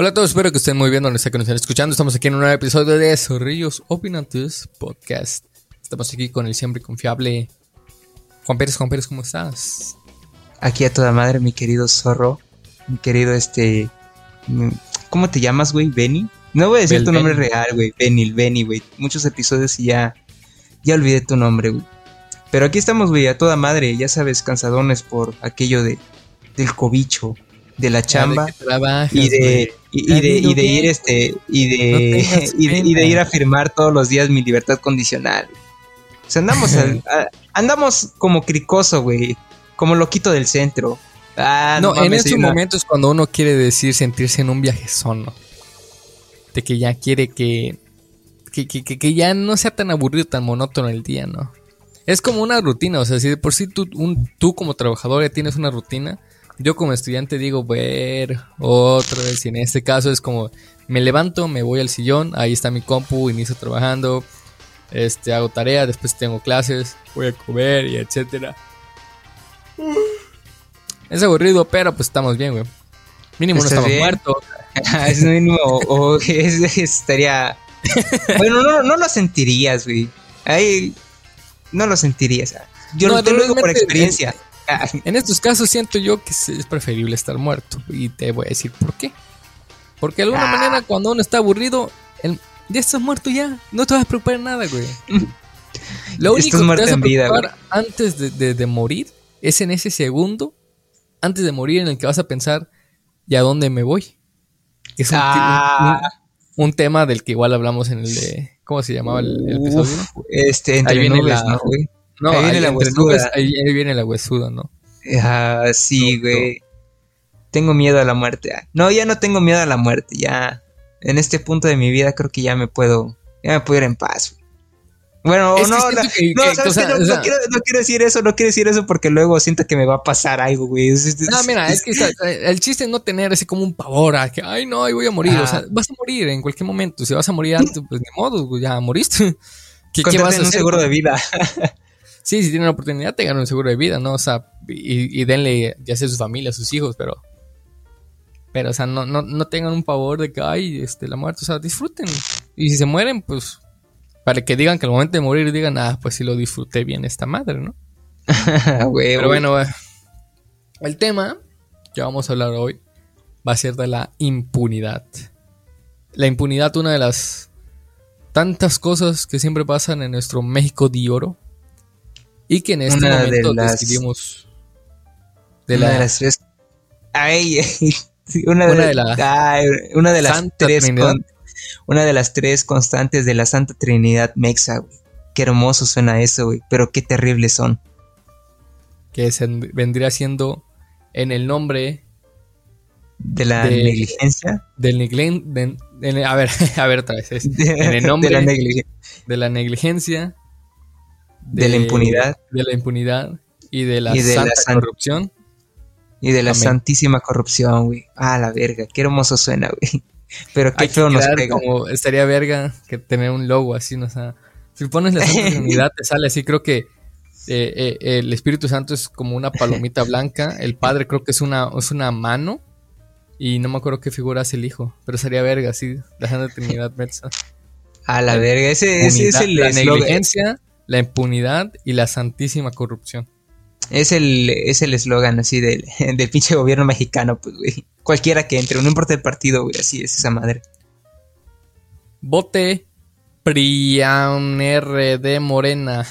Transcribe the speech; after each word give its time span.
Hola 0.00 0.10
a 0.10 0.14
todos, 0.14 0.30
espero 0.30 0.52
que 0.52 0.58
estén 0.58 0.76
muy 0.76 0.90
bien 0.90 1.02
donde 1.02 1.18
sea 1.18 1.32
que 1.32 1.38
nos 1.38 1.46
estén 1.46 1.56
escuchando. 1.56 1.90
Estamos 1.90 2.14
aquí 2.14 2.28
en 2.28 2.34
un 2.34 2.40
nuevo 2.42 2.54
episodio 2.54 2.96
de 2.98 3.16
Zorrillos 3.16 3.82
Opinantes 3.88 4.68
Podcast. 4.78 5.44
Estamos 5.82 6.14
aquí 6.14 6.28
con 6.28 6.46
el 6.46 6.54
siempre 6.54 6.80
confiable 6.80 7.48
Juan 8.44 8.58
Pérez. 8.58 8.76
Juan 8.76 8.90
Pérez, 8.90 9.08
¿cómo 9.08 9.22
estás? 9.22 9.96
Aquí 10.60 10.84
a 10.84 10.92
toda 10.94 11.10
madre, 11.10 11.40
mi 11.40 11.50
querido 11.50 11.88
zorro. 11.88 12.38
Mi 12.86 12.98
querido, 12.98 13.32
este. 13.32 13.90
mm, 14.46 14.68
¿Cómo 15.10 15.30
te 15.30 15.40
llamas, 15.40 15.72
güey? 15.72 15.88
¿Benny? 15.88 16.28
No 16.54 16.68
voy 16.68 16.78
a 16.78 16.82
decir 16.82 16.98
Bel 16.98 17.06
tu 17.06 17.10
nombre 17.10 17.34
Benny. 17.34 17.48
real, 17.48 17.66
güey. 17.74 17.92
Benny, 17.98 18.30
Benny, 18.30 18.62
güey. 18.62 18.82
Muchos 18.98 19.24
episodios 19.24 19.80
y 19.80 19.86
ya. 19.86 20.14
Ya 20.84 20.94
olvidé 20.94 21.22
tu 21.22 21.34
nombre, 21.34 21.70
güey. 21.70 21.84
Pero 22.52 22.66
aquí 22.66 22.78
estamos, 22.78 23.10
güey, 23.10 23.26
a 23.26 23.36
toda 23.36 23.56
madre. 23.56 23.96
Ya 23.96 24.06
sabes, 24.06 24.44
cansadones 24.44 25.02
por 25.02 25.34
aquello 25.40 25.82
de. 25.82 25.98
Del 26.56 26.72
cobicho, 26.76 27.34
de 27.78 27.90
la 27.90 28.02
chamba. 28.02 28.44
De 28.46 28.52
trabajas, 28.52 29.12
y 29.12 29.28
de, 29.28 29.72
y, 29.90 30.12
y 30.12 30.20
de, 30.20 30.28
y 30.38 30.54
de 30.54 30.64
ir 30.64 30.86
este 30.86 31.34
y 31.48 31.68
de, 31.68 32.22
No 32.22 32.62
y, 32.62 32.68
de, 32.68 32.78
y 32.78 32.94
de 32.94 33.00
pena. 33.00 33.06
ir 33.06 33.18
a 33.18 33.26
firmar 33.26 33.70
todos 33.70 33.92
los 33.92 34.08
días 34.08 34.28
mi 34.28 34.42
libertad 34.42 34.78
condicional. 34.78 35.48
O 36.26 36.30
sea, 36.30 36.40
andamos 36.40 36.74
al- 36.74 37.02
a- 37.10 37.28
andamos 37.54 38.10
como 38.18 38.42
cricoso, 38.42 39.02
güey, 39.02 39.36
como 39.76 39.94
loquito 39.94 40.30
del 40.30 40.46
centro. 40.46 40.98
Ah, 41.36 41.78
No, 41.80 41.94
en 42.02 42.12
una- 42.34 42.48
momentos 42.48 42.84
cuando 42.84 43.10
uno 43.10 43.26
quiere 43.28 43.54
decir 43.56 43.94
sentirse 43.94 44.42
en 44.42 44.50
un 44.50 44.60
viaje 44.60 44.88
solo. 44.88 45.32
De 46.54 46.62
que 46.62 46.78
ya 46.78 46.94
quiere 46.94 47.28
que 47.28 47.78
que, 48.52 48.66
que, 48.66 48.82
que- 48.82 48.98
que 48.98 49.14
ya 49.14 49.34
no 49.34 49.56
sea 49.56 49.70
tan 49.70 49.90
aburrido, 49.90 50.24
tan 50.24 50.42
monótono 50.42 50.88
el 50.88 51.02
día, 51.02 51.26
¿no? 51.26 51.52
Es 52.06 52.22
como 52.22 52.42
una 52.42 52.60
rutina, 52.62 52.98
o 53.00 53.04
sea, 53.04 53.20
si 53.20 53.28
de 53.28 53.36
por 53.36 53.54
sí 53.54 53.66
tú, 53.68 53.86
un- 53.94 54.28
tú 54.38 54.54
como 54.54 54.74
trabajador 54.74 55.22
ya 55.22 55.28
tienes 55.28 55.56
una 55.56 55.70
rutina, 55.70 56.18
yo 56.58 56.74
como 56.76 56.92
estudiante 56.92 57.38
digo, 57.38 57.64
ver, 57.64 58.38
otra 58.58 59.22
vez, 59.22 59.44
y 59.46 59.48
en 59.48 59.56
este 59.56 59.82
caso 59.82 60.10
es 60.10 60.20
como, 60.20 60.50
me 60.86 61.00
levanto, 61.00 61.48
me 61.48 61.62
voy 61.62 61.80
al 61.80 61.88
sillón, 61.88 62.32
ahí 62.36 62.52
está 62.52 62.70
mi 62.70 62.80
compu, 62.80 63.30
inicio 63.30 63.54
trabajando, 63.54 64.24
este, 64.90 65.32
hago 65.34 65.48
tarea, 65.48 65.86
después 65.86 66.16
tengo 66.16 66.40
clases, 66.40 66.96
voy 67.14 67.28
a 67.28 67.32
comer 67.32 67.86
y 67.86 67.96
etcétera. 67.96 68.56
Es 71.10 71.22
aburrido, 71.22 71.64
pero 71.66 71.94
pues 71.94 72.08
estamos 72.08 72.36
bien, 72.36 72.52
güey. 72.52 72.64
Mínimo 73.38 73.60
no 73.60 73.64
¿Estás 73.66 73.78
estamos 73.84 73.88
bien? 73.88 74.00
muertos. 74.00 74.36
es 75.08 75.22
mínimo 75.22 75.58
o 75.62 76.16
es- 76.16 76.26
es- 76.60 76.78
estaría 76.78 77.56
bueno, 78.36 78.62
no, 78.62 78.82
no 78.82 78.96
lo 78.96 79.08
sentirías, 79.08 79.84
güey. 79.84 80.08
Ahí 80.44 80.92
no 81.72 81.86
lo 81.86 81.96
sentirías. 81.96 82.54
Yo 82.96 83.08
No, 83.08 83.22
te 83.22 83.32
lo 83.32 83.42
digo 83.42 83.54
por 83.54 83.70
experiencia. 83.70 84.34
En 85.04 85.16
estos 85.16 85.40
casos 85.40 85.68
siento 85.70 85.98
yo 85.98 86.22
que 86.22 86.30
es 86.30 86.66
preferible 86.68 87.14
estar 87.14 87.36
muerto. 87.38 87.82
Y 87.88 88.08
te 88.10 88.32
voy 88.32 88.46
a 88.46 88.48
decir 88.50 88.70
por 88.72 88.94
qué. 88.94 89.12
Porque 90.00 90.16
de 90.22 90.22
alguna 90.24 90.48
Ah. 90.48 90.56
manera 90.56 90.82
cuando 90.82 91.10
uno 91.12 91.20
está 91.20 91.38
aburrido, 91.38 91.90
el- 92.22 92.38
ya 92.68 92.80
estás 92.80 93.00
muerto 93.00 93.30
ya. 93.30 93.58
No 93.72 93.86
te 93.86 93.94
vas 93.94 94.02
a 94.04 94.06
preocupar 94.06 94.34
en 94.34 94.44
nada, 94.44 94.66
güey. 94.66 94.84
Lo 96.18 96.34
único 96.34 96.58
que 96.58 96.64
te 96.64 96.82
vas 96.82 96.92
a 96.92 96.96
vida, 96.96 97.28
preocupar 97.28 97.56
antes 97.70 98.18
de, 98.18 98.30
de- 98.30 98.54
de 98.54 98.66
morir 98.66 99.08
es 99.42 99.60
en 99.60 99.70
ese 99.70 99.90
segundo, 99.90 100.54
antes 101.20 101.44
de 101.44 101.52
morir, 101.52 101.80
en 101.82 101.88
el 101.88 101.98
que 101.98 102.06
vas 102.06 102.18
a 102.18 102.24
pensar, 102.28 102.70
¿y 103.26 103.36
a 103.36 103.40
dónde 103.42 103.70
me 103.70 103.82
voy? 103.82 104.16
Es 104.96 105.10
un, 105.12 105.18
Ah. 105.20 106.00
un- 106.56 106.64
un 106.66 106.72
tema 106.72 107.06
del 107.06 107.22
que 107.22 107.32
igual 107.32 107.52
hablamos 107.54 107.90
en 107.90 108.00
el 108.00 108.14
de... 108.14 108.58
¿Cómo 108.64 108.82
se 108.82 108.92
llamaba 108.92 109.20
el, 109.20 109.48
el 109.48 109.56
episodio? 109.56 109.94
Uf, 110.14 110.24
este, 110.28 110.78
entre 110.78 110.94
Ahí 110.94 111.00
viene 111.00 111.16
nubes, 111.18 111.42
la- 111.42 111.52
¿no, 111.52 111.58
güey? 111.64 111.88
No, 112.20 112.30
ahí 112.30 112.42
viene 112.50 112.60
la 112.60 112.70
huesuda. 112.72 113.30
ahí, 113.34 113.52
ahí 113.66 113.72
viene 113.72 113.94
la 113.94 114.04
huesuda, 114.04 114.50
¿no? 114.50 114.70
Ah, 115.22 115.66
sí, 115.72 116.16
No, 116.16 116.22
güey. 116.22 116.62
Tengo 117.50 117.72
miedo 117.74 117.98
a 118.00 118.04
la 118.04 118.14
muerte. 118.14 118.52
Ah, 118.54 118.68
No, 118.74 118.90
ya 118.90 119.04
no 119.06 119.18
tengo 119.18 119.40
miedo 119.40 119.60
a 119.60 119.66
la 119.66 119.76
muerte. 119.76 120.16
Ya. 120.18 120.62
En 121.00 121.16
este 121.18 121.38
punto 121.38 121.68
de 121.68 121.76
mi 121.76 121.90
vida 121.90 122.12
creo 122.12 122.28
que 122.30 122.42
ya 122.42 122.56
me 122.56 122.68
puedo. 122.68 123.16
Ya 123.42 123.52
me 123.52 123.60
puedo 123.60 123.78
ir 123.78 123.84
en 123.84 123.96
paz. 123.96 124.32
güey. 124.32 124.44
Bueno, 125.24 125.56
Es 125.58 125.68
no, 125.68 125.80
siento 125.80 126.02
la- 126.02 126.08
que- 126.10 126.32
no, 126.34 126.42
que- 126.42 126.54
¿sabes 126.54 126.70
o 126.70 126.74
sea? 126.74 126.88
No, 126.88 126.94
o 126.94 126.98
no 126.98 127.20
quiero, 127.22 127.36
no 127.50 127.58
quiero 127.60 127.78
decir 127.80 128.02
eso, 128.02 128.22
no 128.22 128.34
quiero 128.36 128.48
decir 128.48 128.68
eso 128.68 128.86
porque 128.86 129.10
luego 129.10 129.38
siento 129.40 129.66
que 129.66 129.76
me 129.76 129.84
va 129.84 129.96
a 129.96 130.02
pasar 130.02 130.40
algo, 130.40 130.66
güey. 130.66 130.90
No, 130.90 131.42
mira, 131.46 131.70
es 131.72 131.82
que 131.82 131.90
está- 131.90 132.10
el 132.30 132.60
chiste 132.60 132.84
es 132.84 132.90
no 132.90 133.02
tener 133.02 133.32
así 133.32 133.44
como 133.44 133.62
un 133.62 133.74
pavor 133.74 134.16
a 134.16 134.30
que, 134.30 134.42
ay, 134.44 134.64
no, 134.66 134.84
ahí 134.84 134.92
voy 134.92 135.06
a 135.06 135.10
morir. 135.10 135.34
O 135.38 135.46
sea, 135.46 135.64
vas 135.70 135.90
a 135.90 135.94
morir 135.98 136.28
en 136.28 136.40
cualquier 136.40 136.66
momento. 136.66 137.04
Si 137.04 137.14
vas 137.14 137.28
a 137.28 137.32
morir 137.32 137.56
antes, 137.56 137.82
pues 137.88 138.00
ni 138.00 138.06
modo, 138.22 138.58
ya 138.58 138.78
moriste. 138.80 139.36
¿Qué, 139.92 140.02
qué 140.02 140.18
vas 140.18 140.34
a 140.34 140.40
un 140.40 140.46
hacer? 140.46 140.58
seguro 140.58 140.80
de 140.80 140.88
vida. 140.88 141.20
Sí, 142.28 142.42
si 142.42 142.50
tienen 142.50 142.66
la 142.66 142.72
oportunidad, 142.72 143.14
tengan 143.14 143.38
un 143.38 143.46
seguro 143.46 143.70
de 143.70 143.76
vida, 143.76 143.98
¿no? 143.98 144.12
O 144.12 144.18
sea, 144.18 144.52
y, 144.68 145.18
y 145.18 145.24
denle 145.24 145.74
ya 145.82 145.96
sea 145.96 146.08
a 146.08 146.10
su 146.10 146.18
familia, 146.18 146.50
a 146.50 146.52
sus 146.52 146.70
hijos, 146.74 146.94
pero. 146.94 147.22
Pero, 148.52 148.68
o 148.68 148.72
sea, 148.74 148.84
no, 148.84 149.06
no, 149.06 149.22
no 149.22 149.46
tengan 149.46 149.72
un 149.72 149.82
pavor 149.82 150.20
de 150.20 150.30
que, 150.30 150.42
ay, 150.42 150.82
este, 150.82 151.08
la 151.08 151.16
muerte, 151.16 151.38
o 151.40 151.46
sea, 151.46 151.58
disfruten. 151.58 152.04
Y 152.54 152.68
si 152.68 152.76
se 152.76 152.84
mueren, 152.84 153.22
pues. 153.22 153.60
Para 154.26 154.42
que 154.44 154.56
digan 154.56 154.78
que 154.78 154.84
al 154.84 154.92
momento 154.92 155.12
de 155.12 155.22
morir 155.22 155.50
digan, 155.52 155.78
ah, 155.78 155.98
pues 156.02 156.16
sí 156.16 156.24
lo 156.24 156.36
disfruté 156.36 156.84
bien 156.84 157.06
esta 157.06 157.24
madre, 157.24 157.60
¿no? 157.60 157.74
Pero 158.94 159.28
bueno, 159.28 159.56
el 160.80 160.98
tema 160.98 161.38
que 161.94 162.02
vamos 162.02 162.28
a 162.28 162.34
hablar 162.34 162.50
hoy 162.50 162.78
va 163.48 163.52
a 163.52 163.56
ser 163.56 163.74
de 163.74 163.86
la 163.86 164.12
impunidad. 164.18 165.06
La 166.12 166.26
impunidad, 166.26 166.76
una 166.76 166.92
de 166.92 166.98
las 166.98 167.48
tantas 168.32 168.78
cosas 168.78 169.26
que 169.26 169.38
siempre 169.38 169.64
pasan 169.64 170.02
en 170.02 170.10
nuestro 170.10 170.42
México 170.42 170.90
de 170.90 171.08
oro 171.08 171.38
y 172.48 172.62
que 172.62 172.72
en 172.74 172.82
este 172.82 172.98
Una 172.98 173.20
de 173.22 173.26
momento 173.26 173.54
las- 173.54 173.72
decidimos 173.80 174.48
de 175.66 175.76
una 175.76 175.86
la 175.86 175.92
de 175.92 175.98
las 176.00 176.18
tres. 176.18 176.40
Ay, 177.12 177.58
una, 178.46 178.66
Una 178.66 178.86
de, 178.86 178.94
la 178.94 179.52
ay, 179.52 179.66
una 179.94 180.12
de 180.12 180.22
las 180.22 180.36
Santa 180.36 180.56
tres. 180.66 180.90
Con- 180.98 181.24
una 181.86 182.04
de 182.04 182.12
las 182.12 182.32
tres 182.32 182.64
constantes 182.64 183.24
de 183.24 183.34
la 183.34 183.46
Santa 183.46 183.74
Trinidad 183.74 184.32
Mexa, 184.36 184.78
güey. 184.78 184.92
Qué 185.34 185.42
hermoso 185.42 185.86
suena 185.86 186.20
eso, 186.22 186.46
güey. 186.46 186.60
Pero 186.70 186.90
qué 186.90 187.02
terribles 187.02 187.52
son. 187.52 187.80
que 189.12 189.30
se 189.32 189.46
vendría 189.46 190.10
siendo 190.10 190.64
en 191.12 191.32
el 191.32 191.46
nombre 191.46 192.04
De 193.18 193.44
la 193.44 193.64
De- 193.66 193.70
negligencia. 193.82 194.64
del 194.76 194.98
a 196.24 196.34
ver, 196.36 196.50
a 196.76 196.86
ver 196.86 196.98
otra 197.00 197.16
vez, 197.16 197.32
es 197.32 197.46
en 197.58 197.92
el 197.94 198.04
nombre 198.04 198.28
de 198.28 198.34
la 198.34 198.40
negligencia. 198.42 198.92
de 199.26 199.36
la 199.36 199.48
negligencia, 199.48 200.34
De 201.52 201.68
la 201.68 201.76
impunidad. 201.76 202.36
de 202.50 202.62
la 202.64 202.72
impunidad 202.72 203.30
y 203.70 203.84
de 203.84 204.00
la 204.00 204.16
Y 204.16 204.22
de 204.22 204.36
la 204.36 204.46
san- 204.54 204.74
corrupción. 204.74 205.32
Y 206.20 206.32
de 206.32 206.42
la 206.42 206.50
Amén. 206.50 206.62
santísima 206.62 207.20
corrupción, 207.20 207.86
güey. 207.86 208.06
Ah, 208.16 208.38
la 208.38 208.50
verga. 208.52 208.86
Qué 208.92 209.02
hermoso 209.02 209.36
suena, 209.36 209.68
güey. 209.80 210.02
Pero 210.52 210.72
qué 210.72 210.84
Hay 210.84 210.88
que 210.88 210.94
feo 210.94 211.08
nos 211.10 211.22
crear 211.22 211.36
pega. 211.36 211.54
como 211.54 211.88
estaría 211.88 212.24
verga 212.24 212.74
que 212.88 212.98
tener 212.98 213.30
un 213.30 213.48
logo 213.48 213.74
así, 213.74 213.96
¿no? 213.96 214.06
O 214.06 214.10
sea, 214.10 214.34
si 214.74 214.86
pones 214.86 215.14
la 215.14 215.24
Santa 215.26 215.50
Trinidad 215.50 215.92
te 215.96 216.04
sale 216.04 216.26
así, 216.26 216.42
creo 216.44 216.62
que 216.62 216.86
eh, 217.46 217.96
eh, 218.00 218.18
el 218.18 218.32
Espíritu 218.32 218.68
Santo 218.68 218.92
es 218.94 219.08
como 219.08 219.36
una 219.36 219.50
palomita 219.52 220.02
blanca, 220.02 220.56
el 220.60 220.74
Padre 220.76 221.06
creo 221.06 221.24
que 221.24 221.30
es 221.30 221.40
una, 221.40 221.70
es 221.78 221.90
una 221.92 222.10
mano 222.10 222.60
y 223.38 223.58
no 223.60 223.68
me 223.70 223.78
acuerdo 223.78 224.00
qué 224.00 224.10
figura 224.10 224.42
es 224.42 224.52
el 224.52 224.64
Hijo, 224.66 224.94
pero 225.06 225.16
sería 225.16 225.40
verga, 225.42 225.70
así, 225.70 225.96
la 226.18 226.28
Santa 226.28 226.52
Trinidad 226.52 226.92
Metza. 226.96 227.30
A 228.06 228.20
la 228.22 228.36
verga. 228.36 228.68
Ese, 228.68 229.06
ese 229.06 229.28
es 229.28 229.40
el 229.40 229.54
la 229.56 229.70
negligencia, 229.70 230.58
la 230.88 230.98
impunidad 230.98 231.72
y 231.84 231.92
la 231.92 232.08
santísima 232.08 232.72
corrupción. 232.72 233.28
Es 233.90 234.10
el 234.10 234.50
es 234.50 234.82
el 234.82 234.92
eslogan 234.94 235.38
así 235.38 235.60
del, 235.60 235.84
del 236.16 236.28
pinche 236.30 236.56
gobierno 236.56 236.84
mexicano, 236.84 237.38
pues, 237.40 237.54
güey. 237.56 237.84
Cualquiera 238.02 238.48
que 238.48 238.58
entre, 238.58 238.82
no 238.82 238.88
importa 238.88 239.14
el 239.14 239.22
partido, 239.22 239.62
güey. 239.62 239.76
Así 239.78 240.02
es 240.02 240.16
esa 240.18 240.30
madre. 240.30 240.62
Vote 242.20 242.86
Prian 243.42 244.58
RD 244.60 245.40
Morena. 245.40 246.06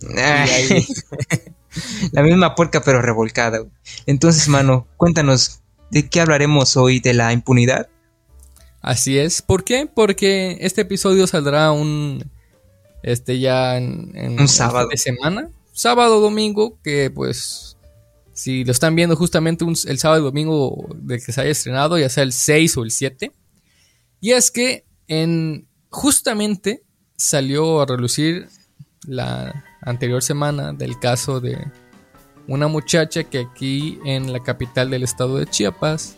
Y 0.00 0.18
ahí- 0.18 0.86
La 2.12 2.22
misma 2.22 2.54
puerca 2.54 2.82
pero 2.82 3.00
revolcada. 3.00 3.58
güey. 3.58 3.70
Entonces, 4.06 4.46
mano, 4.48 4.86
cuéntanos, 4.98 5.60
¿de 5.90 6.08
qué 6.08 6.20
hablaremos 6.20 6.76
hoy? 6.76 7.00
¿De 7.00 7.14
la 7.14 7.32
impunidad? 7.32 7.88
Así 8.82 9.18
es. 9.18 9.40
¿Por 9.40 9.64
qué? 9.64 9.88
Porque 9.92 10.58
este 10.60 10.82
episodio 10.82 11.26
saldrá 11.26 11.72
un. 11.72 12.30
Este 13.02 13.38
ya 13.40 13.76
en. 13.78 14.12
en- 14.14 14.40
Un 14.40 14.48
sábado. 14.48 14.88
De 14.88 14.96
semana. 14.96 15.48
Sábado, 15.72 16.20
domingo. 16.20 16.78
Que 16.82 17.10
pues. 17.10 17.76
Si 18.34 18.64
lo 18.64 18.72
están 18.72 18.94
viendo 18.96 19.14
justamente 19.16 19.64
un- 19.64 19.76
el 19.86 19.98
sábado 19.98 20.20
y 20.20 20.24
domingo 20.24 20.86
de 20.96 21.20
que 21.20 21.32
se 21.32 21.40
haya 21.40 21.50
estrenado, 21.50 21.98
ya 21.98 22.08
sea 22.08 22.22
el 22.22 22.32
6 22.32 22.76
o 22.78 22.82
el 22.84 22.90
7. 22.90 23.32
Y 24.20 24.32
es 24.32 24.50
que 24.50 24.84
en. 25.08 25.66
Justamente 25.90 26.82
salió 27.16 27.82
a 27.82 27.86
relucir 27.86 28.48
la 29.06 29.62
anterior 29.82 30.22
semana 30.22 30.72
del 30.72 30.98
caso 30.98 31.40
de 31.40 31.58
una 32.48 32.66
muchacha 32.66 33.24
que 33.24 33.40
aquí 33.40 33.98
en 34.06 34.32
la 34.32 34.42
capital 34.42 34.88
del 34.90 35.02
estado 35.02 35.36
de 35.36 35.46
Chiapas 35.46 36.16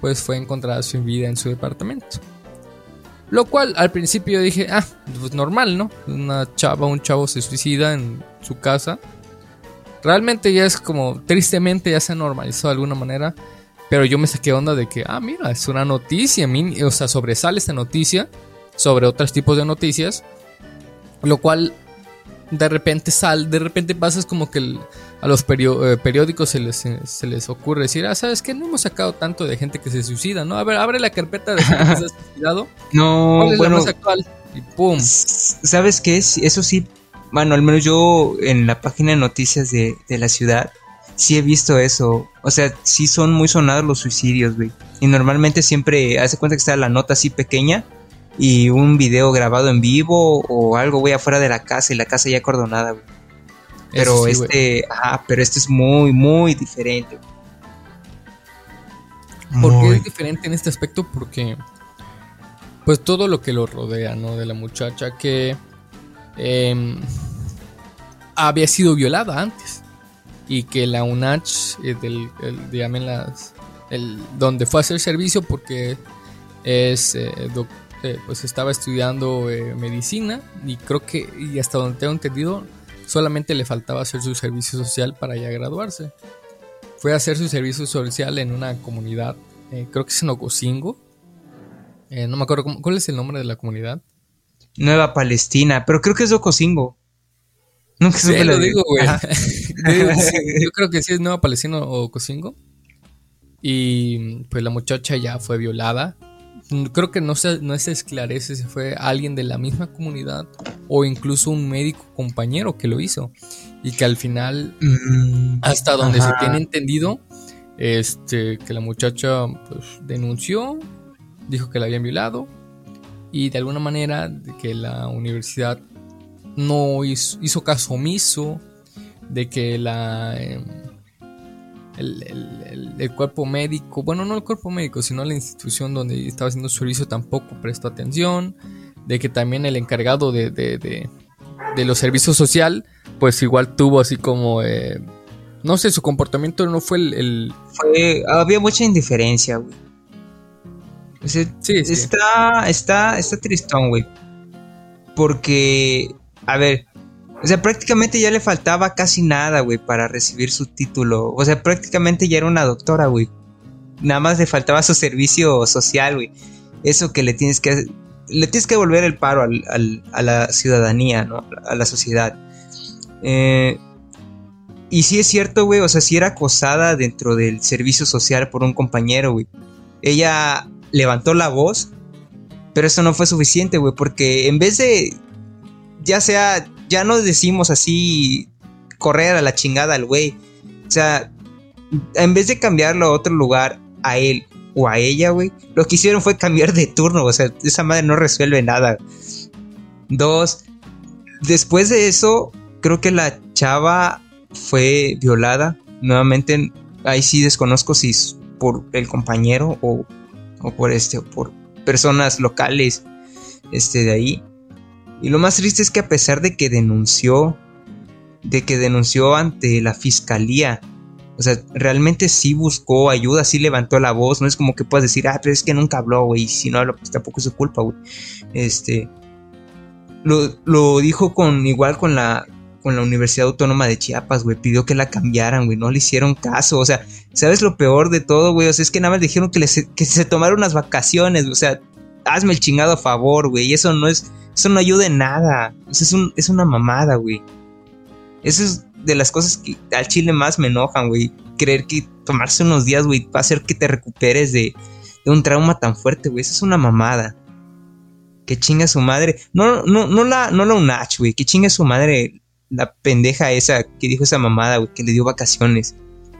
pues 0.00 0.22
fue 0.22 0.36
encontrada 0.36 0.82
sin 0.82 1.04
vida 1.04 1.28
en 1.28 1.36
su 1.36 1.48
departamento. 1.48 2.20
Lo 3.34 3.46
cual 3.46 3.74
al 3.76 3.90
principio 3.90 4.40
dije, 4.40 4.68
ah, 4.70 4.86
pues 5.18 5.34
normal, 5.34 5.76
¿no? 5.76 5.90
Una 6.06 6.46
chava, 6.54 6.86
un 6.86 7.00
chavo 7.00 7.26
se 7.26 7.42
suicida 7.42 7.92
en 7.92 8.22
su 8.40 8.60
casa. 8.60 9.00
Realmente 10.04 10.52
ya 10.52 10.64
es 10.64 10.80
como, 10.80 11.20
tristemente 11.26 11.90
ya 11.90 11.98
se 11.98 12.14
normalizó 12.14 12.68
de 12.68 12.74
alguna 12.74 12.94
manera. 12.94 13.34
Pero 13.90 14.04
yo 14.04 14.18
me 14.18 14.28
saqué 14.28 14.52
onda 14.52 14.76
de 14.76 14.88
que, 14.88 15.02
ah, 15.04 15.18
mira, 15.18 15.50
es 15.50 15.66
una 15.66 15.84
noticia, 15.84 16.48
o 16.86 16.90
sea, 16.92 17.08
sobresale 17.08 17.58
esta 17.58 17.72
noticia 17.72 18.28
sobre 18.76 19.08
otros 19.08 19.32
tipos 19.32 19.56
de 19.56 19.64
noticias, 19.64 20.22
lo 21.24 21.38
cual 21.38 21.72
de 22.58 22.68
repente 22.68 23.10
sal, 23.10 23.50
de 23.50 23.58
repente 23.58 23.94
pasa 23.94 24.18
es 24.18 24.26
como 24.26 24.50
que 24.50 24.78
a 25.20 25.28
los 25.28 25.44
eh, 25.48 25.96
periódicos 26.02 26.50
se 26.50 26.60
les, 26.60 26.84
se 27.04 27.26
les 27.26 27.48
ocurre 27.48 27.82
decir, 27.82 28.06
ah, 28.06 28.14
¿sabes 28.14 28.42
qué? 28.42 28.54
No 28.54 28.66
hemos 28.66 28.82
sacado 28.82 29.12
tanto 29.12 29.46
de 29.46 29.56
gente 29.56 29.78
que 29.78 29.90
se 29.90 30.02
suicida, 30.02 30.44
¿no? 30.44 30.56
A 30.56 30.64
ver, 30.64 30.76
abre 30.76 31.00
la 31.00 31.10
carpeta 31.10 31.54
de 31.54 31.62
gente 31.62 31.84
que 31.84 31.96
se 31.96 32.04
ha 32.04 32.08
suicidado. 32.08 32.68
No, 32.92 33.50
bueno. 33.56 33.78
actual? 33.78 34.26
Y 34.54 34.60
pum. 34.60 34.98
¿Sabes 35.00 36.00
qué? 36.00 36.16
Eso 36.16 36.62
sí, 36.62 36.86
bueno, 37.32 37.54
al 37.54 37.62
menos 37.62 37.82
yo 37.82 38.36
en 38.40 38.66
la 38.66 38.80
página 38.80 39.10
de 39.10 39.16
noticias 39.16 39.70
de, 39.70 39.96
de 40.08 40.18
la 40.18 40.28
ciudad, 40.28 40.70
sí 41.16 41.36
he 41.36 41.42
visto 41.42 41.78
eso. 41.78 42.28
O 42.42 42.50
sea, 42.50 42.72
sí 42.82 43.06
son 43.06 43.32
muy 43.32 43.48
sonados 43.48 43.84
los 43.84 43.98
suicidios, 43.98 44.56
güey. 44.56 44.70
Y 45.00 45.06
normalmente 45.06 45.62
siempre 45.62 46.18
hace 46.18 46.36
cuenta 46.36 46.56
que 46.56 46.58
está 46.58 46.76
la 46.76 46.88
nota 46.88 47.14
así 47.14 47.30
pequeña 47.30 47.84
y 48.38 48.70
un 48.70 48.98
video 48.98 49.32
grabado 49.32 49.68
en 49.68 49.80
vivo 49.80 50.40
o 50.48 50.76
algo, 50.76 50.98
güey, 50.98 51.14
afuera 51.14 51.38
de 51.38 51.48
la 51.48 51.64
casa 51.64 51.92
y 51.92 51.96
la 51.96 52.06
casa 52.06 52.28
ya 52.28 52.38
acordonada, 52.38 52.92
güey. 52.92 53.04
Pero 53.92 54.26
este, 54.26 54.84
ajá, 54.90 55.24
pero 55.28 55.40
este 55.40 55.60
es 55.60 55.70
muy, 55.70 56.12
muy 56.12 56.54
diferente. 56.54 57.18
¿Por 59.62 59.80
qué 59.80 59.96
es 59.96 60.04
diferente 60.04 60.48
en 60.48 60.52
este 60.52 60.68
aspecto? 60.68 61.06
Porque, 61.12 61.56
pues 62.84 63.00
todo 63.00 63.28
lo 63.28 63.40
que 63.40 63.52
lo 63.52 63.66
rodea, 63.66 64.16
¿no? 64.16 64.36
De 64.36 64.46
la 64.46 64.54
muchacha 64.54 65.16
que 65.16 65.56
em, 66.36 67.00
había 68.34 68.66
sido 68.66 68.96
violada 68.96 69.40
antes 69.40 69.82
y 70.48 70.64
que 70.64 70.88
la 70.88 71.04
UNACH, 71.04 71.78
eh, 71.84 71.94
del, 72.00 72.30
el, 72.42 73.06
las, 73.06 73.54
el, 73.90 74.18
donde 74.38 74.66
fue 74.66 74.80
a 74.80 74.82
hacer 74.82 74.98
servicio 74.98 75.40
porque 75.40 75.96
es 76.64 77.14
eh, 77.14 77.32
eh, 78.04 78.18
pues 78.26 78.44
estaba 78.44 78.70
estudiando 78.70 79.48
medicina 79.76 80.40
y 80.66 80.76
creo 80.76 81.04
que, 81.04 81.28
y 81.38 81.58
hasta 81.58 81.78
donde 81.78 81.98
tengo 81.98 82.12
entendido, 82.12 82.64
solamente 83.06 83.54
le 83.54 83.64
faltaba 83.64 84.02
hacer 84.02 84.22
su 84.22 84.34
servicio 84.34 84.78
social 84.78 85.14
para 85.18 85.36
ya 85.36 85.50
graduarse. 85.50 86.12
Fue 86.98 87.12
a 87.12 87.16
hacer 87.16 87.36
su 87.36 87.48
servicio 87.48 87.86
social 87.86 88.38
en 88.38 88.52
una 88.52 88.74
comunidad, 88.82 89.36
creo 89.70 90.04
que 90.04 90.12
es 90.12 90.22
en 90.22 90.30
Ocosingo. 90.30 90.98
no 92.10 92.36
me 92.36 92.42
acuerdo 92.42 92.64
cuál 92.80 92.96
es 92.96 93.08
el 93.08 93.16
nombre 93.16 93.38
de 93.38 93.44
la 93.44 93.56
comunidad. 93.56 94.02
Nueva 94.76 95.14
Palestina, 95.14 95.84
pero 95.84 96.00
creo 96.00 96.14
que 96.14 96.24
es 96.24 96.32
Ocosingo. 96.32 96.96
Nunca 98.00 98.18
sí, 98.18 98.44
lo 98.44 98.58
digo, 98.58 98.82
güey. 98.86 99.06
yo 100.62 100.70
creo 100.70 100.90
que 100.90 101.02
sí 101.02 101.12
es 101.12 101.20
Nueva 101.20 101.40
Palestina 101.40 101.78
o 101.78 102.10
Cocingo. 102.10 102.56
Y 103.62 104.44
pues 104.50 104.62
la 104.62 104.70
muchacha 104.70 105.16
ya 105.16 105.38
fue 105.38 105.58
violada. 105.58 106.16
Creo 106.92 107.10
que 107.10 107.20
no 107.20 107.34
se, 107.34 107.60
no 107.60 107.78
se 107.78 107.92
esclarece 107.92 108.56
si 108.56 108.64
fue 108.64 108.94
alguien 108.94 109.34
de 109.34 109.44
la 109.44 109.58
misma 109.58 109.88
comunidad 109.88 110.46
o 110.88 111.04
incluso 111.04 111.50
un 111.50 111.68
médico 111.68 112.06
compañero 112.14 112.78
que 112.78 112.88
lo 112.88 113.00
hizo. 113.00 113.32
Y 113.82 113.92
que 113.92 114.04
al 114.04 114.16
final, 114.16 114.74
mm, 114.80 115.58
hasta 115.62 115.96
donde 115.96 116.20
se 116.20 116.32
tiene 116.40 116.56
entendido, 116.56 117.20
este, 117.76 118.58
que 118.58 118.72
la 118.72 118.80
muchacha 118.80 119.46
pues, 119.68 120.00
denunció, 120.06 120.78
dijo 121.48 121.68
que 121.68 121.78
la 121.78 121.86
habían 121.86 122.02
violado. 122.02 122.48
Y 123.30 123.50
de 123.50 123.58
alguna 123.58 123.80
manera 123.80 124.32
que 124.60 124.74
la 124.74 125.08
universidad 125.08 125.80
no 126.56 127.04
hizo, 127.04 127.64
caso 127.64 127.94
omiso 127.94 128.60
de 129.28 129.48
que 129.48 129.76
la 129.76 130.40
em, 130.40 130.64
el, 131.96 133.12
cuerpo 133.16 133.46
médico, 133.46 134.02
bueno, 134.02 134.24
no 134.24 134.36
el 134.36 134.42
cuerpo 134.42 134.70
médico, 134.70 135.02
sino 135.02 135.24
la 135.24 135.34
institución 135.34 135.94
donde 135.94 136.26
estaba 136.26 136.48
haciendo 136.48 136.68
su 136.68 136.80
servicio 136.80 137.06
tampoco 137.06 137.60
prestó 137.60 137.88
atención, 137.88 138.56
de 139.06 139.18
que 139.18 139.28
también 139.28 139.66
el 139.66 139.76
encargado 139.76 140.32
de, 140.32 140.50
de, 140.50 141.08
los 141.84 141.98
servicios 141.98 142.36
social, 142.36 142.84
pues 143.20 143.42
igual 143.42 143.76
tuvo 143.76 144.00
así 144.00 144.16
como, 144.16 144.62
eh, 144.62 145.00
no 145.62 145.76
sé, 145.76 145.90
su 145.90 146.02
comportamiento 146.02 146.66
no 146.66 146.80
fue 146.80 146.98
el... 146.98 147.52
Fue, 147.72 148.22
había 148.28 148.60
mucha 148.60 148.84
indiferencia, 148.84 149.58
güey. 149.58 149.74
sí, 151.24 151.46
sí. 151.60 151.74
Está, 151.76 152.68
está, 152.68 153.18
está 153.18 153.36
tristón, 153.36 153.90
güey. 153.90 154.06
Porque 155.14 156.14
a 156.46 156.56
ver, 156.56 156.86
o 157.44 157.46
sea, 157.46 157.60
prácticamente 157.60 158.18
ya 158.18 158.30
le 158.30 158.40
faltaba 158.40 158.94
casi 158.94 159.20
nada, 159.20 159.60
güey, 159.60 159.76
para 159.76 160.08
recibir 160.08 160.50
su 160.50 160.64
título. 160.64 161.30
O 161.34 161.44
sea, 161.44 161.62
prácticamente 161.62 162.26
ya 162.26 162.38
era 162.38 162.46
una 162.46 162.64
doctora, 162.64 163.06
güey. 163.08 163.28
Nada 164.00 164.18
más 164.18 164.38
le 164.38 164.46
faltaba 164.46 164.82
su 164.82 164.94
servicio 164.94 165.66
social, 165.66 166.14
güey. 166.14 166.32
Eso 166.84 167.12
que 167.12 167.22
le 167.22 167.34
tienes 167.34 167.60
que... 167.60 167.84
Le 168.28 168.46
tienes 168.46 168.66
que 168.66 168.76
volver 168.76 169.04
el 169.04 169.18
paro 169.18 169.42
a 169.42 170.22
la 170.22 170.48
ciudadanía, 170.52 171.26
¿no? 171.26 171.44
A 171.66 171.74
la 171.74 171.84
sociedad. 171.84 172.34
Eh, 173.22 173.78
y 174.88 175.02
sí 175.02 175.20
es 175.20 175.26
cierto, 175.26 175.66
güey, 175.66 175.80
o 175.80 175.88
sea, 175.90 176.00
sí 176.00 176.16
era 176.16 176.28
acosada 176.28 176.96
dentro 176.96 177.36
del 177.36 177.60
servicio 177.60 178.06
social 178.06 178.48
por 178.48 178.64
un 178.64 178.72
compañero, 178.72 179.32
güey. 179.32 179.46
Ella 180.00 180.66
levantó 180.92 181.34
la 181.34 181.48
voz, 181.48 181.90
pero 182.72 182.86
eso 182.86 183.02
no 183.02 183.12
fue 183.12 183.26
suficiente, 183.26 183.76
güey, 183.76 183.92
porque 183.94 184.48
en 184.48 184.58
vez 184.58 184.78
de 184.78 185.14
ya 186.02 186.22
sea, 186.22 186.66
ya 186.88 187.04
no 187.04 187.20
decimos 187.20 187.70
así 187.70 188.48
correr 188.98 189.36
a 189.36 189.42
la 189.42 189.54
chingada 189.54 189.94
al 189.94 190.04
güey. 190.04 190.36
O 190.86 190.90
sea, 190.90 191.32
en 192.14 192.34
vez 192.34 192.46
de 192.46 192.58
cambiarlo 192.58 193.06
a 193.06 193.12
otro 193.12 193.34
lugar, 193.34 193.80
a 194.02 194.18
él 194.18 194.46
o 194.74 194.88
a 194.88 194.98
ella, 194.98 195.30
güey, 195.30 195.52
lo 195.74 195.84
que 195.86 195.94
hicieron 195.96 196.22
fue 196.22 196.36
cambiar 196.36 196.72
de 196.72 196.86
turno. 196.86 197.24
O 197.24 197.32
sea, 197.32 197.52
esa 197.62 197.82
madre 197.82 198.02
no 198.02 198.16
resuelve 198.16 198.62
nada. 198.62 198.98
Dos, 200.08 200.64
después 201.42 201.88
de 201.88 202.08
eso, 202.08 202.52
creo 202.80 203.00
que 203.00 203.10
la 203.10 203.38
chava 203.54 204.20
fue 204.52 205.16
violada. 205.20 205.78
Nuevamente, 206.02 206.72
ahí 207.04 207.22
sí 207.22 207.42
desconozco 207.42 207.94
si 207.94 208.10
es 208.10 208.36
por 208.58 208.84
el 208.92 209.08
compañero 209.08 209.78
o, 209.80 210.04
o 210.60 210.70
por 210.74 210.92
este, 210.92 211.18
o 211.18 211.24
por 211.24 211.52
personas 211.84 212.40
locales 212.40 213.04
este, 213.72 214.04
de 214.04 214.12
ahí. 214.12 214.42
Y 215.24 215.30
lo 215.30 215.38
más 215.38 215.56
triste 215.56 215.80
es 215.80 215.90
que 215.90 216.00
a 216.00 216.08
pesar 216.10 216.42
de 216.42 216.54
que 216.54 216.68
denunció, 216.68 217.56
de 218.42 218.60
que 218.60 218.76
denunció 218.76 219.34
ante 219.34 219.80
la 219.80 219.94
fiscalía, 219.94 220.82
o 221.38 221.42
sea, 221.42 221.58
realmente 221.72 222.28
sí 222.28 222.52
buscó 222.52 223.08
ayuda, 223.08 223.42
sí 223.44 223.58
levantó 223.58 223.98
la 224.00 224.12
voz, 224.12 224.42
no 224.42 224.46
es 224.46 224.54
como 224.54 224.74
que 224.74 224.84
puedas 224.84 225.04
decir, 225.04 225.26
ah, 225.26 225.40
pero 225.42 225.54
es 225.54 225.62
que 225.62 225.72
nunca 225.72 225.96
habló, 225.96 226.26
güey, 226.26 226.46
si 226.46 226.68
no 226.68 226.78
habla, 226.78 226.92
pues 226.92 227.10
tampoco 227.10 227.40
es 227.40 227.44
su 227.44 227.56
culpa, 227.56 227.80
güey. 227.80 227.96
Este, 228.52 229.08
lo, 230.24 230.58
lo, 230.66 230.98
dijo 230.98 231.32
con, 231.32 231.66
igual 231.66 231.96
con 231.96 232.14
la, 232.14 232.44
con 232.82 232.94
la 232.94 233.00
Universidad 233.00 233.46
Autónoma 233.46 233.86
de 233.86 233.98
Chiapas, 233.98 234.44
güey, 234.44 234.60
pidió 234.60 234.84
que 234.84 234.94
la 234.94 235.08
cambiaran, 235.08 235.64
güey, 235.64 235.78
no 235.78 235.90
le 235.90 235.96
hicieron 235.96 236.34
caso, 236.34 236.78
o 236.78 236.84
sea, 236.84 237.06
¿sabes 237.32 237.62
lo 237.62 237.78
peor 237.78 238.10
de 238.10 238.20
todo, 238.20 238.52
güey? 238.52 238.68
O 238.68 238.72
sea, 238.74 238.82
es 238.82 238.90
que 238.90 239.00
nada 239.00 239.14
más 239.14 239.22
dijeron 239.22 239.50
que, 239.50 239.66
que 239.96 240.04
se 240.04 240.24
tomaron 240.26 240.58
unas 240.58 240.74
vacaciones, 240.74 241.46
o 241.46 241.54
sea, 241.54 241.80
hazme 242.24 242.52
el 242.52 242.60
chingado 242.60 242.92
a 242.92 242.96
favor, 242.96 243.48
güey, 243.48 243.66
y 243.66 243.74
eso 243.74 243.92
no 243.92 244.08
es 244.08 244.32
eso 244.54 244.68
no 244.68 244.78
ayuda 244.78 245.06
en 245.06 245.18
nada. 245.18 245.74
Eso 245.90 246.04
es, 246.04 246.12
un, 246.12 246.32
es 246.36 246.48
una 246.48 246.64
mamada, 246.64 247.16
güey. 247.16 247.42
Eso 248.42 248.62
es 248.62 248.86
de 249.04 249.14
las 249.14 249.30
cosas 249.32 249.58
que 249.58 249.76
al 249.94 250.08
chile 250.08 250.32
más 250.32 250.58
me 250.58 250.68
enojan, 250.68 251.08
güey. 251.08 251.32
Creer 251.58 251.86
que 251.86 252.08
tomarse 252.24 252.62
unos 252.62 252.84
días, 252.84 253.04
güey, 253.04 253.24
va 253.26 253.38
a 253.38 253.40
hacer 253.40 253.62
que 253.62 253.74
te 253.74 253.88
recuperes 253.88 254.52
de, 254.52 254.74
de 255.24 255.30
un 255.30 255.42
trauma 255.42 255.78
tan 255.78 255.96
fuerte, 255.96 256.28
güey. 256.28 256.42
Eso 256.42 256.52
es 256.52 256.62
una 256.62 256.78
mamada. 256.78 257.36
Que 258.46 258.58
chinga 258.58 258.86
su 258.86 259.00
madre. 259.00 259.40
No, 259.52 259.82
no, 259.82 260.06
no 260.06 260.24
la, 260.24 260.50
no 260.50 260.64
la 260.64 260.74
unach, 260.74 261.18
güey. 261.18 261.34
Que 261.34 261.44
chinga 261.44 261.68
su 261.68 261.84
madre 261.84 262.40
la 262.70 262.94
pendeja 262.94 263.52
esa 263.52 263.82
que 263.82 264.08
dijo 264.08 264.24
esa 264.24 264.38
mamada, 264.38 264.76
güey, 264.76 264.92
que 264.94 265.02
le 265.02 265.12
dio 265.12 265.24
vacaciones. 265.24 265.96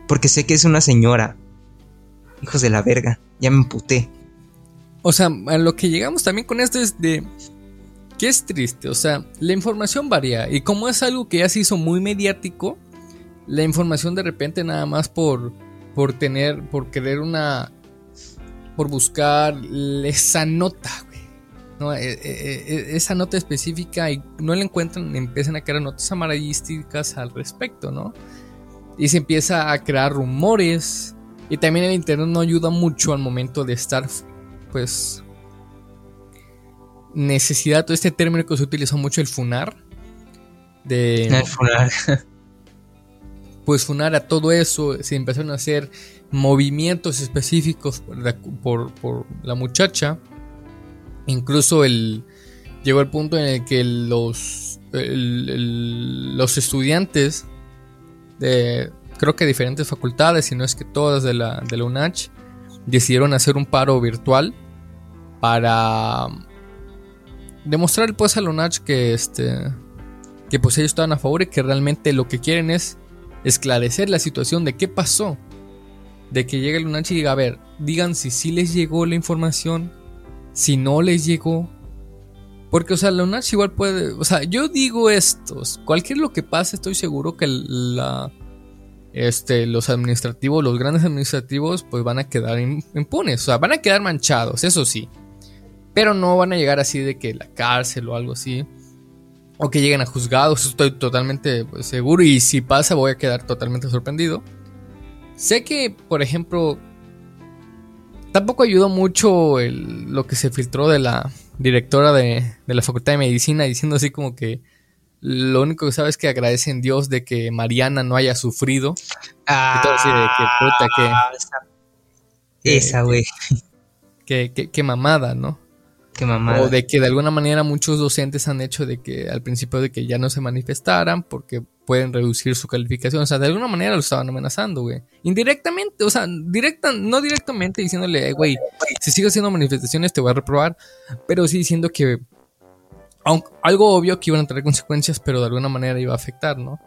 Porque 0.06 0.28
sé 0.28 0.46
que 0.46 0.54
es 0.54 0.64
una 0.64 0.80
señora. 0.80 1.36
Hijos 2.42 2.60
de 2.60 2.70
la 2.70 2.82
verga. 2.82 3.18
Ya 3.40 3.50
me 3.50 3.56
emputé. 3.56 4.08
O 5.06 5.12
sea, 5.12 5.26
a 5.26 5.58
lo 5.58 5.76
que 5.76 5.90
llegamos 5.90 6.22
también 6.24 6.46
con 6.46 6.60
esto 6.60 6.80
es 6.80 6.98
de 6.98 7.22
que 8.16 8.26
es 8.26 8.46
triste, 8.46 8.88
o 8.88 8.94
sea, 8.94 9.22
la 9.38 9.52
información 9.52 10.08
varía 10.08 10.50
y 10.50 10.62
como 10.62 10.88
es 10.88 11.02
algo 11.02 11.28
que 11.28 11.38
ya 11.38 11.48
se 11.50 11.60
hizo 11.60 11.76
muy 11.76 12.00
mediático, 12.00 12.78
la 13.46 13.62
información 13.64 14.14
de 14.14 14.22
repente 14.22 14.64
nada 14.64 14.86
más 14.86 15.10
por, 15.10 15.52
por 15.94 16.14
tener, 16.14 16.66
por 16.70 16.90
querer 16.90 17.20
una, 17.20 17.70
por 18.76 18.88
buscar 18.88 19.54
esa 20.06 20.46
nota, 20.46 20.90
güey. 21.06 21.20
¿no? 21.78 21.92
E, 21.92 22.12
e, 22.12 22.14
e, 22.22 22.96
esa 22.96 23.14
nota 23.14 23.36
específica 23.36 24.10
y 24.10 24.22
no 24.38 24.54
la 24.54 24.64
encuentran, 24.64 25.14
empiezan 25.16 25.56
a 25.56 25.60
crear 25.60 25.82
notas 25.82 26.10
amarillísticas 26.10 27.18
al 27.18 27.30
respecto, 27.30 27.90
¿no? 27.90 28.14
Y 28.96 29.08
se 29.08 29.18
empieza 29.18 29.70
a 29.70 29.84
crear 29.84 30.14
rumores. 30.14 31.14
Y 31.50 31.58
también 31.58 31.84
el 31.84 31.92
internet 31.92 32.28
no 32.28 32.40
ayuda 32.40 32.70
mucho 32.70 33.12
al 33.12 33.18
momento 33.18 33.64
de 33.64 33.74
estar, 33.74 34.08
pues, 34.74 35.22
necesidad, 37.14 37.84
todo 37.84 37.94
este 37.94 38.10
término 38.10 38.44
que 38.44 38.56
se 38.56 38.64
utilizó 38.64 38.98
mucho, 38.98 39.20
el 39.20 39.28
funar. 39.28 39.76
De, 40.82 41.28
el 41.28 41.46
funar. 41.46 41.92
pues 43.64 43.84
funar 43.84 44.16
a 44.16 44.26
todo 44.26 44.50
eso, 44.50 45.00
se 45.00 45.14
empezaron 45.14 45.52
a 45.52 45.54
hacer 45.54 45.92
movimientos 46.32 47.20
específicos 47.20 48.02
por, 48.64 49.26
la 49.44 49.54
muchacha. 49.54 50.18
Incluso 51.28 51.84
el, 51.84 52.24
llegó 52.82 53.00
el 53.00 53.10
punto 53.10 53.38
en 53.38 53.44
el 53.44 53.64
que 53.64 53.84
los, 53.84 54.80
los 54.90 56.58
estudiantes 56.58 57.44
de 58.40 58.90
creo 59.18 59.36
que 59.36 59.46
diferentes 59.46 59.86
facultades, 59.86 60.46
si 60.46 60.56
no 60.56 60.64
es 60.64 60.74
que 60.74 60.84
todas 60.84 61.22
de 61.22 61.32
la, 61.32 61.60
de 61.60 61.76
la 61.76 61.84
UNACH, 61.84 62.30
decidieron 62.86 63.34
hacer 63.34 63.56
un 63.56 63.66
paro 63.66 64.00
virtual 64.00 64.52
para 65.44 66.26
demostrar 67.66 68.16
pues 68.16 68.38
a 68.38 68.40
la 68.40 68.48
UNACH 68.48 68.78
que 68.78 69.12
este 69.12 69.74
que 70.48 70.58
pues 70.58 70.78
ellos 70.78 70.92
estaban 70.92 71.12
a 71.12 71.18
favor 71.18 71.42
y 71.42 71.48
que 71.48 71.62
realmente 71.62 72.14
lo 72.14 72.26
que 72.28 72.38
quieren 72.38 72.70
es 72.70 72.96
esclarecer 73.44 74.08
la 74.08 74.18
situación 74.18 74.64
de 74.64 74.74
qué 74.74 74.88
pasó. 74.88 75.36
De 76.30 76.46
que 76.46 76.60
llegue 76.60 76.78
el 76.78 76.86
UNACH 76.86 77.10
y 77.10 77.16
diga, 77.16 77.32
a 77.32 77.34
ver, 77.34 77.58
digan 77.78 78.14
si 78.14 78.30
sí 78.30 78.52
les 78.52 78.72
llegó 78.72 79.04
la 79.04 79.16
información, 79.16 79.92
si 80.54 80.78
no 80.78 81.02
les 81.02 81.26
llegó. 81.26 81.68
Porque, 82.70 82.94
o 82.94 82.96
sea, 82.96 83.10
la 83.10 83.24
UNACH 83.24 83.52
igual 83.52 83.72
puede, 83.72 84.12
o 84.12 84.24
sea, 84.24 84.44
yo 84.44 84.68
digo 84.68 85.10
esto, 85.10 85.60
cualquier 85.84 86.20
lo 86.20 86.32
que 86.32 86.42
pase, 86.42 86.76
estoy 86.76 86.94
seguro 86.94 87.36
que 87.36 87.46
la, 87.48 88.32
este, 89.12 89.66
los 89.66 89.90
administrativos, 89.90 90.64
los 90.64 90.78
grandes 90.78 91.04
administrativos, 91.04 91.84
pues 91.90 92.02
van 92.02 92.18
a 92.18 92.30
quedar 92.30 92.58
impunes, 92.58 93.42
o 93.42 93.44
sea, 93.44 93.58
van 93.58 93.72
a 93.72 93.82
quedar 93.82 94.00
manchados, 94.00 94.64
eso 94.64 94.86
sí. 94.86 95.10
Pero 95.94 96.12
no 96.12 96.36
van 96.36 96.52
a 96.52 96.56
llegar 96.56 96.80
así 96.80 96.98
de 96.98 97.18
que 97.18 97.34
la 97.34 97.46
cárcel 97.46 98.08
o 98.08 98.16
algo 98.16 98.32
así. 98.32 98.66
O 99.56 99.70
que 99.70 99.80
lleguen 99.80 100.00
a 100.00 100.06
juzgados, 100.06 100.66
estoy 100.66 100.90
totalmente 100.90 101.64
pues, 101.64 101.86
seguro. 101.86 102.22
Y 102.22 102.40
si 102.40 102.60
pasa, 102.60 102.94
voy 102.94 103.12
a 103.12 103.16
quedar 103.16 103.46
totalmente 103.46 103.88
sorprendido. 103.88 104.42
Sé 105.36 105.62
que, 105.62 105.96
por 106.08 106.22
ejemplo, 106.22 106.78
tampoco 108.32 108.64
ayudó 108.64 108.88
mucho 108.88 109.56
lo 109.60 110.26
que 110.26 110.36
se 110.36 110.50
filtró 110.50 110.88
de 110.88 110.98
la 110.98 111.30
directora 111.58 112.12
de, 112.12 112.52
de 112.66 112.74
la 112.74 112.82
Facultad 112.82 113.12
de 113.12 113.18
Medicina 113.18 113.64
diciendo 113.64 113.96
así 113.96 114.10
como 114.10 114.34
que 114.34 114.60
lo 115.26 115.62
único 115.62 115.86
que 115.86 115.92
sabes 115.92 116.10
es 116.10 116.16
que 116.18 116.28
agradecen 116.28 116.82
Dios 116.82 117.08
de 117.08 117.24
que 117.24 117.50
Mariana 117.50 118.02
no 118.02 118.14
haya 118.14 118.34
sufrido. 118.34 118.94
Ah, 119.46 119.80
que 119.82 120.44
puta, 120.60 120.86
que. 122.62 122.76
Esa, 122.76 123.00
güey. 123.00 123.24
Que, 124.26 124.52
que, 124.52 124.82
mamada, 124.82 125.34
¿no? 125.34 125.58
Qué 126.14 126.24
mamada. 126.24 126.62
O 126.62 126.68
de 126.68 126.86
que 126.86 127.00
de 127.00 127.06
alguna 127.06 127.30
manera 127.30 127.62
muchos 127.62 127.98
docentes 127.98 128.46
han 128.46 128.60
hecho 128.60 128.86
de 128.86 129.02
que 129.02 129.28
al 129.28 129.42
principio 129.42 129.80
de 129.80 129.90
que 129.90 130.06
ya 130.06 130.16
no 130.16 130.30
se 130.30 130.40
manifestaran 130.40 131.24
porque 131.24 131.60
pueden 131.84 132.12
reducir 132.12 132.54
su 132.54 132.68
calificación. 132.68 133.22
O 133.22 133.26
sea, 133.26 133.38
de 133.38 133.46
alguna 133.46 133.66
manera 133.66 133.94
lo 133.94 134.00
estaban 134.00 134.28
amenazando, 134.28 134.82
güey. 134.82 135.02
Indirectamente, 135.24 136.04
o 136.04 136.10
sea, 136.10 136.26
directa, 136.28 136.92
no 136.92 137.20
directamente 137.20 137.82
diciéndole, 137.82 138.32
güey, 138.32 138.56
si 139.00 139.10
sigo 139.10 139.28
haciendo 139.28 139.50
manifestaciones 139.50 140.12
te 140.12 140.20
voy 140.20 140.30
a 140.30 140.34
reprobar. 140.34 140.76
Pero 141.26 141.48
sí 141.48 141.58
diciendo 141.58 141.90
que 141.90 142.20
algo 143.62 143.94
obvio 143.94 144.20
que 144.20 144.30
iban 144.30 144.42
a 144.42 144.46
tener 144.46 144.62
consecuencias, 144.62 145.18
pero 145.18 145.40
de 145.40 145.46
alguna 145.46 145.68
manera 145.68 145.98
iba 145.98 146.12
a 146.12 146.16
afectar, 146.16 146.58
¿no? 146.58 146.78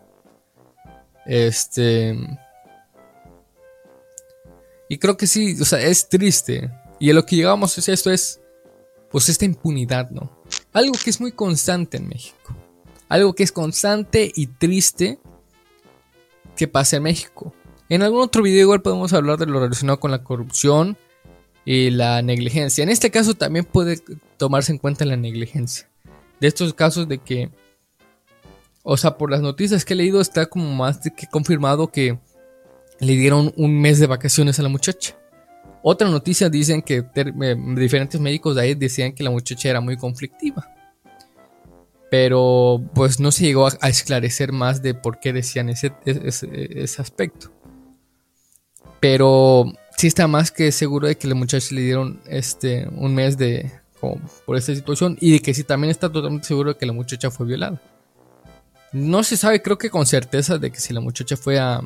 Este. 1.25 2.15
Y 4.87 4.97
creo 4.99 5.17
que 5.17 5.27
sí, 5.27 5.57
o 5.59 5.65
sea, 5.65 5.81
es 5.81 6.07
triste. 6.07 6.71
Y 6.99 7.11
a 7.11 7.13
lo 7.13 7.25
que 7.25 7.35
llegamos 7.35 7.77
es 7.77 7.89
esto: 7.89 8.09
es. 8.09 8.39
Pues 9.11 9.29
esta 9.29 9.45
impunidad, 9.45 10.09
¿no? 10.11 10.31
Algo 10.73 10.93
que 11.01 11.09
es 11.09 11.21
muy 11.21 11.31
constante 11.31 11.97
en 11.97 12.07
México. 12.07 12.55
Algo 13.09 13.33
que 13.33 13.43
es 13.43 13.51
constante 13.51 14.31
y 14.35 14.47
triste 14.47 15.19
que 16.55 16.67
pasa 16.67 16.97
en 16.97 17.03
México. 17.03 17.53
En 17.89 18.01
algún 18.01 18.21
otro 18.21 18.43
video 18.43 18.61
igual 18.61 18.81
podemos 18.81 19.13
hablar 19.13 19.37
de 19.37 19.45
lo 19.45 19.59
relacionado 19.59 19.99
con 19.99 20.11
la 20.11 20.23
corrupción 20.23 20.97
y 21.63 21.89
la 21.89 22.21
negligencia. 22.21 22.83
En 22.83 22.89
este 22.89 23.11
caso 23.11 23.33
también 23.33 23.65
puede 23.65 24.01
tomarse 24.37 24.71
en 24.71 24.77
cuenta 24.77 25.05
la 25.05 25.15
negligencia 25.15 25.89
de 26.39 26.47
estos 26.47 26.73
casos 26.73 27.07
de 27.07 27.17
que, 27.17 27.49
o 28.83 28.97
sea, 28.97 29.17
por 29.17 29.31
las 29.31 29.41
noticias 29.41 29.85
que 29.85 29.93
he 29.93 29.97
leído 29.97 30.21
está 30.21 30.45
como 30.47 30.73
más 30.73 31.01
de 31.01 31.13
que 31.13 31.27
confirmado 31.27 31.87
que 31.87 32.19
le 32.99 33.13
dieron 33.13 33.53
un 33.57 33.79
mes 33.79 33.99
de 33.99 34.07
vacaciones 34.07 34.59
a 34.59 34.63
la 34.63 34.69
muchacha. 34.69 35.15
Otra 35.81 36.09
noticia 36.09 36.49
dicen 36.49 36.81
que 36.81 37.05
eh, 37.15 37.55
diferentes 37.75 38.19
médicos 38.19 38.55
de 38.55 38.61
ahí 38.61 38.75
decían 38.75 39.13
que 39.13 39.23
la 39.23 39.29
muchacha 39.29 39.69
era 39.69 39.81
muy 39.81 39.97
conflictiva. 39.97 40.67
Pero 42.09 42.81
pues 42.93 43.19
no 43.19 43.31
se 43.31 43.45
llegó 43.45 43.67
a, 43.67 43.89
esclarecer 43.89 44.51
más 44.51 44.81
de 44.81 44.93
por 44.93 45.19
qué 45.19 45.33
decían 45.33 45.69
ese, 45.69 45.93
ese, 46.05 47.01
aspecto. 47.01 47.51
Pero 48.99 49.65
sí 49.97 50.07
está 50.07 50.27
más 50.27 50.51
que 50.51 50.71
seguro 50.71 51.07
de 51.07 51.17
que 51.17 51.27
la 51.27 51.35
muchacha 51.35 51.75
le 51.75 51.81
dieron 51.81 52.21
este 52.27 52.87
un 52.95 53.13
mes 53.13 53.37
de, 53.37 53.71
por 54.45 54.55
esta 54.55 54.73
situación 54.73 55.17
y 55.19 55.31
de 55.31 55.39
que 55.41 55.53
sí 55.53 55.63
también 55.63 55.91
está 55.91 56.09
totalmente 56.11 56.47
seguro 56.47 56.73
de 56.73 56.79
que 56.79 56.85
la 56.85 56.93
muchacha 56.93 57.29
fue 57.29 57.45
violada. 57.45 57.81
No 58.93 59.23
se 59.23 59.35
sabe, 59.35 59.61
creo 59.61 59.77
que 59.77 59.89
con 59.89 60.05
certeza, 60.05 60.57
de 60.57 60.71
que 60.71 60.79
si 60.79 60.93
la 60.93 61.01
muchacha 61.01 61.35
fue 61.35 61.59
a 61.59 61.81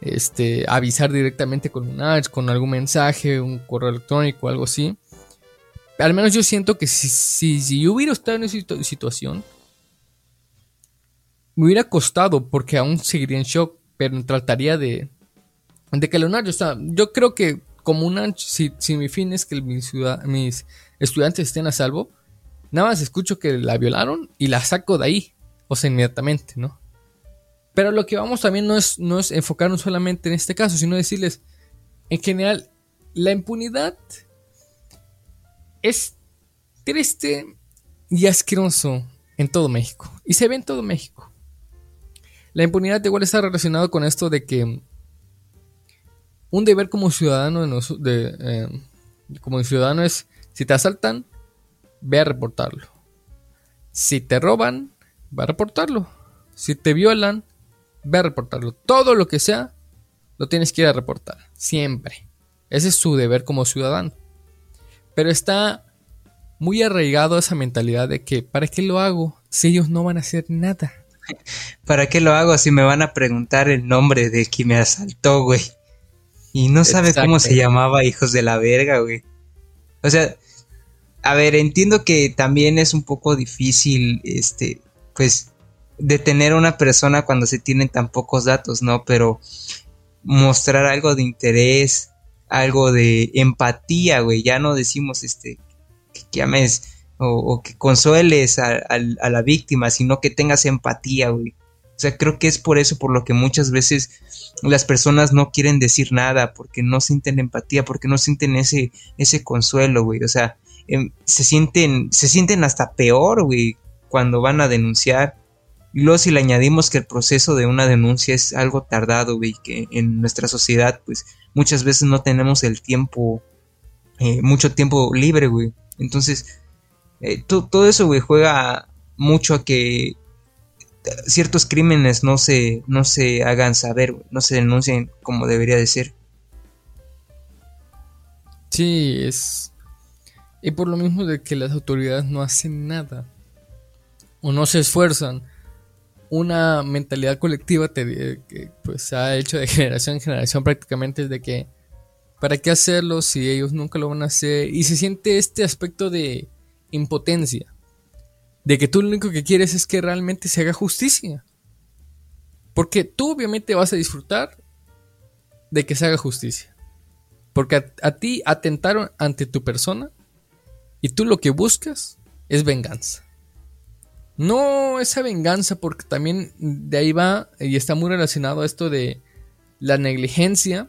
este, 0.00 0.64
avisar 0.68 1.10
directamente 1.12 1.70
con 1.70 1.88
un 1.88 2.00
ads, 2.00 2.28
con 2.28 2.48
algún 2.50 2.70
mensaje, 2.70 3.40
un 3.40 3.58
correo 3.58 3.90
electrónico, 3.90 4.48
algo 4.48 4.64
así. 4.64 4.96
Al 5.98 6.14
menos 6.14 6.32
yo 6.32 6.42
siento 6.42 6.76
que 6.76 6.86
si, 6.86 7.08
si, 7.08 7.80
yo 7.80 7.92
hubiera 7.92 8.12
estado 8.12 8.36
en 8.36 8.44
esa 8.44 8.58
situación, 8.82 9.44
me 11.54 11.66
hubiera 11.66 11.84
costado 11.84 12.48
porque 12.48 12.76
aún 12.76 12.98
seguiría 12.98 13.38
en 13.38 13.44
shock, 13.44 13.78
pero 13.96 14.24
trataría 14.24 14.76
de, 14.76 15.08
de 15.92 16.10
que 16.10 16.18
Leonardo, 16.18 16.50
o 16.50 16.78
yo 16.80 17.12
creo 17.12 17.34
que 17.34 17.60
como 17.84 18.06
una, 18.06 18.34
si, 18.36 18.72
si 18.78 18.96
mi 18.96 19.08
fin 19.08 19.32
es 19.32 19.46
que 19.46 19.60
mis, 19.60 19.92
mis 20.24 20.66
estudiantes 20.98 21.48
estén 21.48 21.66
a 21.66 21.72
salvo, 21.72 22.10
nada 22.72 22.88
más 22.88 23.00
escucho 23.00 23.38
que 23.38 23.58
la 23.58 23.78
violaron 23.78 24.30
y 24.36 24.48
la 24.48 24.60
saco 24.60 24.98
de 24.98 25.06
ahí, 25.06 25.34
o 25.68 25.76
sea, 25.76 25.88
inmediatamente, 25.90 26.54
¿no? 26.56 26.80
Pero 27.74 27.90
lo 27.90 28.06
que 28.06 28.16
vamos 28.16 28.40
también 28.40 28.66
no 28.66 28.76
es, 28.76 28.98
no 28.98 29.18
es 29.18 29.32
enfocarnos 29.32 29.80
solamente 29.82 30.28
en 30.28 30.34
este 30.34 30.54
caso, 30.54 30.76
sino 30.76 30.96
decirles, 30.96 31.42
en 32.08 32.22
general, 32.22 32.70
la 33.14 33.32
impunidad 33.32 33.98
es 35.82 36.16
triste 36.84 37.56
y 38.08 38.26
asqueroso 38.26 39.06
en 39.36 39.48
todo 39.48 39.68
México. 39.68 40.10
Y 40.24 40.34
se 40.34 40.48
ve 40.48 40.54
en 40.54 40.62
todo 40.62 40.82
México. 40.82 41.32
La 42.52 42.62
impunidad 42.62 43.04
igual 43.04 43.24
está 43.24 43.40
relacionado 43.40 43.90
con 43.90 44.04
esto 44.04 44.30
de 44.30 44.44
que 44.44 44.80
un 46.50 46.64
deber 46.64 46.88
como 46.88 47.10
ciudadano 47.10 47.80
de, 47.98 48.36
eh, 48.38 48.68
como 49.40 49.62
ciudadano 49.64 50.04
es 50.04 50.28
si 50.52 50.64
te 50.64 50.72
asaltan, 50.72 51.26
ve 52.00 52.20
a 52.20 52.24
reportarlo. 52.24 52.86
Si 53.90 54.20
te 54.20 54.38
roban, 54.38 54.92
ve 55.32 55.42
a 55.42 55.46
reportarlo. 55.46 56.06
Si 56.54 56.76
te 56.76 56.94
violan, 56.94 57.42
ve 58.04 58.18
a 58.18 58.22
reportarlo. 58.22 58.72
Todo 58.72 59.14
lo 59.14 59.26
que 59.26 59.38
sea, 59.38 59.74
lo 60.38 60.48
tienes 60.48 60.72
que 60.72 60.82
ir 60.82 60.88
a 60.88 60.92
reportar. 60.92 61.38
Siempre. 61.54 62.28
Ese 62.70 62.88
es 62.88 62.96
su 62.96 63.16
deber 63.16 63.44
como 63.44 63.64
ciudadano. 63.64 64.12
Pero 65.14 65.30
está 65.30 65.84
muy 66.58 66.82
arraigado 66.82 67.38
esa 67.38 67.54
mentalidad 67.54 68.08
de 68.08 68.24
que, 68.24 68.42
¿para 68.42 68.66
qué 68.66 68.82
lo 68.82 68.98
hago 68.98 69.40
si 69.48 69.68
ellos 69.68 69.88
no 69.88 70.04
van 70.04 70.16
a 70.16 70.20
hacer 70.20 70.44
nada? 70.48 70.92
¿Para 71.84 72.06
qué 72.08 72.20
lo 72.20 72.32
hago 72.32 72.56
si 72.58 72.70
me 72.70 72.82
van 72.82 73.02
a 73.02 73.12
preguntar 73.12 73.68
el 73.68 73.86
nombre 73.86 74.30
de 74.30 74.46
quien 74.46 74.68
me 74.68 74.76
asaltó, 74.76 75.44
güey? 75.44 75.62
Y 76.52 76.68
no 76.68 76.84
sabe 76.84 77.12
cómo 77.14 77.40
se 77.40 77.56
llamaba, 77.56 78.04
hijos 78.04 78.32
de 78.32 78.42
la 78.42 78.58
verga, 78.58 79.00
güey. 79.00 79.24
O 80.02 80.10
sea, 80.10 80.36
a 81.22 81.34
ver, 81.34 81.56
entiendo 81.56 82.04
que 82.04 82.32
también 82.34 82.78
es 82.78 82.94
un 82.94 83.02
poco 83.02 83.34
difícil, 83.34 84.20
este, 84.24 84.80
pues, 85.16 85.53
detener 85.98 86.52
a 86.52 86.56
una 86.56 86.76
persona 86.76 87.22
cuando 87.22 87.46
se 87.46 87.58
tienen 87.58 87.88
tan 87.88 88.08
pocos 88.08 88.44
datos, 88.44 88.82
¿no? 88.82 89.04
Pero 89.04 89.40
mostrar 90.22 90.86
algo 90.86 91.14
de 91.14 91.22
interés, 91.22 92.10
algo 92.48 92.92
de 92.92 93.30
empatía, 93.34 94.20
güey. 94.20 94.42
Ya 94.42 94.58
no 94.58 94.74
decimos, 94.74 95.22
este, 95.22 95.58
que 96.12 96.22
llames 96.32 96.94
o, 97.16 97.62
que 97.62 97.76
consueles 97.76 98.58
a, 98.58 98.76
a, 98.76 99.30
la 99.30 99.42
víctima, 99.42 99.90
sino 99.90 100.20
que 100.20 100.30
tengas 100.30 100.64
empatía, 100.64 101.30
güey. 101.30 101.54
O 101.96 101.98
sea, 101.98 102.16
creo 102.16 102.38
que 102.38 102.48
es 102.48 102.58
por 102.58 102.78
eso 102.78 102.98
por 102.98 103.12
lo 103.12 103.24
que 103.24 103.34
muchas 103.34 103.70
veces 103.70 104.10
las 104.62 104.84
personas 104.84 105.32
no 105.32 105.50
quieren 105.52 105.78
decir 105.78 106.12
nada, 106.12 106.52
porque 106.52 106.82
no 106.82 107.00
sienten 107.00 107.38
empatía, 107.38 107.84
porque 107.84 108.08
no 108.08 108.18
sienten 108.18 108.56
ese, 108.56 108.90
ese 109.16 109.44
consuelo, 109.44 110.02
güey. 110.02 110.22
O 110.24 110.28
sea, 110.28 110.56
em, 110.88 111.12
se 111.24 111.44
sienten, 111.44 112.08
se 112.10 112.28
sienten 112.28 112.64
hasta 112.64 112.92
peor, 112.92 113.44
güey, 113.44 113.76
cuando 114.08 114.40
van 114.40 114.60
a 114.60 114.68
denunciar. 114.68 115.36
Y 115.94 116.02
luego 116.02 116.18
si 116.18 116.32
le 116.32 116.40
añadimos 116.40 116.90
que 116.90 116.98
el 116.98 117.06
proceso 117.06 117.54
de 117.54 117.66
una 117.66 117.86
denuncia 117.86 118.34
es 118.34 118.52
algo 118.52 118.82
tardado, 118.82 119.36
güey, 119.36 119.54
que 119.62 119.86
en 119.92 120.20
nuestra 120.20 120.48
sociedad, 120.48 121.00
pues 121.06 121.24
muchas 121.54 121.84
veces 121.84 122.08
no 122.08 122.20
tenemos 122.20 122.64
el 122.64 122.82
tiempo, 122.82 123.42
eh, 124.18 124.42
mucho 124.42 124.74
tiempo 124.74 125.14
libre, 125.14 125.46
güey. 125.46 125.72
Entonces, 125.98 126.60
eh, 127.20 127.44
todo 127.44 127.86
eso, 127.88 128.06
güey, 128.06 128.18
juega 128.18 128.88
mucho 129.16 129.54
a 129.54 129.64
que 129.64 130.14
ciertos 131.26 131.64
crímenes 131.64 132.24
no 132.24 132.38
se, 132.38 132.82
no 132.88 133.04
se 133.04 133.44
hagan 133.44 133.76
saber, 133.76 134.16
no 134.32 134.40
se 134.40 134.56
denuncien 134.56 135.12
como 135.22 135.46
debería 135.46 135.76
de 135.76 135.86
ser. 135.86 136.12
Sí, 138.70 139.18
es... 139.22 139.72
Y 140.60 140.72
por 140.72 140.88
lo 140.88 140.96
mismo 140.96 141.24
de 141.24 141.40
que 141.40 141.54
las 141.54 141.70
autoridades 141.70 142.24
no 142.24 142.42
hacen 142.42 142.88
nada 142.88 143.26
o 144.40 144.50
no 144.50 144.66
se 144.66 144.80
esfuerzan, 144.80 145.42
una 146.36 146.82
mentalidad 146.82 147.38
colectiva 147.38 147.86
te, 147.86 148.40
que 148.48 148.72
pues 148.82 149.02
se 149.02 149.14
ha 149.14 149.36
hecho 149.36 149.58
de 149.58 149.68
generación 149.68 150.16
en 150.16 150.20
generación 150.20 150.64
prácticamente 150.64 151.28
de 151.28 151.40
que 151.40 151.68
¿para 152.40 152.58
qué 152.58 152.72
hacerlo 152.72 153.22
si 153.22 153.48
ellos 153.48 153.72
nunca 153.72 153.98
lo 153.98 154.08
van 154.08 154.22
a 154.22 154.26
hacer? 154.26 154.68
Y 154.68 154.82
se 154.82 154.96
siente 154.96 155.38
este 155.38 155.62
aspecto 155.62 156.10
de 156.10 156.48
impotencia, 156.90 157.72
de 158.64 158.78
que 158.78 158.88
tú 158.88 159.00
lo 159.00 159.08
único 159.08 159.30
que 159.30 159.44
quieres 159.44 159.74
es 159.74 159.86
que 159.86 160.00
realmente 160.00 160.48
se 160.48 160.62
haga 160.62 160.72
justicia. 160.72 161.44
Porque 162.74 163.04
tú 163.04 163.30
obviamente 163.30 163.76
vas 163.76 163.92
a 163.92 163.96
disfrutar 163.96 164.58
de 165.70 165.86
que 165.86 165.94
se 165.94 166.06
haga 166.06 166.16
justicia. 166.16 166.74
Porque 167.52 167.76
a, 168.02 168.10
ti 168.16 168.42
atentaron 168.44 169.12
ante 169.18 169.46
tu 169.46 169.62
persona 169.62 170.10
y 171.00 171.10
tú 171.10 171.24
lo 171.24 171.38
que 171.38 171.50
buscas 171.50 172.18
es 172.48 172.64
venganza. 172.64 173.23
No 174.36 175.00
esa 175.00 175.22
venganza, 175.22 175.76
porque 175.76 176.04
también 176.08 176.52
de 176.58 176.98
ahí 176.98 177.12
va 177.12 177.50
y 177.60 177.76
está 177.76 177.94
muy 177.94 178.10
relacionado 178.10 178.62
a 178.62 178.66
esto 178.66 178.90
de 178.90 179.22
la 179.78 179.98
negligencia 179.98 180.88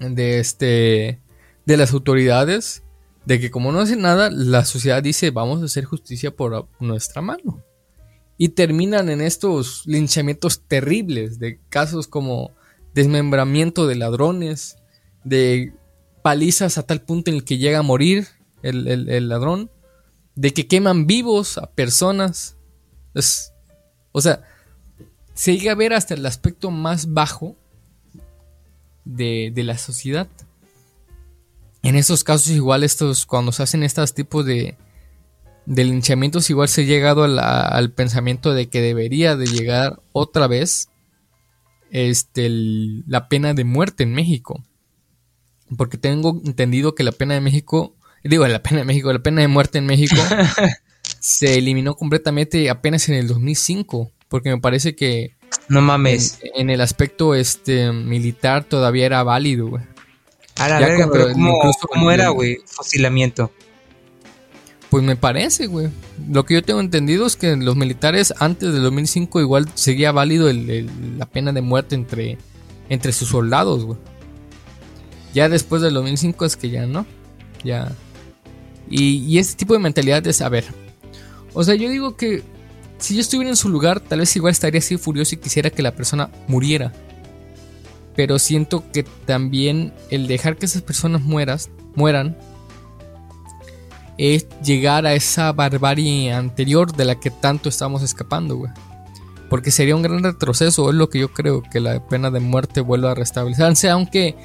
de 0.00 0.40
este 0.40 1.20
de 1.64 1.76
las 1.76 1.92
autoridades 1.92 2.82
de 3.24 3.38
que 3.38 3.50
como 3.50 3.70
no 3.70 3.80
hacen 3.80 4.02
nada, 4.02 4.30
la 4.30 4.64
sociedad 4.64 5.02
dice 5.02 5.30
vamos 5.30 5.62
a 5.62 5.66
hacer 5.66 5.84
justicia 5.84 6.34
por 6.34 6.68
nuestra 6.80 7.22
mano. 7.22 7.62
Y 8.38 8.50
terminan 8.50 9.08
en 9.08 9.20
estos 9.20 9.84
linchamientos 9.86 10.62
terribles 10.66 11.38
de 11.38 11.60
casos 11.68 12.08
como 12.08 12.50
desmembramiento 12.94 13.86
de 13.86 13.94
ladrones, 13.94 14.76
de 15.22 15.72
palizas 16.22 16.78
a 16.78 16.82
tal 16.84 17.02
punto 17.02 17.30
en 17.30 17.36
el 17.36 17.44
que 17.44 17.58
llega 17.58 17.78
a 17.78 17.82
morir 17.82 18.26
el, 18.62 19.28
ladrón, 19.28 19.70
de 20.34 20.52
que 20.52 20.66
queman 20.66 21.06
vivos 21.06 21.58
a 21.58 21.70
personas. 21.70 22.56
o 24.12 24.20
sea, 24.20 24.42
se 25.34 25.56
llega 25.56 25.72
a 25.72 25.76
ver 25.76 25.92
hasta 25.92 26.14
el 26.14 26.24
aspecto 26.26 26.70
más 26.70 27.12
bajo 27.12 27.56
de, 29.04 29.52
la 29.56 29.78
sociedad. 29.78 30.28
En 31.82 31.96
esos 31.96 32.22
casos 32.22 32.48
igual 32.48 32.84
estos, 32.84 33.26
cuando 33.26 33.52
se 33.52 33.62
hacen 33.62 33.82
estos 33.82 34.14
tipos 34.14 34.46
de, 34.46 34.76
de 35.66 35.84
linchamientos, 35.84 36.48
igual 36.50 36.68
se 36.68 36.82
ha 36.82 36.84
llegado 36.84 37.24
al 37.24 37.92
pensamiento 37.92 38.54
de 38.54 38.68
que 38.68 38.80
debería 38.80 39.36
de 39.36 39.46
llegar 39.46 40.00
otra 40.12 40.46
vez 40.46 40.88
este, 41.90 42.48
la 42.48 43.28
pena 43.28 43.54
de 43.54 43.64
muerte 43.64 44.02
en 44.02 44.14
México. 44.14 44.64
Porque 45.76 45.98
tengo 45.98 46.40
entendido 46.44 46.94
que 46.94 47.02
la 47.02 47.12
pena 47.12 47.34
de 47.34 47.40
México, 47.40 47.94
digo, 48.24 48.46
la 48.46 48.62
pena 48.62 48.78
de 48.78 48.84
México, 48.84 49.12
la 49.12 49.18
pena 49.22 49.40
de 49.40 49.48
muerte 49.48 49.78
en 49.78 49.86
México 49.86 50.16
se 51.20 51.58
eliminó 51.58 51.94
completamente 51.94 52.70
apenas 52.70 53.08
en 53.08 53.16
el 53.16 53.28
2005. 53.28 54.10
Porque 54.32 54.48
me 54.48 54.58
parece 54.58 54.96
que. 54.96 55.36
No 55.68 55.82
mames. 55.82 56.38
En, 56.54 56.70
el 56.70 56.80
aspecto 56.80 57.34
este 57.34 57.92
militar 57.92 58.64
todavía 58.64 59.04
era 59.04 59.22
válido, 59.22 59.68
güey. 59.68 59.82
A 60.56 60.68
la 60.68 60.78
verga, 60.80 61.08
pero 61.12 61.28
¿cómo, 61.90 62.10
era, 62.10 62.30
güey? 62.30 62.56
Fusilamiento. 62.64 63.52
Pues 64.88 65.04
me 65.04 65.16
parece, 65.16 65.66
güey. 65.66 65.90
Lo 66.30 66.46
que 66.46 66.54
yo 66.54 66.62
tengo 66.62 66.80
entendido 66.80 67.26
es 67.26 67.36
que 67.36 67.56
los 67.56 67.76
militares 67.76 68.32
antes 68.38 68.72
del 68.72 68.82
2005 68.82 69.40
igual 69.40 69.68
seguía 69.74 70.12
válido 70.12 70.50
la 70.52 71.26
pena 71.26 71.52
de 71.52 71.60
muerte 71.60 71.94
entre, 71.94 72.38
entre 72.88 73.12
sus 73.12 73.28
soldados, 73.28 73.84
güey. 73.84 73.98
Ya 75.34 75.50
después 75.50 75.82
del 75.82 75.92
2005 75.92 76.44
es 76.46 76.56
que 76.56 76.70
ya 76.70 76.86
no. 76.86 77.04
Ya. 77.64 77.92
Y, 78.90 79.38
este 79.38 79.56
tipo 79.56 79.74
de 79.74 79.80
mentalidad 79.80 80.26
es, 80.26 80.40
a 80.42 80.48
ver. 80.48 80.64
O 81.54 81.64
sea, 81.64 81.74
yo 81.74 81.88
digo 81.88 82.16
que 82.16 82.42
si 82.98 83.14
yo 83.14 83.20
estuviera 83.20 83.50
en 83.50 83.56
su 83.56 83.68
lugar, 83.68 84.00
tal 84.00 84.20
vez 84.20 84.34
igual 84.36 84.52
estaría 84.52 84.78
así 84.78 84.96
furioso 84.96 85.34
y 85.34 85.38
quisiera 85.38 85.70
que 85.70 85.82
la 85.82 85.94
persona 85.94 86.30
muriera. 86.46 86.92
Pero 88.14 88.38
siento 88.38 88.84
que 88.92 89.02
también 89.02 89.92
el 90.10 90.26
dejar 90.26 90.56
que 90.56 90.66
esas 90.66 90.82
personas 90.82 91.22
mueras, 91.22 91.70
mueran 91.94 92.36
es 94.18 94.46
llegar 94.62 95.06
a 95.06 95.14
esa 95.14 95.52
barbarie 95.52 96.32
anterior 96.32 96.94
de 96.94 97.06
la 97.06 97.18
que 97.18 97.30
tanto 97.30 97.68
estamos 97.68 98.02
escapando, 98.02 98.56
güey. 98.56 98.70
Porque 99.48 99.70
sería 99.70 99.96
un 99.96 100.02
gran 100.02 100.22
retroceso, 100.22 100.88
es 100.90 100.94
lo 100.94 101.08
que 101.08 101.18
yo 101.18 101.32
creo, 101.32 101.62
que 101.62 101.80
la 101.80 102.06
pena 102.06 102.30
de 102.30 102.40
muerte 102.40 102.80
vuelva 102.80 103.12
a 103.12 103.14
restablecerse, 103.14 103.90
aunque 103.90 104.36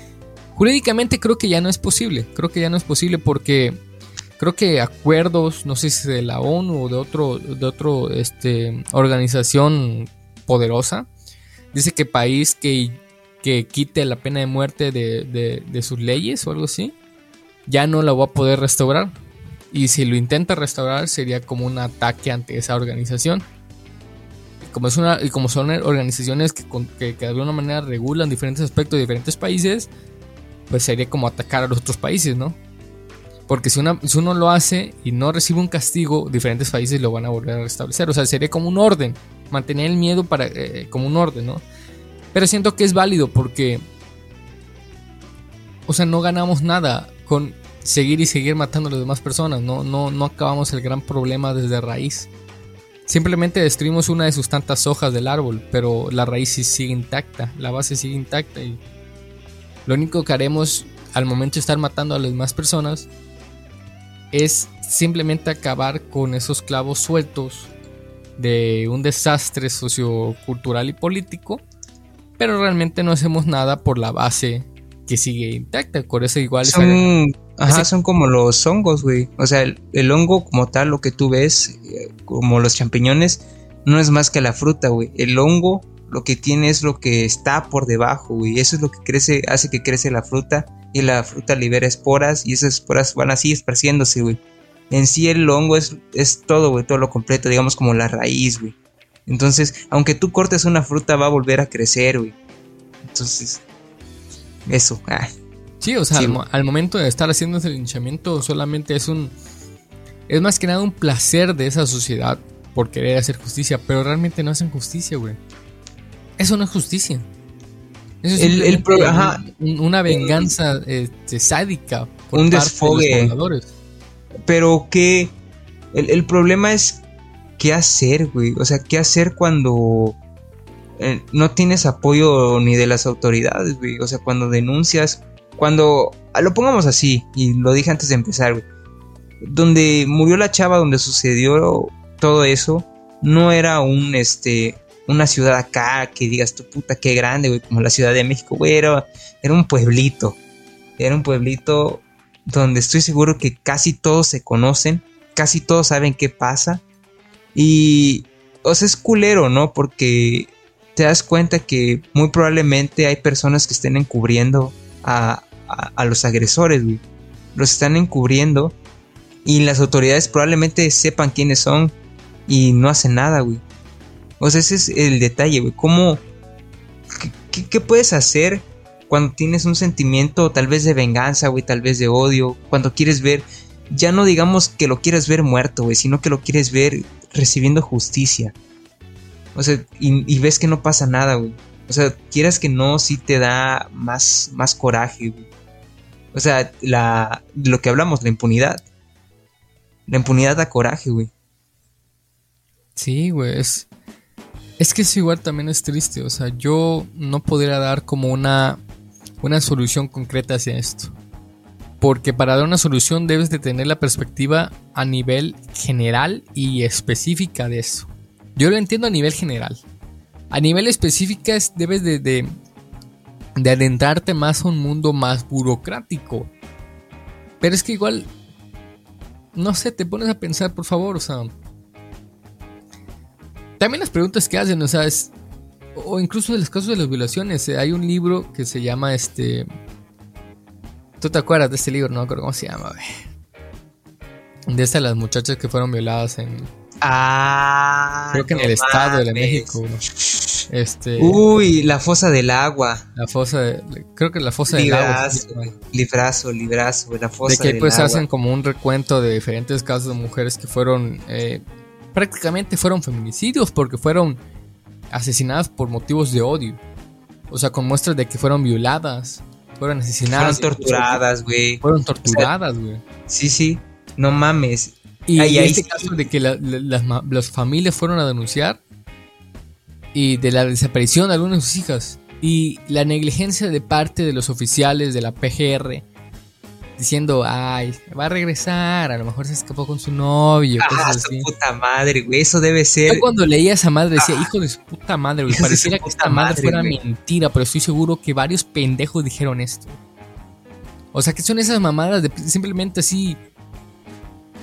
Jurídicamente 0.58 1.20
creo 1.20 1.38
que 1.38 1.50
ya 1.50 1.62
no 1.62 1.70
es 1.70 1.78
posible, 1.78 2.26
creo 2.34 2.50
que 2.50 2.60
ya 2.60 2.72
no 2.72 2.78
es 2.78 2.84
posible 2.84 3.20
porque 3.20 3.76
creo 4.38 4.56
que 4.56 4.82
acuerdos, 4.82 5.66
no 5.66 5.76
sé 5.76 5.90
si 5.90 6.08
de 6.08 6.22
la 6.22 6.40
ONU 6.40 6.84
o 6.84 6.90
de 6.90 6.96
otro, 6.96 7.40
de 7.40 7.66
otro 7.66 8.12
este, 8.12 8.84
organización 8.92 10.08
poderosa, 10.46 11.08
dice 11.74 11.92
que 11.92 12.06
país 12.06 12.56
que, 12.56 12.92
que 13.42 13.68
quite 13.68 14.06
la 14.06 14.18
pena 14.18 14.40
de 14.40 14.46
muerte 14.46 14.92
de, 14.92 15.24
de, 15.66 15.82
sus 15.82 16.00
leyes 16.00 16.46
o 16.48 16.52
algo 16.52 16.66
así, 16.66 16.94
ya 17.66 17.88
no 17.88 18.02
la 18.02 18.14
va 18.14 18.26
a 18.26 18.32
poder 18.32 18.60
restaurar. 18.60 19.12
Y 19.74 19.90
si 19.90 20.06
lo 20.06 20.16
intenta 20.16 20.56
restaurar 20.56 21.08
sería 21.08 21.42
como 21.42 21.66
un 21.66 21.78
ataque 21.78 22.32
ante 22.32 22.58
esa 22.58 22.76
organización. 22.76 23.44
Como, 24.72 24.88
es 24.88 24.98
una, 24.98 25.20
y 25.22 25.30
como 25.30 25.50
son 25.50 25.72
organizaciones 25.72 26.54
que, 26.54 26.64
que, 27.00 27.16
que 27.16 27.26
de 27.26 27.28
alguna 27.28 27.52
manera 27.52 27.82
regulan 27.82 28.30
diferentes 28.30 28.64
aspectos 28.64 28.98
de 28.98 29.02
diferentes 29.02 29.36
países, 29.36 29.90
pues 30.70 30.84
sería 30.84 31.10
como 31.10 31.28
atacar 31.28 31.64
a 31.64 31.68
los 31.68 31.80
otros 31.80 31.98
países, 31.98 32.38
¿no? 32.38 32.54
Porque 33.48 33.70
si, 33.70 33.80
uno 33.80 34.34
lo 34.34 34.50
hace 34.50 34.94
y 35.06 35.14
no 35.14 35.32
recibe 35.32 35.60
un 35.60 35.70
castigo, 35.70 36.28
diferentes 36.30 36.70
países 36.70 37.00
lo 37.00 37.12
van 37.12 37.26
a 37.26 37.30
volver 37.30 37.56
a 37.56 37.64
restablecer. 37.64 38.10
O 38.10 38.14
sea, 38.14 38.26
sería 38.26 38.50
como 38.50 38.68
un 38.68 38.78
orden, 38.78 39.14
mantener 39.52 39.90
el 39.90 39.96
miedo 39.96 40.26
para, 40.26 40.48
eh, 40.48 40.88
como 40.90 41.08
un 41.08 41.16
orden, 41.16 41.46
¿no? 41.46 41.62
Pero 42.34 42.46
siento 42.46 42.76
que 42.76 42.84
es 42.84 42.94
válido 42.94 43.30
porque, 43.30 43.80
o 45.88 45.94
sea, 45.94 46.06
no 46.06 46.20
ganamos 46.20 46.62
nada 46.62 47.10
con 47.26 47.54
seguir 47.84 48.20
y 48.20 48.26
seguir 48.26 48.56
matando 48.56 48.90
a 48.90 48.92
las 48.92 49.00
demás 49.00 49.22
personas. 49.22 49.62
No, 49.62 49.84
no, 49.84 50.12
no 50.12 50.26
acabamos 50.26 50.74
el 50.74 50.82
gran 50.82 51.00
problema 51.00 51.54
desde 51.54 51.80
raíz. 51.80 52.28
Simplemente 53.06 53.62
destruimos 53.62 54.10
una 54.10 54.26
de 54.26 54.34
sus 54.34 54.50
tantas 54.50 54.86
hojas 54.86 55.14
del 55.14 55.28
árbol, 55.28 55.62
pero 55.72 56.10
la 56.12 56.26
raíz 56.26 56.50
sigue 56.50 56.92
intacta, 56.92 57.54
la 57.58 57.72
base 57.72 57.96
sigue 57.96 58.16
intacta 58.16 58.62
y 58.62 58.78
lo 59.86 59.94
único 59.94 60.26
que 60.26 60.34
haremos 60.34 60.86
al 61.14 61.24
momento 61.24 61.56
de 61.56 61.62
estar 61.62 61.78
matando 61.78 62.16
a 62.16 62.20
las 62.20 62.30
demás 62.30 62.54
personas 62.54 63.08
es 64.32 64.70
simplemente 64.82 65.50
acabar 65.50 66.02
con 66.10 66.34
esos 66.34 66.62
clavos 66.62 67.00
sueltos 67.00 67.68
de 68.38 68.88
un 68.90 69.02
desastre 69.02 69.70
sociocultural 69.70 70.90
y 70.90 70.94
político, 70.94 71.60
pero 72.38 72.62
realmente 72.62 73.04
no 73.04 73.12
hacemos 73.12 73.46
nada 73.48 73.84
por 73.84 73.98
la 73.98 74.12
base 74.12 74.64
que 75.08 75.18
sigue 75.18 75.52
intacta. 75.52 76.04
Por 76.04 76.24
eso 76.24 76.40
igual 76.40 76.66
son, 76.66 77.26
ajá, 77.58 77.86
son 77.86 78.04
como 78.04 78.28
los 78.28 78.66
hongos, 78.68 79.04
güey. 79.04 79.30
O 79.38 79.48
sea, 79.48 79.64
el, 79.64 80.12
hongo 80.12 80.46
como 80.46 80.68
tal, 80.68 80.90
lo 80.90 81.02
que 81.02 81.12
tú 81.12 81.30
ves, 81.30 81.80
eh, 81.86 82.10
como 82.26 82.60
los 82.60 82.76
champiñones, 82.76 83.48
no 83.86 84.00
es 84.00 84.10
más 84.12 84.30
que 84.30 84.42
la 84.42 84.54
fruta, 84.54 84.90
güey. 84.90 85.12
El 85.16 85.40
hongo 85.40 85.82
lo 86.10 86.24
que 86.24 86.36
tiene 86.36 86.70
es 86.70 86.84
lo 86.84 87.00
que 87.00 87.26
está 87.26 87.70
por 87.70 87.86
debajo, 87.86 88.46
y 88.46 88.60
Eso 88.60 88.76
es 88.76 88.82
lo 88.82 88.90
que 88.90 89.00
crece, 89.00 89.42
hace 89.48 89.70
que 89.70 89.84
crece 89.84 90.12
la 90.12 90.24
fruta 90.24 90.66
y 90.98 91.02
la 91.02 91.24
fruta 91.24 91.56
libera 91.56 91.88
esporas 91.88 92.46
y 92.46 92.54
esas 92.54 92.76
esporas 92.76 93.14
van 93.16 93.32
así 93.32 93.52
esparciéndose, 93.52 94.22
güey. 94.22 94.40
En 94.90 95.06
sí 95.06 95.30
el 95.30 95.50
hongo 95.50 95.78
es, 95.78 95.98
es 96.14 96.42
todo, 96.46 96.70
güey, 96.70 96.86
todo 96.86 96.98
lo 96.98 97.10
completo, 97.10 97.50
digamos 97.50 97.76
como 97.76 97.94
la 97.94 98.08
raíz, 98.08 98.60
güey. 98.60 98.76
Entonces, 99.28 99.88
aunque 99.90 100.16
tú 100.16 100.32
cortes 100.32 100.66
una 100.66 100.82
fruta, 100.82 101.18
va 101.18 101.26
a 101.26 101.30
volver 101.30 101.60
a 101.60 101.68
crecer, 101.68 102.18
güey. 102.18 102.34
Entonces, 103.08 103.62
eso. 104.70 105.02
Ah. 105.08 105.28
Sí, 105.80 105.96
o 105.96 106.06
sea, 106.06 106.20
al, 106.52 106.64
momento 106.64 106.98
de 106.98 107.08
estar 107.08 107.30
haciendo 107.30 107.60
ese 107.60 107.70
linchamiento, 107.70 108.42
solamente 108.42 108.96
es 108.96 109.08
un. 109.08 109.30
Es 110.28 110.42
más 110.42 110.58
que 110.58 110.68
nada 110.68 110.82
un 110.82 110.92
placer 110.92 111.56
de 111.56 111.68
esa 111.68 111.86
sociedad 111.86 112.40
por 112.74 112.90
querer 112.90 113.18
hacer 113.18 113.38
justicia, 113.38 113.80
pero 113.86 114.04
realmente 114.04 114.44
no 114.44 114.52
hacen 114.52 114.70
justicia, 114.70 115.18
güey. 115.18 115.36
Eso 116.38 116.58
no 116.58 116.64
es 116.64 116.70
justicia. 116.70 117.20
Es 118.34 118.42
el, 118.42 118.84
una 119.80 120.02
venganza 120.02 120.82
este, 120.86 121.40
sádica. 121.40 122.08
un 122.32 122.50
desfogue. 122.50 123.30
Pero 124.46 124.88
que 124.90 125.30
el, 125.94 126.26
problema 126.26 126.74
es 126.74 127.02
qué 127.58 127.74
hacer, 127.74 128.28
güey. 128.28 128.54
O 128.58 128.66
sea, 128.66 128.80
qué 128.80 128.98
hacer 128.98 129.36
cuando 129.36 130.16
eh, 131.00 131.22
no 131.32 131.52
tienes 131.52 131.86
apoyo 131.86 132.60
ni 132.60 132.76
de 132.76 132.88
las 132.88 133.06
autoridades, 133.06 133.78
güey. 133.78 134.00
O 134.00 134.08
sea, 134.08 134.20
cuando 134.20 134.50
denuncias, 134.50 135.24
cuando... 135.56 136.12
Ah, 136.34 136.42
lo 136.42 136.54
pongamos 136.54 136.86
así, 136.86 137.24
y 137.36 137.54
lo 137.56 137.74
dije 137.74 137.90
antes 137.90 138.10
de 138.10 138.16
empezar, 138.16 138.54
güey. 138.54 138.66
Donde 139.42 140.06
murió 140.08 140.38
la 140.38 140.52
chava, 140.52 140.78
donde 140.78 141.00
sucedió 141.00 141.88
todo 142.20 142.44
eso, 142.44 142.84
no 143.22 143.52
era 143.52 143.80
un, 143.82 144.16
este, 144.16 144.76
una 145.08 145.26
ciudad 145.26 145.58
acá 145.58 146.12
que 146.14 146.28
digas 146.28 146.54
tu 146.54 146.70
puta 146.70 146.96
qué 146.96 147.16
grande, 147.16 147.48
güey, 147.50 147.62
como 147.62 147.82
la 147.82 147.90
Ciudad 147.90 148.14
de 148.14 148.24
México, 148.24 148.56
güey, 148.56 148.76
era, 148.76 149.06
un 149.44 149.68
pueblito, 149.68 150.36
era 151.00 151.16
un 151.16 151.24
pueblito 151.24 152.02
donde 152.46 152.80
estoy 152.80 153.02
seguro 153.02 153.38
que 153.38 153.56
casi 153.56 153.94
todos 153.94 154.28
se 154.28 154.44
conocen, 154.44 155.02
casi 155.34 155.62
todos 155.62 155.88
saben 155.88 156.14
qué 156.14 156.30
pasa 156.30 156.82
y, 157.56 158.26
o 158.64 158.76
sea, 158.76 158.86
es 158.86 158.98
culero, 158.98 159.50
¿no? 159.50 159.74
Porque 159.74 160.48
te 160.96 161.04
das 161.04 161.24
cuenta 161.24 161.60
que 161.60 162.02
muy 162.14 162.30
probablemente 162.30 163.08
hay 163.08 163.18
personas 163.18 163.68
que 163.68 163.74
estén 163.74 163.98
encubriendo 163.98 164.74
a, 165.04 165.44
a, 165.68 166.06
los 166.06 166.26
agresores, 166.26 166.84
güey. 166.84 167.00
Los 167.56 167.72
están 167.72 167.96
encubriendo 167.96 168.74
y 169.46 169.62
las 169.62 169.80
autoridades 169.80 170.28
probablemente 170.28 170.90
sepan 170.92 171.30
quiénes 171.30 171.60
son 171.60 171.92
y 172.48 172.74
no 172.74 172.90
hacen 172.90 173.16
nada, 173.16 173.42
güey. 173.42 173.60
O 174.40 174.50
sea, 174.50 174.60
ese 174.60 174.76
es 174.76 174.90
el 174.90 175.20
detalle, 175.20 175.60
güey. 175.60 175.74
¿Cómo... 175.76 176.18
Qué, 177.52 177.82
puedes 177.82 178.14
hacer 178.14 178.62
cuando 179.08 179.34
tienes 179.34 179.66
un 179.66 179.76
sentimiento 179.76 180.52
tal 180.52 180.68
vez 180.68 180.84
de 180.84 180.94
venganza, 180.94 181.48
güey, 181.48 181.64
tal 181.64 181.82
vez 181.82 181.98
de 181.98 182.08
odio? 182.08 182.56
Cuando 182.70 182.94
quieres 182.94 183.22
ver... 183.22 183.44
Ya 183.90 184.12
no 184.12 184.26
digamos 184.26 184.68
que 184.68 184.88
lo 184.88 185.02
quieres 185.02 185.30
ver 185.30 185.44
muerto, 185.44 185.84
güey, 185.84 185.96
sino 185.96 186.20
que 186.20 186.30
lo 186.30 186.42
quieres 186.42 186.72
ver 186.72 187.04
recibiendo 187.34 187.82
justicia. 187.82 188.54
O 189.56 189.64
sea, 189.64 189.84
y, 190.00 190.40
ves 190.40 190.60
que 190.60 190.68
no 190.68 190.84
pasa 190.84 191.08
nada, 191.08 191.36
güey. 191.36 191.54
O 191.90 191.94
sea, 191.94 192.14
quieras 192.32 192.60
que 192.60 192.68
no, 192.68 193.00
sí 193.00 193.18
te 193.18 193.40
da 193.40 193.90
más, 193.94 194.52
más 194.54 194.76
coraje, 194.76 195.30
güey. 195.30 195.48
O 196.36 196.40
sea, 196.40 196.72
la, 196.82 197.44
lo 197.56 197.82
que 197.82 197.90
hablamos, 197.90 198.22
la 198.22 198.30
impunidad. 198.30 198.84
La 200.06 200.18
impunidad 200.18 200.58
da 200.58 200.70
coraje, 200.70 201.10
güey. 201.10 201.32
Sí, 202.94 203.32
güey. 203.32 203.60
Es, 203.60 203.88
es 204.80 204.94
que 204.94 205.02
eso 205.02 205.20
igual 205.20 205.40
también 205.40 205.70
es 205.70 205.82
triste. 205.82 206.22
O 206.24 206.30
sea, 206.30 206.50
yo 206.50 207.06
no 207.16 207.42
podría 207.42 207.80
dar 207.80 208.06
como 208.06 208.30
una, 208.30 208.78
una 209.42 209.62
solución 209.62 210.08
concreta 210.08 210.56
hacia 210.56 210.78
esto. 210.78 211.12
Porque 212.00 212.32
para 212.32 212.56
dar 212.56 212.66
una 212.66 212.78
solución 212.78 213.26
debes 213.26 213.50
de 213.50 213.60
tener 213.60 213.88
la 213.88 214.00
perspectiva 214.00 214.72
a 214.94 215.04
nivel 215.04 215.56
general 215.74 216.44
y 216.54 216.84
específica 216.84 217.68
de 217.70 217.80
eso. 217.80 218.08
Yo 218.56 218.70
lo 218.70 218.78
entiendo 218.78 219.08
a 219.08 219.12
nivel 219.12 219.34
general. 219.34 219.78
A 220.50 220.60
nivel 220.60 220.88
específico 220.88 221.52
debes 221.76 222.04
de, 222.04 222.20
de, 222.20 222.48
adentrarte 223.70 224.34
más 224.34 224.64
a 224.64 224.70
un 224.70 224.78
mundo 224.78 225.12
más 225.12 225.48
burocrático. 225.50 226.48
Pero 227.60 227.74
es 227.74 227.82
que 227.82 227.94
igual, 227.94 228.26
no 229.56 229.74
sé, 229.74 229.92
te 229.92 230.06
pones 230.06 230.30
a 230.30 230.40
pensar, 230.40 230.74
por 230.76 230.86
favor, 230.86 231.18
o 231.18 231.20
sea... 231.20 231.38
También 233.78 234.00
las 234.00 234.10
preguntas 234.10 234.48
que 234.50 234.58
hacen, 234.58 234.82
o 234.82 234.88
sea, 234.88 235.06
es, 235.06 235.32
o 235.96 236.20
incluso 236.20 236.54
de 236.54 236.60
los 236.60 236.70
casos 236.70 236.90
de 236.90 236.96
las 236.96 237.10
violaciones. 237.10 237.68
Eh, 237.70 237.78
hay 237.78 237.92
un 237.92 238.06
libro 238.06 238.52
que 238.54 238.66
se 238.66 238.82
llama 238.82 239.14
este. 239.14 239.66
¿Tú 241.20 241.30
te 241.30 241.38
acuerdas 241.40 241.70
de 241.70 241.76
este 241.76 241.92
libro? 241.92 242.10
No 242.10 242.20
me 242.20 242.26
acuerdo 242.26 242.44
cómo 242.44 242.54
se 242.54 242.68
llama, 242.68 242.94
De 244.68 244.84
estas 244.84 245.02
las 245.02 245.16
muchachas 245.16 245.58
que 245.58 245.68
fueron 245.68 245.92
violadas 245.92 246.38
en, 246.40 246.58
Ah, 247.02 248.30
creo 248.34 248.46
que 248.46 248.54
en 248.54 248.62
el 248.62 248.72
estado 248.72 249.24
de 249.24 249.34
México. 249.34 249.86
Este, 250.72 251.18
Uy, 251.22 251.84
la 251.84 252.00
fosa 252.00 252.30
del 252.30 252.50
agua. 252.50 253.12
La 253.16 253.28
fosa, 253.28 253.62
de, 253.62 254.06
creo 254.16 254.32
que 254.32 254.40
la 254.40 254.52
fosa 254.52 254.78
del 254.78 254.94
agua. 254.94 255.30
Librazo, 255.92 256.52
librazo, 256.52 257.12
la 257.20 257.30
fosa 257.30 257.64
De 257.64 257.72
que 257.72 257.80
pues 257.80 258.00
hacen 258.00 258.28
como 258.28 258.52
un 258.52 258.64
recuento 258.64 259.22
de 259.22 259.34
diferentes 259.34 259.84
casos 259.84 260.10
de 260.10 260.14
mujeres 260.16 260.58
que 260.58 260.68
fueron, 260.68 261.20
eh, 261.28 261.62
prácticamente 262.18 262.78
fueron 262.78 263.04
feminicidios 263.04 263.70
porque 263.70 263.96
fueron 263.96 264.38
asesinadas 265.12 265.70
por 265.70 265.88
motivos 265.88 266.32
de 266.32 266.42
odio. 266.42 266.76
O 267.52 267.60
sea, 267.60 267.70
con 267.70 267.86
muestras 267.86 268.16
de 268.18 268.28
que 268.28 268.40
fueron 268.40 268.64
violadas, 268.64 269.44
fueron 269.78 270.00
asesinadas. 270.00 270.60
Fueron 270.60 270.78
torturadas, 270.78 271.44
güey. 271.44 271.78
Fueron 271.78 272.04
torturadas, 272.04 272.76
güey. 272.76 272.98
sí, 273.28 273.50
sí. 273.50 273.78
No 274.16 274.32
mames. 274.32 274.96
Y, 275.28 275.40
en 275.42 275.64
este 275.64 275.84
caso 275.84 276.16
de 276.16 276.28
que 276.28 276.40
las, 276.40 277.52
familias 277.52 277.94
fueron 277.94 278.18
a 278.18 278.26
denunciar 278.26 278.82
y 280.16 280.38
de 280.38 280.52
la 280.52 280.66
desaparición 280.66 281.28
de 281.28 281.36
algunas 281.36 281.60
de 281.60 281.62
sus 281.62 281.76
hijas 281.76 282.20
y 282.42 282.80
la 282.88 283.06
negligencia 283.06 283.70
de 283.70 283.80
parte 283.80 284.26
de 284.26 284.34
los 284.34 284.50
oficiales 284.50 285.14
de 285.14 285.22
la 285.22 285.34
PGR 285.34 286.02
diciendo, 286.98 287.44
ay, 287.46 287.94
va 288.18 288.26
a 288.26 288.30
regresar, 288.30 289.12
a 289.12 289.18
lo 289.18 289.26
mejor 289.26 289.46
se 289.46 289.54
escapó 289.54 289.86
con 289.86 290.00
su 290.00 290.12
novio. 290.12 290.82
Ah, 290.90 291.14
su 291.14 291.40
puta 291.44 291.74
madre, 291.74 292.22
güey, 292.22 292.42
eso 292.42 292.60
debe 292.60 292.86
ser. 292.86 293.16
Yo 293.16 293.20
cuando 293.20 293.46
leía 293.46 293.74
esa 293.74 293.90
madre 293.90 294.16
decía, 294.16 294.36
ah. 294.38 294.42
hijo 294.42 294.60
de 294.60 294.70
su 294.70 294.80
puta 294.82 295.18
madre, 295.18 295.44
güey, 295.44 295.56
pareciera 295.60 296.00
que 296.00 296.10
esta 296.10 296.30
madre, 296.30 296.62
fuera 296.62 296.82
mentira, 296.82 297.50
pero 297.50 297.64
estoy 297.64 297.82
seguro 297.82 298.20
que 298.20 298.34
varios 298.34 298.64
pendejos 298.64 299.24
dijeron 299.24 299.62
esto. 299.62 299.88
O 301.12 301.22
sea, 301.22 301.34
que 301.34 301.42
son 301.42 301.60
esas 301.60 301.80
mamadas 301.80 302.22
de 302.24 302.32
simplemente 302.46 303.00
así 303.00 303.38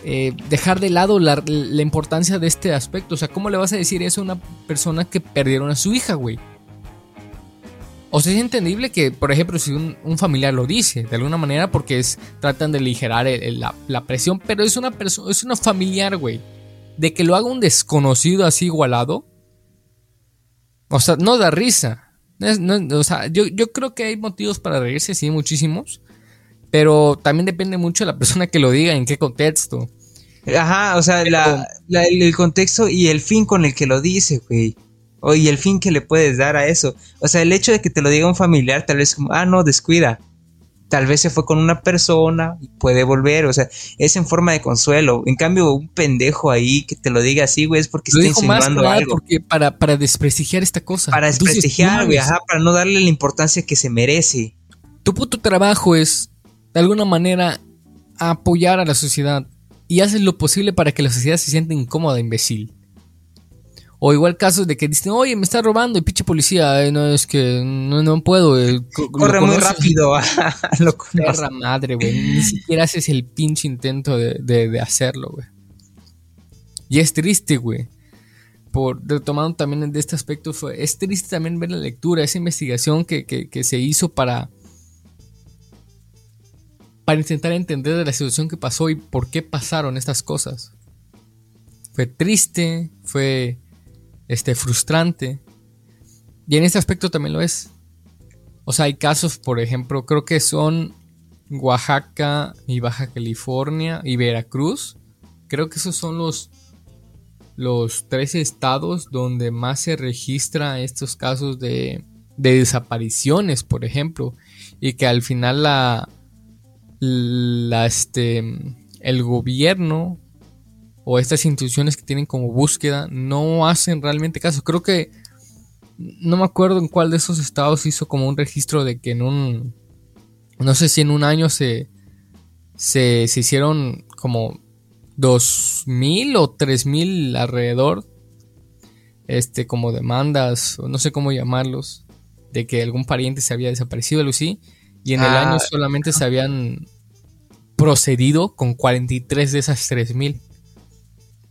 eh, 0.06 0.34
dejar 0.50 0.80
de 0.80 0.90
lado 0.90 1.18
la, 1.18 1.42
importancia 1.80 2.38
de 2.38 2.46
este 2.46 2.74
aspecto. 2.74 3.14
O 3.14 3.18
sea, 3.18 3.28
¿cómo 3.28 3.48
le 3.48 3.56
vas 3.56 3.72
a 3.72 3.76
decir 3.76 4.02
eso 4.02 4.20
a 4.20 4.24
una 4.24 4.36
persona 4.66 5.04
que 5.04 5.20
perdieron 5.20 5.70
a 5.70 5.76
su 5.76 5.94
hija, 5.94 6.14
güey? 6.14 6.38
O 8.16 8.20
sea, 8.20 8.32
es 8.32 8.38
entendible 8.38 8.90
que, 8.90 9.10
por 9.10 9.32
ejemplo, 9.32 9.58
si 9.58 9.72
un, 9.72 10.18
familiar 10.18 10.54
lo 10.54 10.68
dice, 10.68 11.02
de 11.02 11.16
alguna 11.16 11.36
manera, 11.36 11.72
porque 11.72 11.98
es, 11.98 12.16
tratan 12.38 12.70
de 12.70 12.78
aligerar 12.78 13.26
la, 13.88 14.06
presión, 14.06 14.38
pero 14.38 14.62
es 14.62 14.76
una 14.76 14.92
persona, 14.92 15.32
es 15.32 15.42
una 15.42 15.56
familiar, 15.56 16.16
güey. 16.16 16.40
De 16.96 17.12
que 17.12 17.24
lo 17.24 17.34
haga 17.34 17.46
un 17.48 17.58
desconocido 17.58 18.46
así 18.46 18.66
igualado. 18.66 19.26
O 20.90 21.00
sea, 21.00 21.16
no 21.16 21.38
da 21.38 21.50
risa. 21.50 22.12
o 22.92 23.02
sea, 23.02 23.26
yo, 23.26 23.48
yo 23.48 23.72
creo 23.72 23.96
que 23.96 24.04
hay 24.04 24.16
motivos 24.16 24.60
para 24.60 24.78
reírse, 24.78 25.16
sí, 25.16 25.32
muchísimos. 25.32 26.00
Pero 26.70 27.18
también 27.20 27.46
depende 27.46 27.78
mucho 27.78 28.04
de 28.04 28.12
la 28.12 28.18
persona 28.20 28.46
que 28.46 28.60
lo 28.60 28.70
diga, 28.70 28.94
en 28.94 29.06
qué 29.06 29.18
contexto. 29.18 29.88
Ajá, 30.56 30.98
o 30.98 31.02
sea, 31.02 31.22
el 31.22 32.36
contexto 32.36 32.88
y 32.88 33.08
el 33.08 33.20
fin 33.20 33.44
con 33.44 33.64
el 33.64 33.74
que 33.74 33.86
lo 33.86 34.00
dice, 34.00 34.40
güey. 34.48 34.76
O, 35.24 35.34
y 35.34 35.48
el 35.48 35.56
fin 35.56 35.80
que 35.80 35.90
le 35.90 36.02
puedes 36.02 36.36
dar 36.36 36.56
a 36.56 36.66
eso. 36.66 36.94
O 37.20 37.28
sea, 37.28 37.40
el 37.40 37.52
hecho 37.52 37.72
de 37.72 37.80
que 37.80 37.88
te 37.88 38.02
lo 38.02 38.10
diga 38.10 38.26
un 38.26 38.36
familiar, 38.36 38.84
tal 38.84 38.98
vez 38.98 39.14
como, 39.14 39.32
ah, 39.32 39.46
no, 39.46 39.64
descuida. 39.64 40.20
Tal 40.90 41.06
vez 41.06 41.22
se 41.22 41.30
fue 41.30 41.46
con 41.46 41.58
una 41.58 41.80
persona 41.80 42.58
y 42.60 42.68
puede 42.68 43.04
volver. 43.04 43.46
O 43.46 43.52
sea, 43.54 43.68
es 43.96 44.16
en 44.16 44.26
forma 44.26 44.52
de 44.52 44.60
consuelo. 44.60 45.22
En 45.24 45.34
cambio, 45.34 45.72
un 45.72 45.88
pendejo 45.88 46.50
ahí 46.50 46.82
que 46.82 46.94
te 46.94 47.08
lo 47.08 47.22
diga 47.22 47.44
así, 47.44 47.64
güey, 47.64 47.80
es 47.80 47.88
porque 47.88 48.10
está 48.10 48.26
insinuando 48.26 48.86
algo. 48.86 49.12
Porque 49.12 49.40
para, 49.40 49.78
para 49.78 49.96
desprestigiar 49.96 50.62
esta 50.62 50.84
cosa. 50.84 51.10
Para 51.10 51.28
desprestigiar, 51.28 52.04
güey, 52.04 52.18
ajá, 52.18 52.38
para 52.46 52.60
no 52.60 52.74
darle 52.74 53.00
la 53.00 53.08
importancia 53.08 53.64
que 53.64 53.76
se 53.76 53.88
merece. 53.88 54.56
Tu 55.02 55.14
puto 55.14 55.40
trabajo 55.40 55.96
es 55.96 56.30
de 56.74 56.80
alguna 56.80 57.06
manera 57.06 57.60
apoyar 58.18 58.78
a 58.78 58.84
la 58.84 58.94
sociedad 58.94 59.46
y 59.88 60.00
haces 60.00 60.20
lo 60.20 60.36
posible 60.36 60.74
para 60.74 60.92
que 60.92 61.02
la 61.02 61.10
sociedad 61.10 61.38
se 61.38 61.50
sienta 61.50 61.72
incómoda, 61.72 62.20
imbécil. 62.20 62.73
O 64.06 64.12
igual 64.12 64.36
casos 64.36 64.66
de 64.66 64.76
que 64.76 64.86
dicen, 64.86 65.12
oye, 65.12 65.34
me 65.34 65.44
está 65.44 65.62
robando 65.62 65.98
y 65.98 66.02
pinche 66.02 66.24
policía, 66.24 66.90
no, 66.92 67.06
es 67.06 67.26
que 67.26 67.62
no, 67.64 68.02
no 68.02 68.22
puedo. 68.22 68.60
Eh, 68.60 68.82
Corre 69.10 69.40
muy 69.40 69.56
rápido. 69.56 70.12
lo 70.80 70.98
Perra 71.14 71.48
madre, 71.48 71.94
güey. 71.94 72.12
Ni 72.12 72.42
siquiera 72.42 72.84
haces 72.84 73.08
el 73.08 73.24
pinche 73.24 73.66
intento 73.66 74.18
de, 74.18 74.78
hacerlo, 74.78 75.30
güey. 75.30 75.46
Y 76.90 76.98
es 76.98 77.14
triste, 77.14 77.56
güey. 77.56 77.88
Por, 78.70 79.00
retomando 79.08 79.56
también 79.56 79.90
de 79.90 80.00
este 80.00 80.16
aspecto, 80.16 80.52
fue, 80.52 80.82
es 80.82 80.98
triste 80.98 81.30
también 81.30 81.58
ver 81.58 81.70
la 81.70 81.78
lectura, 81.78 82.22
esa 82.22 82.36
investigación 82.36 83.06
que, 83.06 83.24
que 83.24 83.64
se 83.64 83.78
hizo 83.78 84.10
para 84.10 84.50
para 87.06 87.20
intentar 87.20 87.52
entender 87.52 87.96
de 87.96 88.04
la 88.04 88.12
situación 88.12 88.50
que 88.50 88.58
pasó 88.58 88.90
y 88.90 88.96
por 88.96 89.30
qué 89.30 89.40
pasaron 89.40 89.96
estas 89.96 90.22
cosas. 90.22 90.74
Fue 91.94 92.06
triste, 92.06 92.90
fue 93.02 93.63
este, 94.28 94.54
frustrante. 94.54 95.40
Y 96.46 96.56
en 96.56 96.64
este 96.64 96.78
aspecto 96.78 97.10
también 97.10 97.32
lo 97.32 97.40
es. 97.40 97.70
O 98.64 98.72
sea, 98.72 98.86
hay 98.86 98.94
casos, 98.94 99.38
por 99.38 99.60
ejemplo, 99.60 100.06
creo 100.06 100.24
que 100.24 100.40
son 100.40 100.94
Oaxaca 101.50 102.54
y 102.66 102.80
Baja 102.80 103.12
California 103.12 104.00
y 104.04 104.16
Veracruz. 104.16 104.96
Creo 105.48 105.68
que 105.68 105.78
esos 105.78 105.96
son 105.96 106.18
los, 106.18 106.50
los 107.56 108.08
tres 108.08 108.34
estados 108.34 109.10
donde 109.10 109.50
más 109.50 109.80
se 109.80 109.96
registra 109.96 110.80
estos 110.80 111.16
casos 111.16 111.58
de, 111.58 112.04
de 112.36 112.58
desapariciones, 112.58 113.62
por 113.62 113.84
ejemplo. 113.84 114.34
Y 114.80 114.94
que 114.94 115.06
al 115.06 115.22
final 115.22 115.62
la, 115.62 116.08
la, 117.00 117.86
este, 117.86 118.42
el 119.00 119.22
gobierno 119.22 120.18
o 121.04 121.18
estas 121.18 121.44
instituciones 121.44 121.96
que 121.96 122.02
tienen 122.02 122.26
como 122.26 122.50
búsqueda 122.50 123.06
no 123.10 123.68
hacen 123.68 124.00
realmente 124.00 124.40
caso. 124.40 124.62
Creo 124.62 124.82
que 124.82 125.10
no 125.98 126.36
me 126.36 126.44
acuerdo 126.44 126.78
en 126.78 126.88
cuál 126.88 127.10
de 127.10 127.18
esos 127.18 127.38
estados 127.38 127.86
hizo 127.86 128.08
como 128.08 128.28
un 128.28 128.36
registro 128.36 128.84
de 128.84 129.00
que 129.00 129.12
en 129.12 129.22
un, 129.22 129.74
no 130.58 130.74
sé 130.74 130.88
si 130.88 131.02
en 131.02 131.10
un 131.10 131.22
año 131.22 131.48
se, 131.48 131.88
se, 132.76 133.28
se 133.28 133.40
hicieron 133.40 134.06
como 134.16 134.60
2.000 135.18 136.36
o 136.36 136.56
3.000 136.56 137.36
alrededor 137.36 138.08
este, 139.28 139.66
como 139.66 139.92
demandas, 139.92 140.78
o 140.78 140.88
no 140.88 140.98
sé 140.98 141.12
cómo 141.12 141.32
llamarlos, 141.32 142.06
de 142.52 142.66
que 142.66 142.82
algún 142.82 143.04
pariente 143.04 143.40
se 143.40 143.54
había 143.54 143.68
desaparecido, 143.68 144.22
Lucy, 144.22 144.60
y 145.04 145.14
en 145.14 145.20
el 145.20 145.28
año 145.28 145.56
ah, 145.56 145.60
solamente 145.60 146.12
se 146.12 146.24
habían 146.24 146.86
procedido 147.76 148.54
con 148.54 148.74
43 148.74 149.52
de 149.52 149.58
esas 149.58 149.86
3000 149.88 150.40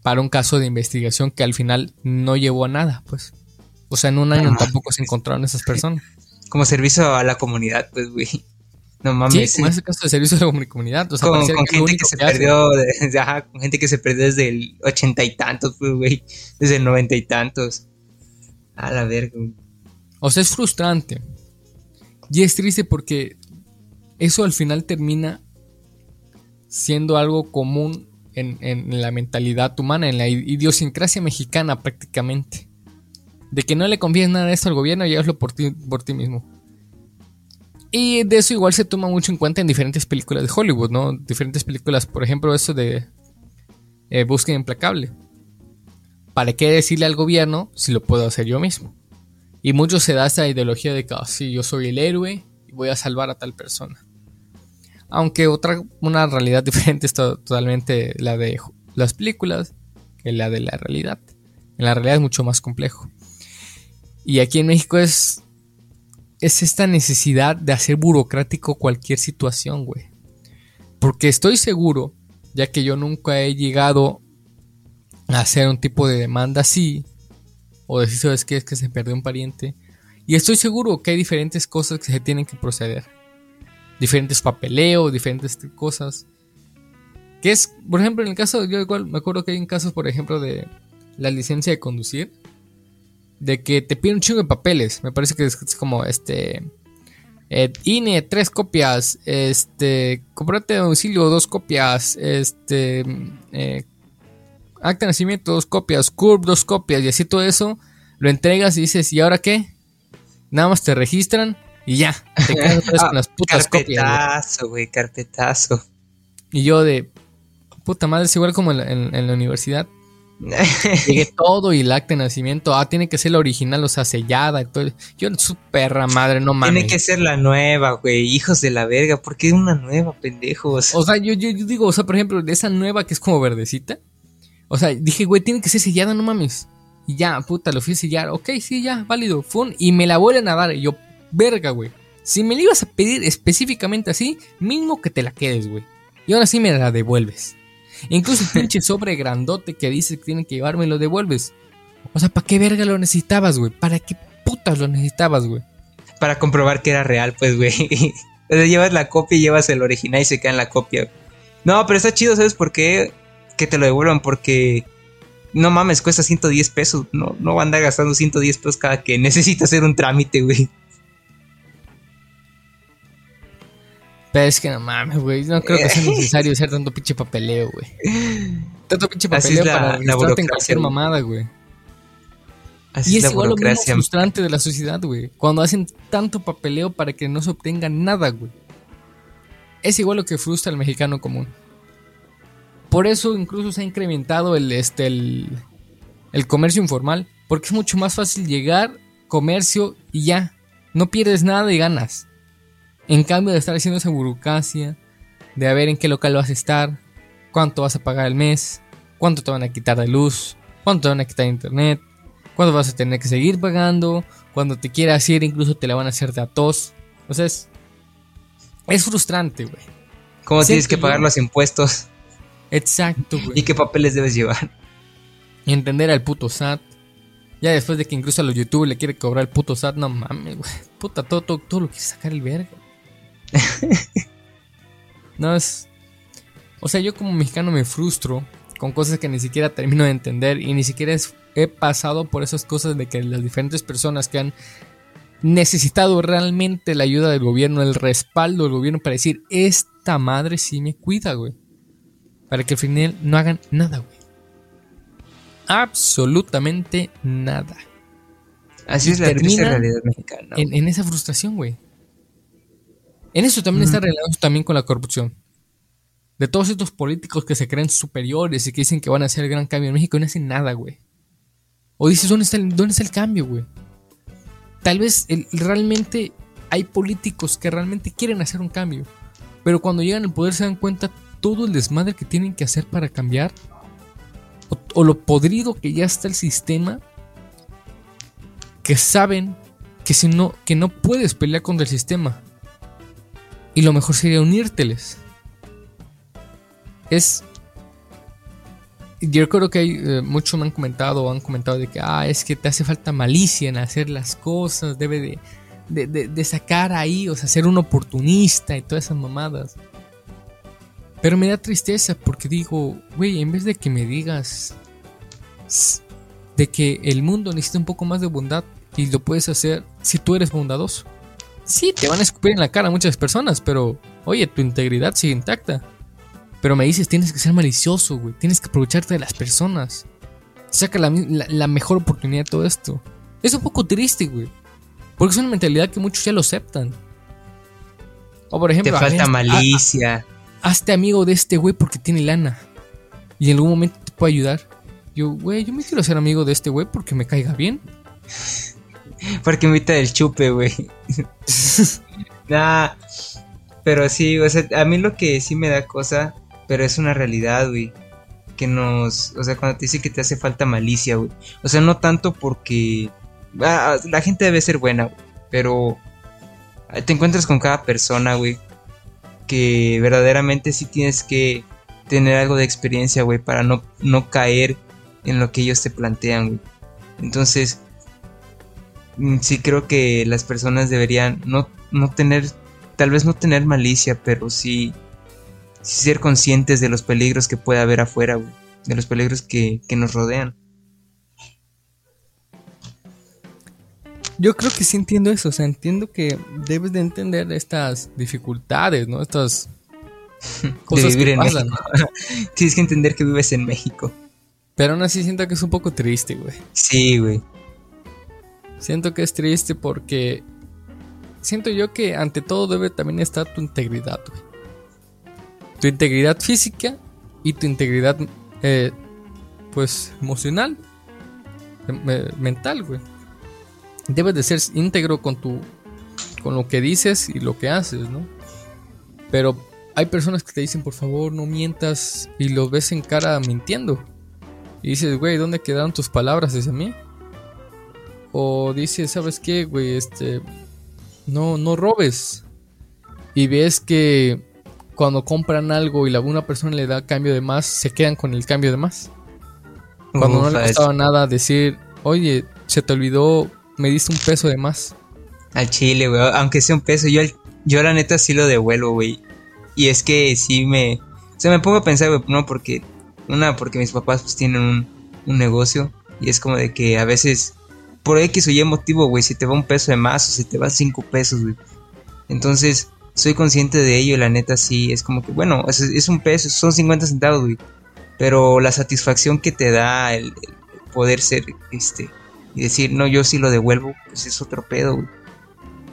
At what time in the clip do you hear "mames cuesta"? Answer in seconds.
165.72-166.24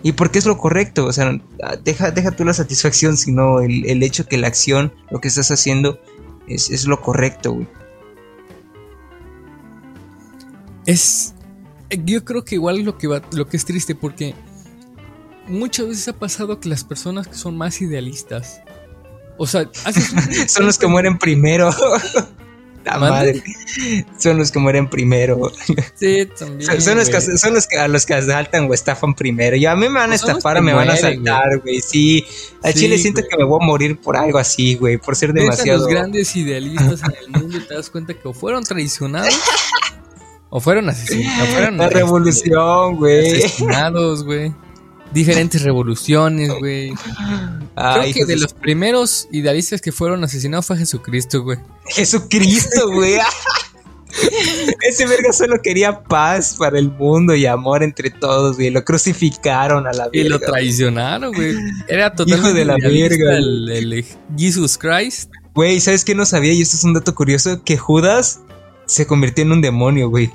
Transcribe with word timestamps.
Y 0.02 0.12
porque 0.12 0.38
es 0.38 0.46
lo 0.46 0.56
correcto, 0.56 1.06
o 1.06 1.12
sea, 1.12 1.38
deja, 1.84 2.10
deja 2.10 2.30
tú 2.30 2.44
la 2.44 2.54
satisfacción, 2.54 3.18
sino 3.18 3.60
el, 3.60 3.84
el 3.84 4.02
hecho 4.02 4.26
que 4.26 4.38
la 4.38 4.46
acción, 4.46 4.92
lo 5.10 5.20
que 5.20 5.28
estás 5.28 5.50
haciendo, 5.50 6.00
es, 6.48 6.70
es 6.70 6.86
lo 6.86 7.00
correcto, 7.00 7.52
güey. 7.52 7.68
Es. 10.86 11.34
Yo 12.05 12.24
creo 12.24 12.44
que 12.44 12.55
igual 12.55 12.81
lo 12.83 12.98
que, 12.98 13.07
va, 13.07 13.22
lo 13.33 13.48
que 13.48 13.57
es 13.57 13.64
triste, 13.64 13.94
porque 13.94 14.35
muchas 15.48 15.88
veces 15.88 16.09
ha 16.09 16.12
pasado 16.12 16.61
que 16.61 16.68
las 16.68 16.85
personas 16.85 17.26
que 17.26 17.35
son 17.35 17.57
más 17.57 17.81
idealistas, 17.81 18.61
o 19.37 19.46
sea, 19.46 19.68
son 20.48 20.66
los 20.66 20.79
que 20.79 20.87
mueren 20.87 21.18
primero. 21.18 21.70
La 22.85 22.98
madre. 22.98 23.42
Son 24.18 24.38
los 24.38 24.50
que 24.50 24.59
mueren 24.59 24.88
primero. 24.88 25.53
Sí, 25.96 26.26
también. 26.38 26.81
Son, 26.81 26.96
los, 26.96 27.11
que, 27.11 27.20
son 27.20 27.53
los 27.53 27.66
que 27.66 27.79
a 27.79 27.88
los 27.88 28.07
que 28.07 28.14
asaltan 28.14 28.70
o 28.70 28.74
estafan 28.74 29.14
primero. 29.14 29.55
Y 29.55 29.66
a 29.66 29.74
mí 29.74 29.88
me 29.88 29.98
van 29.98 30.05
a 30.05 30.16
pues 30.16 30.22
estafar 30.22 30.57
o 30.57 30.62
me 30.62 30.72
van 30.72 30.88
a 30.88 30.94
asaltar, 30.94 31.59
güey. 31.59 31.81
Sí. 31.81 32.24
Al 32.62 32.72
chile 32.72 32.96
siento 32.96 33.20
que 33.29 33.37
me 33.37 33.44
voy 33.44 33.59
a 33.62 33.66
morir 33.66 34.00
por 34.00 34.16
algo 34.16 34.38
así, 34.38 34.76
güey. 34.76 34.96
Por 34.96 35.14
ser 35.14 35.35
demasiado. 35.35 35.81
los 35.81 35.88
grandes 35.88 36.35
idealistas 36.37 37.03
en 37.03 37.14
el 37.22 37.29
mundo 37.42 37.59
y 37.59 37.61
te 37.61 37.74
das 37.74 37.91
cuenta 37.91 38.14
que 38.14 38.32
fueron 38.32 38.64
traicionados 38.64 39.34
o 40.51 40.61
fueron 40.61 40.88
asesinados. 40.88 41.76
La 41.76 41.88
revolución, 41.88 42.96
güey. 42.96 43.36
Asesinados, 43.36 44.24
güey 44.24 44.53
diferentes 45.12 45.62
revoluciones, 45.62 46.51
güey. 46.59 46.92
Creo 47.74 48.14
que 48.14 48.24
de 48.24 48.36
los 48.36 48.53
primeros 48.55 49.28
idealistas 49.32 49.80
que 49.80 49.92
fueron 49.92 50.22
asesinados 50.24 50.66
fue 50.66 50.78
Jesucristo, 50.78 51.42
güey. 51.42 51.59
Jesucristo, 51.86 52.90
güey. 52.90 53.14
Ese 54.88 55.07
verga 55.07 55.32
solo 55.32 55.57
quería 55.62 56.03
paz 56.03 56.57
para 56.59 56.78
el 56.78 56.90
mundo 56.90 57.34
y 57.34 57.46
amor 57.46 57.82
entre 57.82 58.11
todos, 58.11 58.57
güey. 58.57 58.70
Lo 58.70 58.84
crucificaron 58.84 59.86
a 59.86 59.92
la 59.92 60.05
verga. 60.09 60.20
Y 60.20 60.28
lo 60.28 60.38
traicionaron, 60.40 61.32
güey. 61.32 61.55
Era 61.88 62.12
totalmente 62.12 62.53
de 62.53 62.64
la 62.64 62.76
verga. 62.76 63.36
El, 63.36 64.05
Jesus 64.36 64.76
Christ. 64.76 65.30
Güey, 65.55 65.80
¿sabes 65.80 66.05
qué 66.05 66.14
no 66.14 66.26
sabía? 66.26 66.53
Y 66.53 66.62
esto 66.62 66.76
es 66.76 66.84
un 66.84 66.94
dato 66.94 67.14
curioso: 67.14 67.62
que 67.64 67.76
Judas 67.76 68.40
se 68.91 69.07
convirtió 69.07 69.43
en 69.43 69.53
un 69.53 69.61
demonio, 69.61 70.09
güey. 70.09 70.30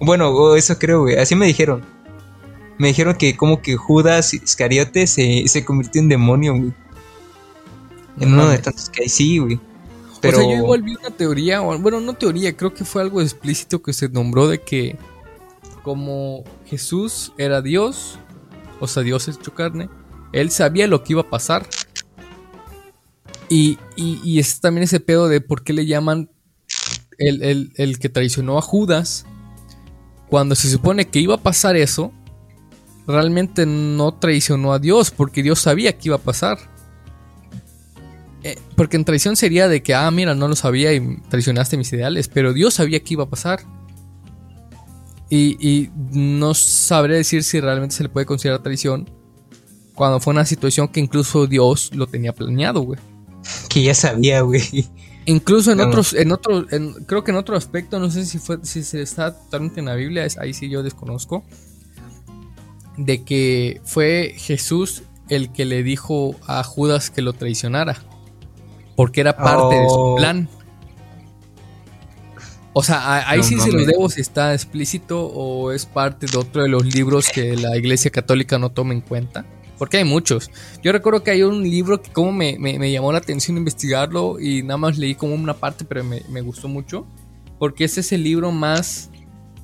Bueno, 0.00 0.56
eso 0.56 0.78
creo, 0.78 1.02
güey. 1.02 1.16
Así 1.16 1.34
me 1.34 1.46
dijeron 1.46 1.82
me 2.78 2.88
dijeron 2.88 3.14
que 3.14 3.36
como 3.36 3.62
que 3.62 3.76
Judas 3.76 4.34
Iscariote 4.34 5.06
se, 5.06 5.48
se 5.48 5.64
convirtió 5.64 6.00
en 6.00 6.08
demonio, 6.08 6.54
güey. 6.54 6.72
En 8.20 8.32
uno 8.32 8.48
de 8.48 8.58
tantos 8.58 8.88
que 8.88 9.04
hay, 9.04 9.08
sí, 9.08 9.38
güey. 9.38 9.60
Pero... 10.20 10.38
O 10.38 10.40
sea, 10.40 10.50
yo 10.50 10.56
igual 10.56 10.82
vi 10.82 10.94
una 10.94 11.10
teoría, 11.10 11.60
bueno, 11.60 12.00
no 12.00 12.14
teoría, 12.14 12.56
creo 12.56 12.72
que 12.72 12.84
fue 12.84 13.02
algo 13.02 13.20
explícito 13.20 13.82
que 13.82 13.92
se 13.92 14.08
nombró 14.08 14.48
de 14.48 14.60
que 14.60 14.96
como 15.82 16.44
Jesús 16.64 17.32
era 17.38 17.62
Dios, 17.62 18.18
o 18.80 18.86
sea, 18.86 19.02
Dios 19.02 19.28
hecho 19.28 19.54
carne, 19.54 19.88
él 20.32 20.50
sabía 20.50 20.86
lo 20.86 21.04
que 21.04 21.12
iba 21.12 21.22
a 21.22 21.30
pasar. 21.30 21.66
Y, 23.48 23.78
y, 23.94 24.40
es 24.40 24.60
también 24.60 24.82
ese 24.82 24.98
pedo 24.98 25.28
de 25.28 25.40
por 25.40 25.62
qué 25.62 25.72
le 25.72 25.86
llaman 25.86 26.28
el, 27.18 27.42
el, 27.42 27.72
el 27.76 27.98
que 27.98 28.08
traicionó 28.08 28.58
a 28.58 28.62
Judas 28.62 29.26
cuando 30.28 30.54
se 30.54 30.68
supone 30.68 31.08
que 31.08 31.20
iba 31.20 31.34
a 31.34 31.42
pasar 31.42 31.76
eso, 31.76 32.12
realmente 33.06 33.64
no 33.66 34.14
traicionó 34.14 34.72
a 34.72 34.78
Dios 34.78 35.10
porque 35.10 35.42
Dios 35.42 35.60
sabía 35.60 35.96
que 35.96 36.08
iba 36.08 36.16
a 36.16 36.20
pasar. 36.20 36.58
Eh, 38.42 38.58
porque 38.76 38.96
en 38.96 39.04
traición 39.04 39.36
sería 39.36 39.68
de 39.68 39.82
que, 39.82 39.94
ah, 39.94 40.10
mira, 40.10 40.34
no 40.34 40.48
lo 40.48 40.56
sabía 40.56 40.92
y 40.92 41.18
traicionaste 41.28 41.76
mis 41.76 41.92
ideales, 41.92 42.28
pero 42.28 42.52
Dios 42.52 42.74
sabía 42.74 43.00
que 43.00 43.14
iba 43.14 43.24
a 43.24 43.30
pasar. 43.30 43.60
Y, 45.28 45.56
y 45.60 45.90
no 46.12 46.54
sabré 46.54 47.16
decir 47.16 47.42
si 47.42 47.60
realmente 47.60 47.96
se 47.96 48.04
le 48.04 48.08
puede 48.08 48.26
considerar 48.26 48.62
traición 48.62 49.10
cuando 49.94 50.20
fue 50.20 50.32
una 50.32 50.44
situación 50.44 50.88
que 50.88 51.00
incluso 51.00 51.46
Dios 51.46 51.90
lo 51.94 52.06
tenía 52.06 52.32
planeado, 52.32 52.82
güey. 52.82 53.00
Que 53.68 53.82
ya 53.82 53.94
sabía, 53.94 54.42
güey. 54.42 54.88
Incluso 55.28 55.72
en 55.72 55.80
otros, 55.80 56.14
en 56.14 56.30
otro, 56.30 56.66
creo 57.06 57.24
que 57.24 57.32
en 57.32 57.36
otro 57.36 57.56
aspecto, 57.56 57.98
no 57.98 58.10
sé 58.10 58.24
si 58.24 58.38
fue, 58.38 58.58
si 58.62 58.84
se 58.84 59.02
está 59.02 59.36
totalmente 59.36 59.80
en 59.80 59.86
la 59.86 59.96
Biblia, 59.96 60.26
ahí 60.38 60.54
sí 60.54 60.68
yo 60.68 60.84
desconozco, 60.84 61.44
de 62.96 63.24
que 63.24 63.80
fue 63.84 64.34
Jesús 64.36 65.02
el 65.28 65.52
que 65.52 65.64
le 65.64 65.82
dijo 65.82 66.36
a 66.46 66.62
Judas 66.62 67.10
que 67.10 67.22
lo 67.22 67.32
traicionara, 67.32 67.96
porque 68.94 69.20
era 69.20 69.36
parte 69.36 69.74
de 69.74 69.88
su 69.88 69.94
oh. 69.94 70.16
plan. 70.16 70.48
O 72.72 72.84
sea, 72.84 73.28
ahí 73.28 73.42
sí 73.42 73.58
se 73.58 73.72
lo 73.72 73.84
debo 73.84 74.08
si 74.08 74.20
está 74.20 74.52
explícito 74.52 75.26
o 75.26 75.72
es 75.72 75.86
parte 75.86 76.26
de 76.26 76.38
otro 76.38 76.62
de 76.62 76.68
los 76.68 76.84
libros 76.84 77.30
que 77.30 77.56
la 77.56 77.76
Iglesia 77.76 78.10
Católica 78.10 78.58
no 78.58 78.70
toma 78.70 78.92
en 78.92 79.00
cuenta. 79.00 79.44
Porque 79.78 79.98
hay 79.98 80.04
muchos. 80.04 80.50
Yo 80.82 80.92
recuerdo 80.92 81.22
que 81.22 81.30
hay 81.30 81.42
un 81.42 81.62
libro 81.62 82.00
que 82.00 82.10
como 82.10 82.32
me, 82.32 82.90
llamó 82.90 83.12
la 83.12 83.18
atención 83.18 83.56
investigarlo 83.56 84.40
y 84.40 84.62
nada 84.62 84.78
más 84.78 84.98
leí 84.98 85.14
como 85.14 85.34
una 85.34 85.54
parte, 85.54 85.84
pero 85.84 86.02
me, 86.04 86.40
gustó 86.40 86.68
mucho. 86.68 87.06
Porque 87.58 87.84
ese 87.84 88.00
es 88.00 88.12
el 88.12 88.22
libro 88.22 88.52
más 88.52 89.10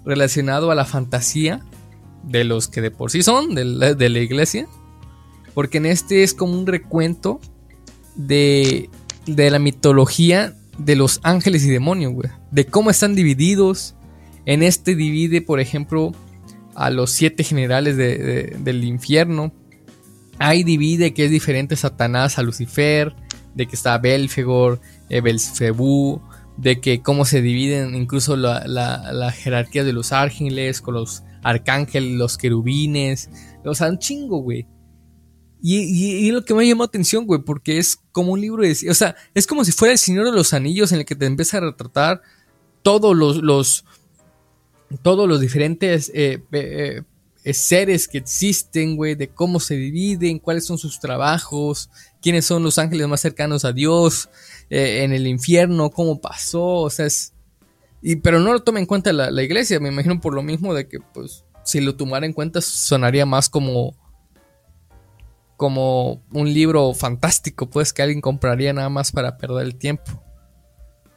relacionado 0.05 0.71
a 0.71 0.75
la 0.75 0.85
fantasía 0.85 1.61
de 2.25 2.45
los 2.45 2.69
que 2.69 2.81
de 2.81 2.91
por 2.91 3.11
sí 3.11 3.23
son, 3.23 3.55
de 3.55 3.65
la, 3.65 4.19
iglesia. 4.19 4.67
Porque 5.55 5.79
en 5.79 5.87
este 5.87 6.23
es 6.23 6.35
como 6.35 6.59
un 6.59 6.67
recuento 6.67 7.41
de, 8.15 8.91
de 9.27 9.51
la 9.51 9.59
mitología 9.59 10.55
de 10.79 10.97
los 10.97 11.21
ángeles 11.23 11.65
y 11.65 11.71
demonios, 11.71 12.13
güey. 12.13 12.31
De 12.51 12.67
cómo 12.67 12.91
están 12.91 13.15
divididos. 13.15 13.95
En 14.45 14.63
este 14.63 14.97
divide, 14.97 15.41
por 15.41 15.61
ejemplo, 15.61 16.13
a 16.75 16.91
los 16.91 17.13
siete 17.13 17.45
generales 17.45 17.97
del 17.97 18.85
infierno 18.85 19.53
Ahí 20.43 20.65
divide 20.65 21.15
que 21.15 21.25
es 21.25 21.31
diferente 21.31 21.77
Satanás 21.77 22.37
a 22.37 22.43
Lucifer, 22.43 23.15
de 23.55 23.69
que 23.69 23.77
está 23.77 23.97
Belfegor, 23.99 24.81
eh, 25.09 25.21
Belzebú, 25.21 26.21
de 26.57 26.81
que 26.81 27.01
cómo 27.01 27.25
se 27.25 27.41
dividen 27.41 27.95
incluso 27.95 28.37
la, 28.37 29.33
jerarquía 29.37 29.85
de 29.85 29.93
los 29.93 30.13
ángeles 30.13 30.81
con 30.81 30.95
los 30.95 31.23
arcángeles, 31.45 32.19
los 32.19 32.39
querubines, 32.39 33.31
o 33.65 33.75
sea, 33.77 33.89
un 33.89 34.01
chingo, 34.01 34.39
güey. 34.39 34.67
Y, 35.63 36.27
y, 36.27 36.33
lo 36.33 36.45
que 36.45 36.55
me 36.55 36.67
llamó 36.67 36.83
atención, 36.83 37.25
güey, 37.25 37.41
porque 37.43 37.79
es 37.79 38.01
como 38.11 38.33
un 38.33 38.41
libro 38.41 38.65
de... 38.65 38.77
O 38.91 38.95
sea, 38.95 39.15
es 39.35 39.47
como 39.47 39.65
si 39.65 39.71
fuera 39.71 39.93
el 39.93 39.99
Señor 39.99 40.25
de 40.25 40.33
los 40.33 40.53
Anillos 40.55 40.91
en 40.91 40.99
el 40.99 41.05
que 41.05 41.15
te 41.15 41.27
empieza 41.27 41.59
a 41.59 41.61
retratar 41.61 42.21
todos 42.83 43.17
los... 43.17 43.37
los 43.37 43.85
todos 45.03 45.29
los 45.29 45.41
diferentes 45.41 46.11
eh, 46.15 46.43
eh, 46.53 47.03
seres 47.45 48.07
que 48.07 48.19
existen, 48.19 48.97
güey, 48.97 49.15
de 49.15 49.29
cómo 49.29 49.59
se 49.59 49.75
dividen, 49.75 50.39
cuáles 50.39 50.65
son 50.65 50.79
sus 50.79 51.01
trabajos, 51.01 51.91
quiénes 52.21 52.47
son 52.47 52.63
los 52.63 52.79
ángeles 52.79 53.09
más 53.09 53.21
cercanos 53.21 53.65
a 53.65 53.73
Dios, 53.73 54.29
eh, 54.71 55.03
en 55.03 55.13
el 55.13 55.27
infierno, 55.27 55.91
cómo 55.91 56.21
pasó, 56.21 56.63
o 56.63 56.91
sea, 56.91 57.07
es... 57.07 57.35
Y, 58.01 58.17
pero 58.17 58.41
no 58.41 58.53
lo 58.53 58.61
toma 58.61 58.81
en 58.81 58.87
cuenta 58.87 59.13
la, 59.13 59.43
iglesia, 59.43 59.81
me 59.81 59.89
imagino 59.89 60.21
por 60.21 60.35
lo 60.35 60.43
mismo 60.43 60.75
de 60.75 60.89
que, 60.89 60.99
pues, 61.01 61.45
si 61.65 61.81
lo 61.81 61.97
tomara 61.97 62.27
en 62.27 62.33
cuenta 62.33 62.61
sonaría 62.61 63.27
más 63.27 63.49
como... 63.49 63.97
como 65.57 66.23
un 66.33 66.53
libro 66.53 66.95
fantástico, 66.95 67.69
pues, 67.69 67.93
que 67.93 68.03
alguien 68.03 68.21
compraría 68.21 68.73
nada 68.73 68.89
más 68.89 69.11
para 69.11 69.37
perder 69.37 69.65
el 69.65 69.77
tiempo. 69.77 70.23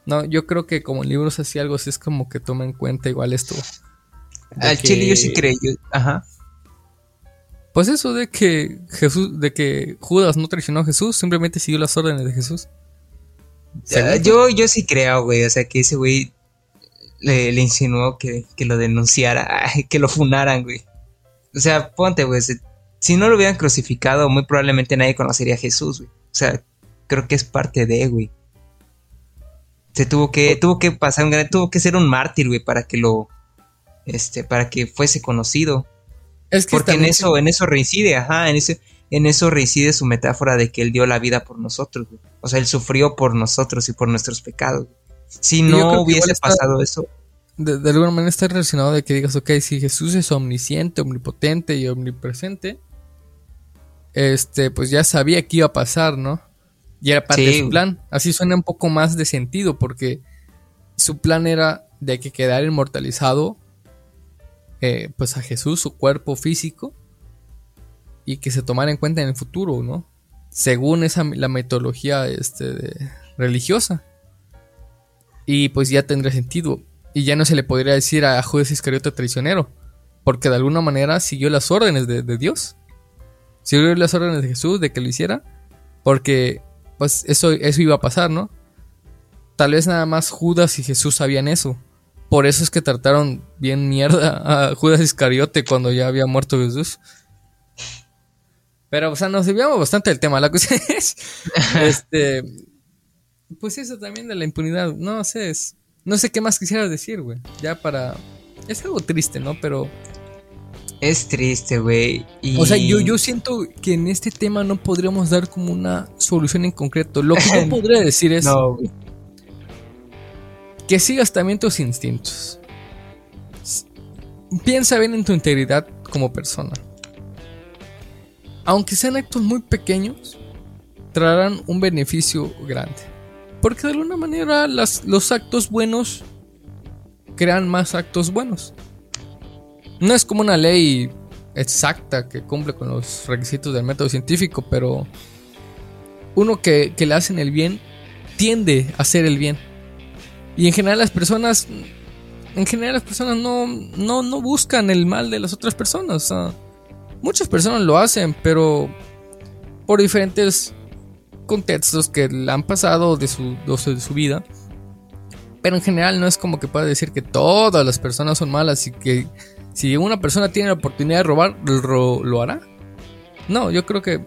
No, 0.06 0.24
yo 0.24 0.46
creo 0.46 0.66
que 0.66 0.82
como 0.84 1.02
libros 1.02 1.38
así 1.40 1.58
algo 1.58 1.74
así 1.74 1.90
es 1.90 1.98
como 1.98 2.28
que 2.28 2.38
toma 2.38 2.64
en 2.64 2.72
cuenta 2.72 3.08
igual 3.08 3.32
esto 3.32 3.56
al 4.60 4.78
chile 4.78 5.06
yo 5.06 5.16
sí 5.16 5.32
creo, 5.32 5.54
ajá. 5.92 6.24
Pues 7.72 7.88
eso 7.88 8.14
de 8.14 8.28
que 8.28 8.78
Jesús, 8.90 9.38
de 9.38 9.52
que 9.52 9.96
Judas 10.00 10.36
no 10.36 10.48
traicionó 10.48 10.80
a 10.80 10.84
Jesús, 10.84 11.16
simplemente 11.16 11.60
siguió 11.60 11.78
las 11.78 11.96
órdenes 11.96 12.24
de 12.24 12.32
Jesús. 12.32 12.68
Ah, 13.94 14.16
yo, 14.16 14.48
yo 14.48 14.66
sí 14.66 14.86
creo, 14.86 15.24
güey, 15.24 15.44
o 15.44 15.50
sea 15.50 15.68
que 15.68 15.80
ese 15.80 15.96
güey 15.96 16.32
le, 17.20 17.50
insinuó 17.52 18.18
que, 18.18 18.46
lo 18.60 18.78
denunciara, 18.78 19.70
que 19.88 19.98
lo 19.98 20.08
funaran, 20.08 20.62
güey. 20.62 20.84
O 21.54 21.60
sea, 21.60 21.92
ponte, 21.94 22.24
güey, 22.24 22.40
si 22.98 23.16
no 23.16 23.28
lo 23.28 23.36
hubieran 23.36 23.56
crucificado, 23.56 24.28
muy 24.28 24.46
probablemente 24.46 24.96
nadie 24.96 25.14
conocería 25.14 25.54
a 25.54 25.58
Jesús, 25.58 25.98
güey. 25.98 26.10
O 26.10 26.34
sea, 26.38 26.62
creo 27.06 27.28
que 27.28 27.34
es 27.34 27.44
parte 27.44 27.86
de, 27.86 28.06
güey. 28.08 28.30
Se 29.92 30.04
tuvo 30.04 30.30
que, 30.30 30.56
tuvo 30.56 30.78
que 30.78 30.92
pasar 30.92 31.24
un 31.24 31.30
gran, 31.30 31.48
tuvo 31.48 31.70
que 31.70 31.80
ser 31.80 31.96
un 31.96 32.08
mártir, 32.08 32.48
güey, 32.48 32.60
para 32.60 32.82
que 32.82 32.98
lo, 32.98 33.28
este, 34.06 34.44
para 34.44 34.70
que 34.70 34.86
fuese 34.86 35.20
conocido. 35.20 35.86
Es 36.50 36.66
Porque 36.66 36.92
en 36.92 37.04
eso, 37.04 37.36
en 37.36 37.48
eso 37.48 37.66
reincide, 37.66 38.16
ajá, 38.16 38.48
en 38.48 38.56
ese, 38.56 38.80
en 39.10 39.26
eso 39.26 39.50
reincide 39.50 39.92
su 39.92 40.06
metáfora 40.06 40.56
de 40.56 40.70
que 40.70 40.82
él 40.82 40.92
dio 40.92 41.04
la 41.06 41.18
vida 41.18 41.44
por 41.44 41.58
nosotros, 41.58 42.06
o 42.40 42.48
sea, 42.48 42.60
él 42.60 42.66
sufrió 42.66 43.16
por 43.16 43.34
nosotros 43.34 43.88
y 43.88 43.92
por 43.92 44.08
nuestros 44.08 44.40
pecados. 44.40 44.86
Si 45.28 45.62
no 45.62 46.00
hubiese 46.00 46.34
pasado 46.36 46.80
eso. 46.80 47.06
De, 47.56 47.72
alguna 47.90 48.10
manera 48.10 48.28
está 48.28 48.48
relacionado 48.48 48.92
de 48.92 49.02
que 49.02 49.14
digas, 49.14 49.34
ok, 49.34 49.50
si 49.60 49.80
Jesús 49.80 50.14
es 50.14 50.30
omnisciente, 50.30 51.00
omnipotente 51.00 51.76
y 51.76 51.88
omnipresente, 51.88 52.78
este, 54.12 54.70
pues 54.70 54.90
ya 54.90 55.02
sabía 55.04 55.46
que 55.48 55.58
iba 55.58 55.66
a 55.66 55.72
pasar, 55.72 56.16
¿no? 56.16 56.40
Y 57.00 57.10
era 57.10 57.24
parte 57.24 57.42
de 57.42 57.60
su 57.60 57.68
plan. 57.68 58.00
Así 58.10 58.32
suena 58.32 58.54
un 58.54 58.62
poco 58.62 58.88
más 58.88 59.16
de 59.16 59.24
sentido, 59.24 59.78
porque 59.78 60.20
su 60.96 61.18
plan 61.18 61.46
era 61.46 61.88
de 62.00 62.20
que 62.20 62.30
quedara 62.30 62.66
inmortalizado 62.66 63.56
eh, 64.80 65.10
pues 65.16 65.36
a 65.36 65.42
Jesús, 65.42 65.80
su 65.80 65.96
cuerpo 65.96 66.36
físico, 66.36 66.94
y 68.24 68.38
que 68.38 68.50
se 68.50 68.62
tomara 68.62 68.90
en 68.90 68.96
cuenta 68.96 69.22
en 69.22 69.28
el 69.28 69.36
futuro, 69.36 69.82
¿no? 69.82 70.10
Según 70.50 71.04
esa, 71.04 71.24
la 71.24 71.48
metodología 71.48 72.26
este, 72.26 73.10
religiosa. 73.38 74.04
Y 75.46 75.68
pues 75.70 75.88
ya 75.88 76.02
tendría 76.06 76.32
sentido. 76.32 76.82
Y 77.14 77.24
ya 77.24 77.36
no 77.36 77.44
se 77.44 77.54
le 77.54 77.62
podría 77.62 77.94
decir 77.94 78.24
a 78.26 78.42
Judas 78.42 78.70
Iscariote 78.70 79.12
traicionero, 79.12 79.70
porque 80.24 80.50
de 80.50 80.56
alguna 80.56 80.80
manera 80.80 81.20
siguió 81.20 81.48
las 81.48 81.70
órdenes 81.70 82.06
de, 82.06 82.22
Dios. 82.36 82.76
Siguió 83.62 83.94
las 83.94 84.12
órdenes 84.12 84.42
de 84.42 84.48
Jesús 84.48 84.80
de 84.80 84.92
que 84.92 85.00
lo 85.00 85.08
hiciera, 85.08 85.42
porque 86.02 86.60
pues 86.98 87.24
eso, 87.26 87.52
eso 87.52 87.80
iba 87.80 87.94
a 87.94 88.00
pasar, 88.00 88.30
¿no? 88.30 88.50
Tal 89.56 89.72
vez 89.72 89.86
nada 89.86 90.04
más 90.04 90.30
Judas 90.30 90.78
y 90.78 90.82
Jesús 90.82 91.14
sabían 91.14 91.48
eso. 91.48 91.78
Por 92.28 92.46
eso 92.46 92.64
es 92.64 92.70
que 92.70 92.82
trataron 92.82 93.44
bien 93.58 93.88
mierda 93.88 94.70
a 94.70 94.74
Judas 94.74 95.00
Iscariote 95.00 95.64
cuando 95.64 95.92
ya 95.92 96.08
había 96.08 96.26
muerto 96.26 96.58
Jesús. 96.58 96.98
Pero, 98.90 99.12
o 99.12 99.16
sea, 99.16 99.28
nos 99.28 99.46
desviamos 99.46 99.78
bastante 99.78 100.10
del 100.10 100.20
tema. 100.20 100.40
La 100.40 100.50
cuestión 100.50 100.80
es. 100.88 101.16
este. 101.80 102.42
Pues 103.60 103.78
eso 103.78 103.98
también 103.98 104.26
de 104.26 104.34
la 104.34 104.44
impunidad. 104.44 104.92
No 104.94 105.22
sé, 105.22 105.52
no 106.04 106.18
sé 106.18 106.30
qué 106.30 106.40
más 106.40 106.58
quisiera 106.58 106.88
decir, 106.88 107.20
güey. 107.20 107.38
Ya 107.62 107.80
para. 107.80 108.16
Es 108.66 108.84
algo 108.84 109.00
triste, 109.00 109.38
¿no? 109.38 109.56
Pero. 109.60 109.88
Es 111.00 111.28
triste, 111.28 111.78
güey. 111.78 112.24
O 112.58 112.64
sea, 112.64 112.78
yo, 112.78 113.00
yo 113.00 113.18
siento 113.18 113.66
que 113.82 113.92
en 113.94 114.08
este 114.08 114.30
tema 114.30 114.64
no 114.64 114.82
podríamos 114.82 115.28
dar 115.28 115.48
como 115.48 115.72
una 115.72 116.08
solución 116.16 116.64
en 116.64 116.72
concreto. 116.72 117.22
Lo 117.22 117.34
que 117.34 117.42
yo 117.42 117.68
podría 117.70 118.00
decir 118.00 118.32
es. 118.32 118.46
No, 118.46 118.74
güey 118.74 118.90
que 120.88 120.98
sigas 120.98 121.32
también 121.32 121.58
tus 121.58 121.80
instintos. 121.80 122.60
Piensa 124.64 124.98
bien 124.98 125.14
en 125.14 125.24
tu 125.24 125.32
integridad 125.32 125.86
como 126.10 126.32
persona. 126.32 126.72
Aunque 128.64 128.96
sean 128.96 129.16
actos 129.16 129.42
muy 129.42 129.62
pequeños, 129.62 130.38
traerán 131.12 131.62
un 131.66 131.80
beneficio 131.80 132.52
grande. 132.66 132.96
Porque 133.60 133.82
de 133.86 133.92
alguna 133.92 134.16
manera 134.16 134.66
los 134.66 135.32
actos 135.32 135.70
buenos 135.70 136.22
crean 137.36 137.68
más 137.68 137.94
actos 137.94 138.32
buenos. 138.32 138.74
No 140.00 140.14
es 140.14 140.24
como 140.24 140.40
una 140.40 140.56
ley 140.56 141.10
exacta 141.54 142.28
que 142.28 142.42
cumple 142.42 142.74
con 142.74 142.88
los 142.88 143.24
requisitos 143.26 143.72
del 143.72 143.82
método 143.82 144.08
científico, 144.08 144.64
pero 144.70 145.06
uno 146.34 146.60
que, 146.60 146.92
que 146.96 147.06
le 147.06 147.14
hacen 147.14 147.38
el 147.38 147.50
bien 147.50 147.80
tiende 148.36 148.92
a 148.98 149.02
hacer 149.02 149.24
el 149.24 149.38
bien. 149.38 149.56
Y 150.56 150.66
en 150.66 150.72
general 150.72 150.98
las 150.98 151.10
personas, 151.10 151.66
en 152.54 152.66
general 152.66 152.94
las 152.94 153.02
personas 153.02 153.36
no, 153.36 153.66
no, 153.66 154.22
no 154.22 154.40
buscan 154.40 154.90
el 154.90 155.06
mal 155.06 155.30
de 155.30 155.38
las 155.38 155.52
otras 155.52 155.74
personas. 155.74 156.32
muchas 157.22 157.48
personas 157.48 157.82
lo 157.82 157.98
hacen, 157.98 158.34
pero 158.42 158.88
por 159.86 160.00
diferentes 160.00 160.74
contextos 161.46 162.08
que 162.08 162.28
le 162.28 162.50
han 162.50 162.62
pasado 162.62 163.16
de 163.16 163.28
su, 163.28 163.56
de 163.66 164.00
su 164.00 164.14
vida. 164.14 164.44
Pero 165.62 165.76
en 165.76 165.82
general 165.82 166.20
no 166.20 166.26
es 166.26 166.38
como 166.38 166.60
que 166.60 166.68
pueda 166.68 166.86
decir 166.86 167.12
que 167.12 167.22
todas 167.22 167.84
las 167.84 167.98
personas 167.98 168.38
son 168.38 168.50
malas 168.50 168.86
y 168.86 168.92
que 168.92 169.26
si 169.72 169.96
una 169.96 170.20
persona 170.20 170.50
tiene 170.50 170.68
la 170.68 170.74
oportunidad 170.74 171.18
de 171.18 171.22
robar, 171.24 171.56
lo, 171.64 172.42
hará. 172.42 172.60
No, 173.48 173.70
yo 173.70 173.84
creo 173.84 174.00
que 174.00 174.24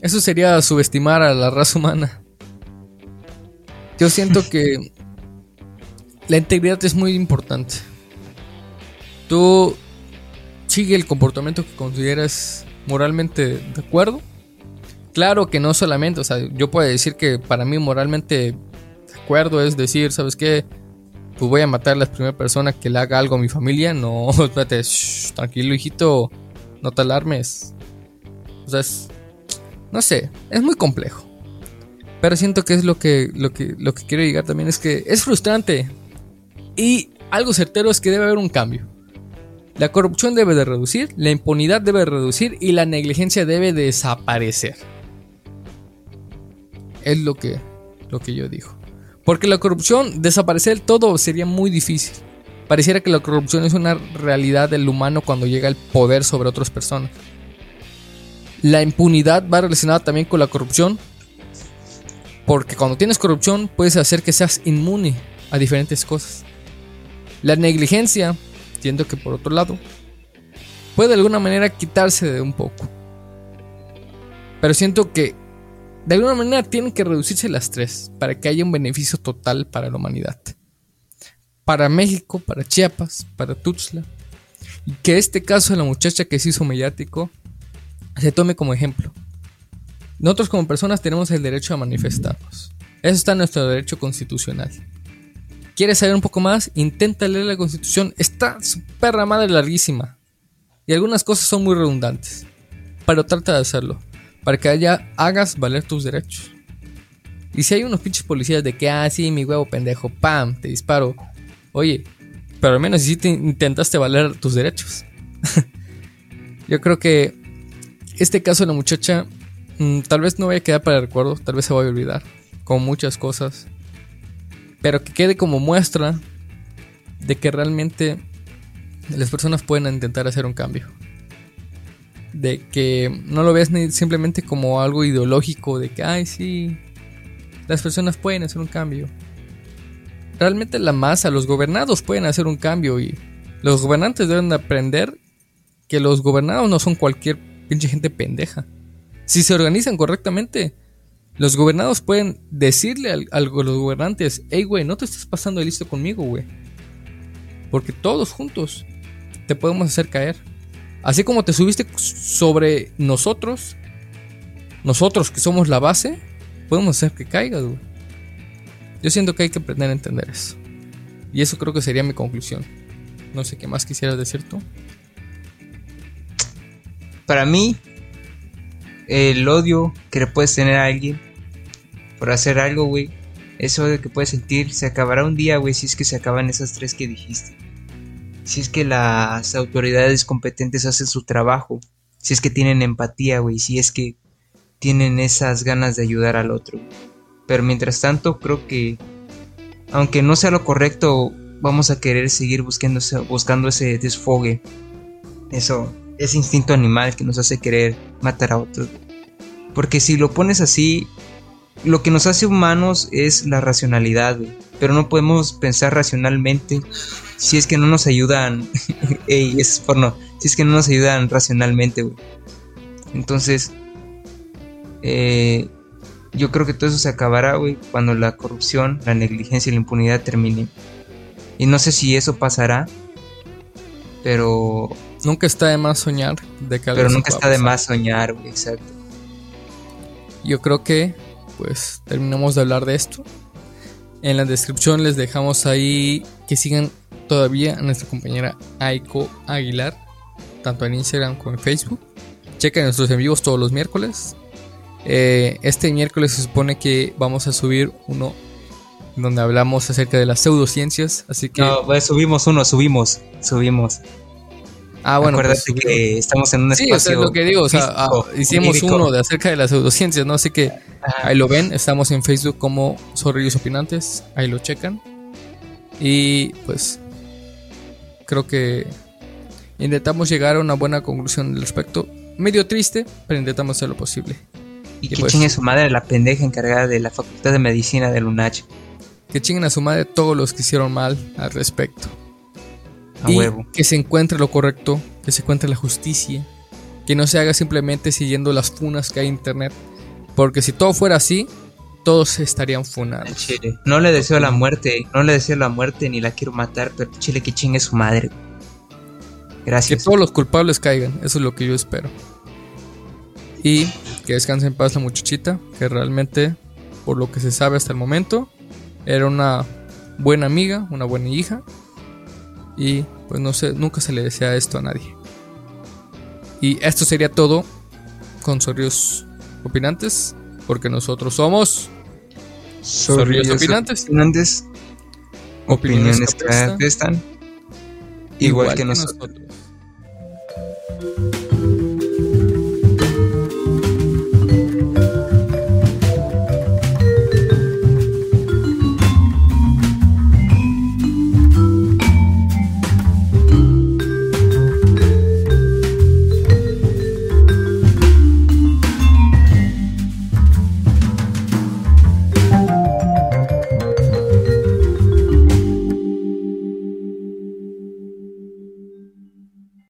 eso 0.00 0.20
sería 0.20 0.60
subestimar 0.62 1.22
a 1.22 1.34
la 1.34 1.50
raza 1.50 1.78
humana. 1.78 2.22
Yo 3.98 4.08
siento 4.10 4.48
que 4.48 4.92
la 6.30 6.36
integridad 6.36 6.82
es 6.84 6.94
muy 6.94 7.14
importante. 7.14 7.74
Tú 9.28 9.74
sigue 10.68 10.94
el 10.94 11.04
comportamiento 11.04 11.64
que 11.64 11.74
consideras 11.74 12.64
moralmente 12.86 13.58
de 13.58 13.80
acuerdo. 13.84 14.20
Claro 15.12 15.48
que 15.48 15.58
no 15.58 15.74
solamente, 15.74 16.20
o 16.20 16.24
sea, 16.24 16.38
yo 16.54 16.70
puedo 16.70 16.88
decir 16.88 17.16
que 17.16 17.40
para 17.40 17.64
mí 17.64 17.78
moralmente 17.80 18.52
de 18.52 19.20
acuerdo 19.24 19.60
es 19.60 19.76
decir, 19.76 20.12
¿sabes 20.12 20.36
qué? 20.36 20.64
Pues 21.36 21.50
voy 21.50 21.62
a 21.62 21.66
matar 21.66 21.94
a 21.94 21.98
la 21.98 22.06
primera 22.06 22.36
persona 22.36 22.72
que 22.72 22.90
le 22.90 23.00
haga 23.00 23.18
algo 23.18 23.34
a 23.34 23.38
mi 23.38 23.48
familia. 23.48 23.92
No, 23.92 24.30
espérate, 24.44 24.82
tranquilo, 25.34 25.74
hijito, 25.74 26.30
no 26.80 26.92
te 26.92 27.02
alarmes. 27.02 27.74
O 28.66 28.70
sea, 28.70 28.78
es, 28.78 29.08
no 29.90 30.00
sé, 30.00 30.30
es 30.48 30.62
muy 30.62 30.76
complejo. 30.76 31.28
Pero 32.20 32.36
siento 32.36 32.64
que 32.64 32.74
es 32.74 32.84
lo 32.84 33.00
que, 33.00 33.30
lo 33.34 33.52
que, 33.52 33.74
lo 33.76 33.94
que 33.94 34.06
quiero 34.06 34.22
llegar 34.22 34.44
también 34.44 34.68
es 34.68 34.78
que 34.78 35.02
es 35.08 35.24
frustrante. 35.24 35.90
Y 36.80 37.10
algo 37.30 37.52
certero 37.52 37.90
es 37.90 38.00
que 38.00 38.10
debe 38.10 38.24
haber 38.24 38.38
un 38.38 38.48
cambio. 38.48 38.86
La 39.76 39.92
corrupción 39.92 40.34
debe 40.34 40.54
de 40.54 40.64
reducir, 40.64 41.10
la 41.14 41.28
impunidad 41.28 41.82
debe 41.82 41.98
de 41.98 42.04
reducir 42.06 42.56
y 42.58 42.72
la 42.72 42.86
negligencia 42.86 43.44
debe 43.44 43.74
desaparecer. 43.74 44.76
Es 47.04 47.18
lo 47.18 47.34
que, 47.34 47.60
lo 48.08 48.18
que 48.18 48.34
yo 48.34 48.48
digo. 48.48 48.78
Porque 49.26 49.46
la 49.46 49.58
corrupción, 49.58 50.22
desaparecer 50.22 50.80
todo 50.80 51.18
sería 51.18 51.44
muy 51.44 51.68
difícil. 51.68 52.14
Pareciera 52.66 53.00
que 53.00 53.10
la 53.10 53.20
corrupción 53.20 53.66
es 53.66 53.74
una 53.74 53.96
realidad 54.14 54.70
del 54.70 54.88
humano 54.88 55.20
cuando 55.20 55.46
llega 55.46 55.68
el 55.68 55.76
poder 55.76 56.24
sobre 56.24 56.48
otras 56.48 56.70
personas. 56.70 57.10
La 58.62 58.80
impunidad 58.80 59.46
va 59.46 59.60
relacionada 59.60 60.00
también 60.00 60.24
con 60.24 60.40
la 60.40 60.46
corrupción. 60.46 60.98
Porque 62.46 62.74
cuando 62.74 62.96
tienes 62.96 63.18
corrupción 63.18 63.68
puedes 63.68 63.98
hacer 63.98 64.22
que 64.22 64.32
seas 64.32 64.62
inmune 64.64 65.14
a 65.50 65.58
diferentes 65.58 66.06
cosas. 66.06 66.46
La 67.42 67.56
negligencia 67.56 68.36
Siento 68.80 69.06
que 69.06 69.16
por 69.16 69.34
otro 69.34 69.54
lado, 69.54 69.78
puede 70.96 71.10
de 71.10 71.14
alguna 71.16 71.38
manera 71.38 71.68
quitarse 71.68 72.32
de 72.32 72.40
un 72.40 72.52
poco. 72.52 72.88
Pero 74.60 74.74
siento 74.74 75.12
que 75.12 75.34
de 76.06 76.14
alguna 76.14 76.34
manera 76.34 76.62
tienen 76.62 76.92
que 76.92 77.04
reducirse 77.04 77.48
las 77.48 77.70
tres 77.70 78.10
para 78.18 78.40
que 78.40 78.48
haya 78.48 78.64
un 78.64 78.72
beneficio 78.72 79.18
total 79.18 79.66
para 79.66 79.90
la 79.90 79.96
humanidad. 79.96 80.40
Para 81.64 81.88
México, 81.88 82.38
para 82.38 82.64
Chiapas, 82.64 83.26
para 83.36 83.54
Tuxtla. 83.54 84.02
Y 84.86 84.92
que 84.92 85.18
este 85.18 85.42
caso 85.42 85.74
de 85.74 85.78
la 85.78 85.84
muchacha 85.84 86.24
que 86.24 86.38
se 86.38 86.48
hizo 86.48 86.64
mediático 86.64 87.30
se 88.16 88.32
tome 88.32 88.56
como 88.56 88.72
ejemplo. 88.72 89.12
Nosotros 90.18 90.48
como 90.48 90.66
personas 90.66 91.02
tenemos 91.02 91.30
el 91.30 91.42
derecho 91.42 91.74
a 91.74 91.76
manifestarnos. 91.76 92.72
Eso 93.02 93.14
está 93.14 93.32
en 93.32 93.38
nuestro 93.38 93.66
derecho 93.68 93.98
constitucional. 93.98 94.70
¿Quieres 95.80 95.96
saber 95.96 96.14
un 96.14 96.20
poco 96.20 96.40
más? 96.40 96.70
Intenta 96.74 97.26
leer 97.26 97.46
la 97.46 97.56
constitución. 97.56 98.12
Está 98.18 98.60
su 98.60 98.82
perra 99.00 99.24
madre 99.24 99.48
larguísima. 99.48 100.18
Y 100.86 100.92
algunas 100.92 101.24
cosas 101.24 101.48
son 101.48 101.64
muy 101.64 101.74
redundantes. 101.74 102.44
Pero 103.06 103.24
trata 103.24 103.54
de 103.54 103.60
hacerlo. 103.60 103.98
Para 104.44 104.58
que 104.58 104.68
haya, 104.68 105.10
hagas 105.16 105.58
valer 105.58 105.82
tus 105.82 106.04
derechos. 106.04 106.50
Y 107.54 107.62
si 107.62 107.72
hay 107.72 107.84
unos 107.84 108.00
pinches 108.00 108.24
policías 108.24 108.62
de 108.62 108.76
que, 108.76 108.90
ah, 108.90 109.08
sí, 109.08 109.30
mi 109.30 109.46
huevo 109.46 109.64
pendejo, 109.64 110.10
pam, 110.10 110.60
te 110.60 110.68
disparo. 110.68 111.16
Oye, 111.72 112.04
pero 112.60 112.74
al 112.74 112.80
menos 112.80 113.00
si 113.00 113.16
te 113.16 113.30
intentaste 113.30 113.96
valer 113.96 114.36
tus 114.36 114.52
derechos. 114.52 115.06
Yo 116.68 116.82
creo 116.82 116.98
que 116.98 117.34
este 118.18 118.42
caso 118.42 118.64
de 118.64 118.66
la 118.66 118.74
muchacha, 118.74 119.24
mm, 119.78 120.00
tal 120.00 120.20
vez 120.20 120.38
no 120.38 120.48
vaya 120.48 120.58
a 120.58 120.62
quedar 120.62 120.82
para 120.82 120.98
el 120.98 121.04
recuerdo, 121.04 121.36
tal 121.36 121.54
vez 121.54 121.64
se 121.64 121.72
vaya 121.72 121.88
a 121.88 121.90
olvidar. 121.90 122.22
Como 122.64 122.84
muchas 122.84 123.16
cosas 123.16 123.66
pero 124.82 125.02
que 125.04 125.12
quede 125.12 125.36
como 125.36 125.60
muestra 125.60 126.18
de 127.20 127.36
que 127.36 127.50
realmente 127.50 128.18
las 129.08 129.30
personas 129.30 129.62
pueden 129.62 129.92
intentar 129.92 130.26
hacer 130.26 130.46
un 130.46 130.52
cambio. 130.52 130.86
De 132.32 132.60
que 132.68 133.22
no 133.26 133.42
lo 133.42 133.52
veas 133.52 133.70
ni 133.70 133.90
simplemente 133.90 134.42
como 134.42 134.80
algo 134.80 135.04
ideológico, 135.04 135.78
de 135.78 135.90
que, 135.90 136.02
ay, 136.02 136.26
sí, 136.26 136.78
las 137.66 137.82
personas 137.82 138.16
pueden 138.16 138.42
hacer 138.42 138.58
un 138.58 138.66
cambio. 138.66 139.08
Realmente 140.38 140.78
la 140.78 140.92
masa, 140.92 141.30
los 141.30 141.46
gobernados 141.46 142.02
pueden 142.02 142.24
hacer 142.24 142.46
un 142.46 142.56
cambio 142.56 142.98
y 142.98 143.18
los 143.62 143.82
gobernantes 143.82 144.28
deben 144.28 144.52
aprender 144.52 145.18
que 145.88 146.00
los 146.00 146.22
gobernados 146.22 146.70
no 146.70 146.78
son 146.78 146.94
cualquier 146.94 147.38
pinche 147.68 147.88
gente 147.88 148.10
pendeja. 148.10 148.66
Si 149.26 149.42
se 149.42 149.54
organizan 149.54 149.96
correctamente, 149.96 150.74
los 151.36 151.56
gobernados 151.56 152.00
pueden 152.00 152.40
decirle 152.50 153.26
a, 153.30 153.40
los 153.40 153.50
gobernantes, 153.50 154.42
hey, 154.50 154.64
güey, 154.64 154.84
no 154.84 154.96
te 154.96 155.04
estás 155.04 155.26
pasando 155.26 155.60
de 155.60 155.66
listo 155.66 155.88
conmigo, 155.88 156.22
güey. 156.22 156.44
Porque 157.70 157.92
todos 157.92 158.32
juntos 158.32 158.84
te 159.46 159.54
podemos 159.54 159.88
hacer 159.88 160.08
caer. 160.08 160.36
Así 161.02 161.24
como 161.24 161.44
te 161.44 161.52
subiste 161.52 161.86
sobre 161.96 162.92
nosotros, 162.98 163.76
nosotros 164.84 165.30
que 165.30 165.40
somos 165.40 165.68
la 165.68 165.78
base, 165.78 166.18
podemos 166.68 166.96
hacer 166.96 167.12
que 167.12 167.24
caigas, 167.24 167.62
güey. 167.62 167.78
Yo 169.02 169.10
siento 169.10 169.34
que 169.34 169.44
hay 169.44 169.50
que 169.50 169.60
aprender 169.60 169.88
a 169.88 169.92
entender 169.92 170.28
eso. 170.28 170.56
Y 171.32 171.40
eso 171.42 171.56
creo 171.58 171.72
que 171.72 171.80
sería 171.80 172.02
mi 172.02 172.12
conclusión. 172.12 172.64
No 173.34 173.44
sé 173.44 173.56
qué 173.56 173.66
más 173.66 173.86
quisieras 173.86 174.18
decir 174.18 174.42
tú. 174.42 174.60
Para 177.24 177.46
mí, 177.46 177.76
el 179.10 179.48
odio 179.48 179.92
que 180.10 180.20
le 180.20 180.26
puedes 180.28 180.54
tener 180.54 180.76
a 180.76 180.84
alguien 180.84 181.20
por 182.18 182.30
hacer 182.30 182.60
algo, 182.60 182.84
güey. 182.84 183.10
Eso 183.58 183.86
de 183.86 184.00
que 184.00 184.08
puedes 184.08 184.30
sentir 184.30 184.72
se 184.72 184.86
acabará 184.86 185.24
un 185.24 185.34
día, 185.34 185.56
güey, 185.56 185.74
si 185.74 185.86
es 185.86 185.96
que 185.96 186.04
se 186.04 186.16
acaban 186.16 186.48
esas 186.48 186.72
tres 186.72 186.94
que 186.94 187.08
dijiste. 187.08 187.56
Si 188.44 188.60
es 188.60 188.68
que 188.68 188.84
las 188.84 189.54
autoridades 189.56 190.24
competentes 190.24 190.86
hacen 190.86 191.08
su 191.08 191.24
trabajo. 191.24 191.80
Si 192.18 192.34
es 192.34 192.40
que 192.40 192.50
tienen 192.50 192.82
empatía, 192.82 193.40
güey. 193.40 193.58
Si 193.58 193.78
es 193.78 193.90
que 193.90 194.16
tienen 194.78 195.18
esas 195.18 195.64
ganas 195.64 195.96
de 195.96 196.04
ayudar 196.04 196.36
al 196.36 196.52
otro. 196.52 196.80
Pero 197.46 197.64
mientras 197.64 198.00
tanto, 198.00 198.38
creo 198.38 198.66
que, 198.68 198.96
aunque 199.92 200.22
no 200.22 200.36
sea 200.36 200.52
lo 200.52 200.64
correcto, 200.64 201.32
vamos 201.60 201.90
a 201.90 202.00
querer 202.00 202.30
seguir 202.30 202.62
buscando, 202.62 203.00
buscando 203.28 203.68
ese 203.68 203.98
desfogue. 203.98 204.62
Eso, 205.50 205.92
ese 206.20 206.36
instinto 206.36 206.74
animal 206.74 207.16
que 207.16 207.24
nos 207.24 207.38
hace 207.38 207.58
querer 207.58 207.96
matar 208.20 208.52
a 208.52 208.58
otros. 208.58 208.88
Porque 209.74 210.00
si 210.00 210.18
lo 210.18 210.30
pones 210.30 210.60
así, 210.60 211.08
lo 211.82 212.02
que 212.02 212.10
nos 212.10 212.26
hace 212.26 212.44
humanos 212.44 213.08
es 213.10 213.46
la 213.46 213.60
racionalidad, 213.60 214.38
Pero 214.78 214.94
no 214.94 215.08
podemos 215.08 215.54
pensar 215.54 215.94
racionalmente 215.94 216.80
si 217.36 217.56
es 217.56 217.66
que 217.66 217.78
no 217.78 217.86
nos 217.86 218.06
ayudan. 218.06 218.68
Ey, 219.26 219.58
es 219.58 219.80
porno. 219.80 220.14
Si 220.38 220.48
es 220.48 220.56
que 220.56 220.64
no 220.64 220.72
nos 220.72 220.88
ayudan 220.88 221.30
racionalmente. 221.30 222.06
Entonces, 223.14 223.72
eh, 225.02 225.68
yo 226.32 226.50
creo 226.50 226.66
que 226.66 226.74
todo 226.74 226.90
eso 226.90 226.98
se 226.98 227.08
acabará, 227.08 227.56
güey, 227.56 227.78
cuando 227.90 228.14
la 228.14 228.36
corrupción, 228.36 229.00
la 229.06 229.14
negligencia 229.14 229.70
y 229.70 229.72
la 229.72 229.80
impunidad 229.80 230.22
terminen. 230.22 230.68
Y 231.56 231.66
no 231.66 231.78
sé 231.78 231.92
si 231.92 232.14
eso 232.14 232.36
pasará, 232.36 232.86
pero. 234.22 234.90
Nunca 235.24 235.46
está 235.46 235.68
de 235.68 235.76
más 235.76 235.98
soñar 235.98 236.36
de 236.60 236.80
que 236.80 236.92
Pero 236.92 237.08
nunca 237.08 237.30
está 237.30 237.48
de 237.48 237.58
más 237.58 237.84
soñar, 237.84 238.34
güey, 238.34 238.48
exacto. 238.48 238.84
Yo 240.44 240.60
creo 240.60 240.82
que 240.82 241.14
pues 241.58 242.02
terminamos 242.06 242.54
de 242.54 242.62
hablar 242.62 242.86
de 242.86 242.94
esto. 242.94 243.22
En 244.22 244.36
la 244.36 244.44
descripción 244.44 245.02
les 245.02 245.16
dejamos 245.16 245.66
ahí 245.66 246.22
que 246.48 246.56
sigan 246.56 246.90
todavía 247.28 247.76
a 247.76 247.82
nuestra 247.82 248.08
compañera 248.08 248.56
Aiko 248.78 249.28
Aguilar, 249.46 249.96
tanto 250.62 250.86
en 250.86 250.94
Instagram 250.94 251.36
como 251.36 251.52
en 251.52 251.58
Facebook. 251.58 252.00
Chequen 252.58 252.84
nuestros 252.84 253.10
en 253.10 253.18
vivos 253.18 253.42
todos 253.42 253.58
los 253.58 253.72
miércoles. 253.72 254.36
Eh, 255.04 255.58
este 255.62 255.92
miércoles 255.92 256.32
se 256.32 256.42
supone 256.42 256.78
que 256.78 257.14
vamos 257.18 257.46
a 257.46 257.52
subir 257.52 257.92
uno 258.06 258.34
donde 259.16 259.42
hablamos 259.42 259.88
acerca 259.90 260.18
de 260.18 260.26
las 260.26 260.40
pseudociencias, 260.40 261.24
así 261.28 261.48
que... 261.48 261.62
No, 261.62 261.84
pues 261.84 262.04
subimos 262.04 262.46
uno, 262.46 262.64
subimos, 262.64 263.20
subimos. 263.42 264.00
Ah, 265.02 265.18
bueno. 265.18 265.38
Acuérdate 265.38 265.72
pues, 265.72 265.84
que 265.84 266.18
estamos 266.18 266.52
en 266.54 266.62
un 266.62 266.72
espacio. 266.72 266.98
Sí, 267.00 267.10
o 267.10 267.12
es 267.12 267.18
lo 267.18 267.32
que 267.32 267.44
digo. 267.44 267.62
O 267.62 267.68
sea, 267.68 267.92
ah, 267.96 268.08
hicimos 268.36 268.82
uno 268.82 269.10
de 269.10 269.20
acerca 269.20 269.50
de 269.50 269.56
las 269.56 269.70
pseudociencias, 269.70 270.26
¿no? 270.26 270.34
Así 270.34 270.50
que 270.50 270.72
ahí 271.22 271.36
lo 271.36 271.48
ven. 271.48 271.72
Estamos 271.72 272.10
en 272.10 272.22
Facebook 272.22 272.58
como 272.58 272.96
Zorrillos 273.16 273.56
Opinantes. 273.56 274.24
Ahí 274.34 274.48
lo 274.48 274.58
checan. 274.58 275.00
Y 275.98 276.50
pues. 276.66 276.98
Creo 278.26 278.46
que 278.46 278.86
intentamos 279.78 280.28
llegar 280.28 280.56
a 280.56 280.60
una 280.60 280.74
buena 280.74 281.02
conclusión 281.02 281.54
al 281.54 281.60
respecto. 281.60 282.06
Medio 282.38 282.66
triste, 282.66 283.04
pero 283.26 283.40
intentamos 283.40 283.76
hacer 283.76 283.88
lo 283.88 283.96
posible. 283.96 284.36
Y, 285.00 285.08
que 285.08 285.16
pues, 285.16 285.32
chingue 285.32 285.48
su 285.48 285.62
madre 285.62 285.90
la 285.90 286.04
pendeja 286.04 286.44
encargada 286.44 286.86
de 286.86 287.00
la 287.00 287.10
Facultad 287.10 287.52
de 287.52 287.58
Medicina 287.58 288.10
de 288.10 288.22
UNACH. 288.22 288.62
que 289.32 289.40
chinguen 289.40 289.64
a 289.64 289.70
su 289.70 289.80
madre 289.80 290.04
todos 290.04 290.36
los 290.36 290.52
que 290.52 290.62
hicieron 290.62 290.92
mal 290.92 291.16
al 291.38 291.50
respecto. 291.50 292.08
Y 293.26 293.38
que 293.72 293.84
se 293.84 293.96
encuentre 293.96 294.38
lo 294.38 294.50
correcto, 294.50 295.00
que 295.24 295.32
se 295.32 295.42
encuentre 295.42 295.68
la 295.68 295.76
justicia, 295.76 296.46
que 297.06 297.14
no 297.14 297.26
se 297.26 297.38
haga 297.38 297.54
simplemente 297.54 298.12
siguiendo 298.12 298.52
las 298.52 298.70
funas 298.70 299.10
que 299.10 299.20
hay 299.20 299.28
en 299.28 299.34
internet. 299.34 299.72
Porque 300.34 300.62
si 300.62 300.72
todo 300.72 300.94
fuera 300.94 301.16
así, 301.16 301.46
todos 302.04 302.38
estarían 302.38 302.84
funados. 302.84 303.36
Chile. 303.36 303.78
No 303.84 304.00
le 304.00 304.12
deseo 304.12 304.40
la 304.40 304.50
muerte, 304.50 305.06
no 305.14 305.22
le 305.22 305.34
deseo 305.34 305.56
la 305.56 305.68
muerte 305.68 306.08
ni 306.08 306.20
la 306.20 306.30
quiero 306.30 306.52
matar, 306.52 306.92
pero 306.96 307.10
Chile 307.18 307.40
que 307.40 307.52
chingue 307.52 307.80
su 307.80 307.96
madre. 307.96 308.30
Gracias. 309.66 309.98
Que 309.98 310.04
todos 310.04 310.18
los 310.18 310.30
culpables 310.30 310.80
caigan, 310.80 311.12
eso 311.22 311.38
es 311.38 311.44
lo 311.44 311.54
que 311.54 311.66
yo 311.66 311.74
espero. 311.74 312.08
Y 313.62 313.86
que 314.24 314.32
descanse 314.34 314.66
en 314.66 314.74
paz 314.74 314.94
la 314.94 315.00
muchachita, 315.00 315.58
que 315.78 315.88
realmente, 315.88 316.54
por 317.04 317.18
lo 317.18 317.30
que 317.30 317.40
se 317.40 317.50
sabe 317.50 317.76
hasta 317.76 317.92
el 317.92 317.98
momento, 317.98 318.48
era 319.04 319.26
una 319.26 319.66
buena 320.18 320.46
amiga, 320.46 320.86
una 320.90 321.04
buena 321.04 321.28
hija. 321.28 321.62
Y 322.80 323.02
pues 323.28 323.38
no 323.42 323.52
sé, 323.52 323.74
nunca 323.74 324.00
se 324.00 324.10
le 324.10 324.22
desea 324.22 324.56
esto 324.56 324.78
a 324.78 324.82
nadie. 324.82 325.14
Y 326.62 326.82
esto 326.82 327.04
sería 327.04 327.30
todo 327.30 327.62
con 328.40 328.58
Sorrios 328.62 329.26
Opinantes, 329.64 330.34
porque 330.66 330.88
nosotros 330.88 331.34
somos 331.34 331.90
Sorrios 332.80 333.50
Opinantes. 333.50 334.64
Opiniones, 335.66 336.34
que 336.34 336.86
están 336.86 337.22
igual, 338.38 338.74
que, 338.74 338.86
nosotros. 338.86 339.30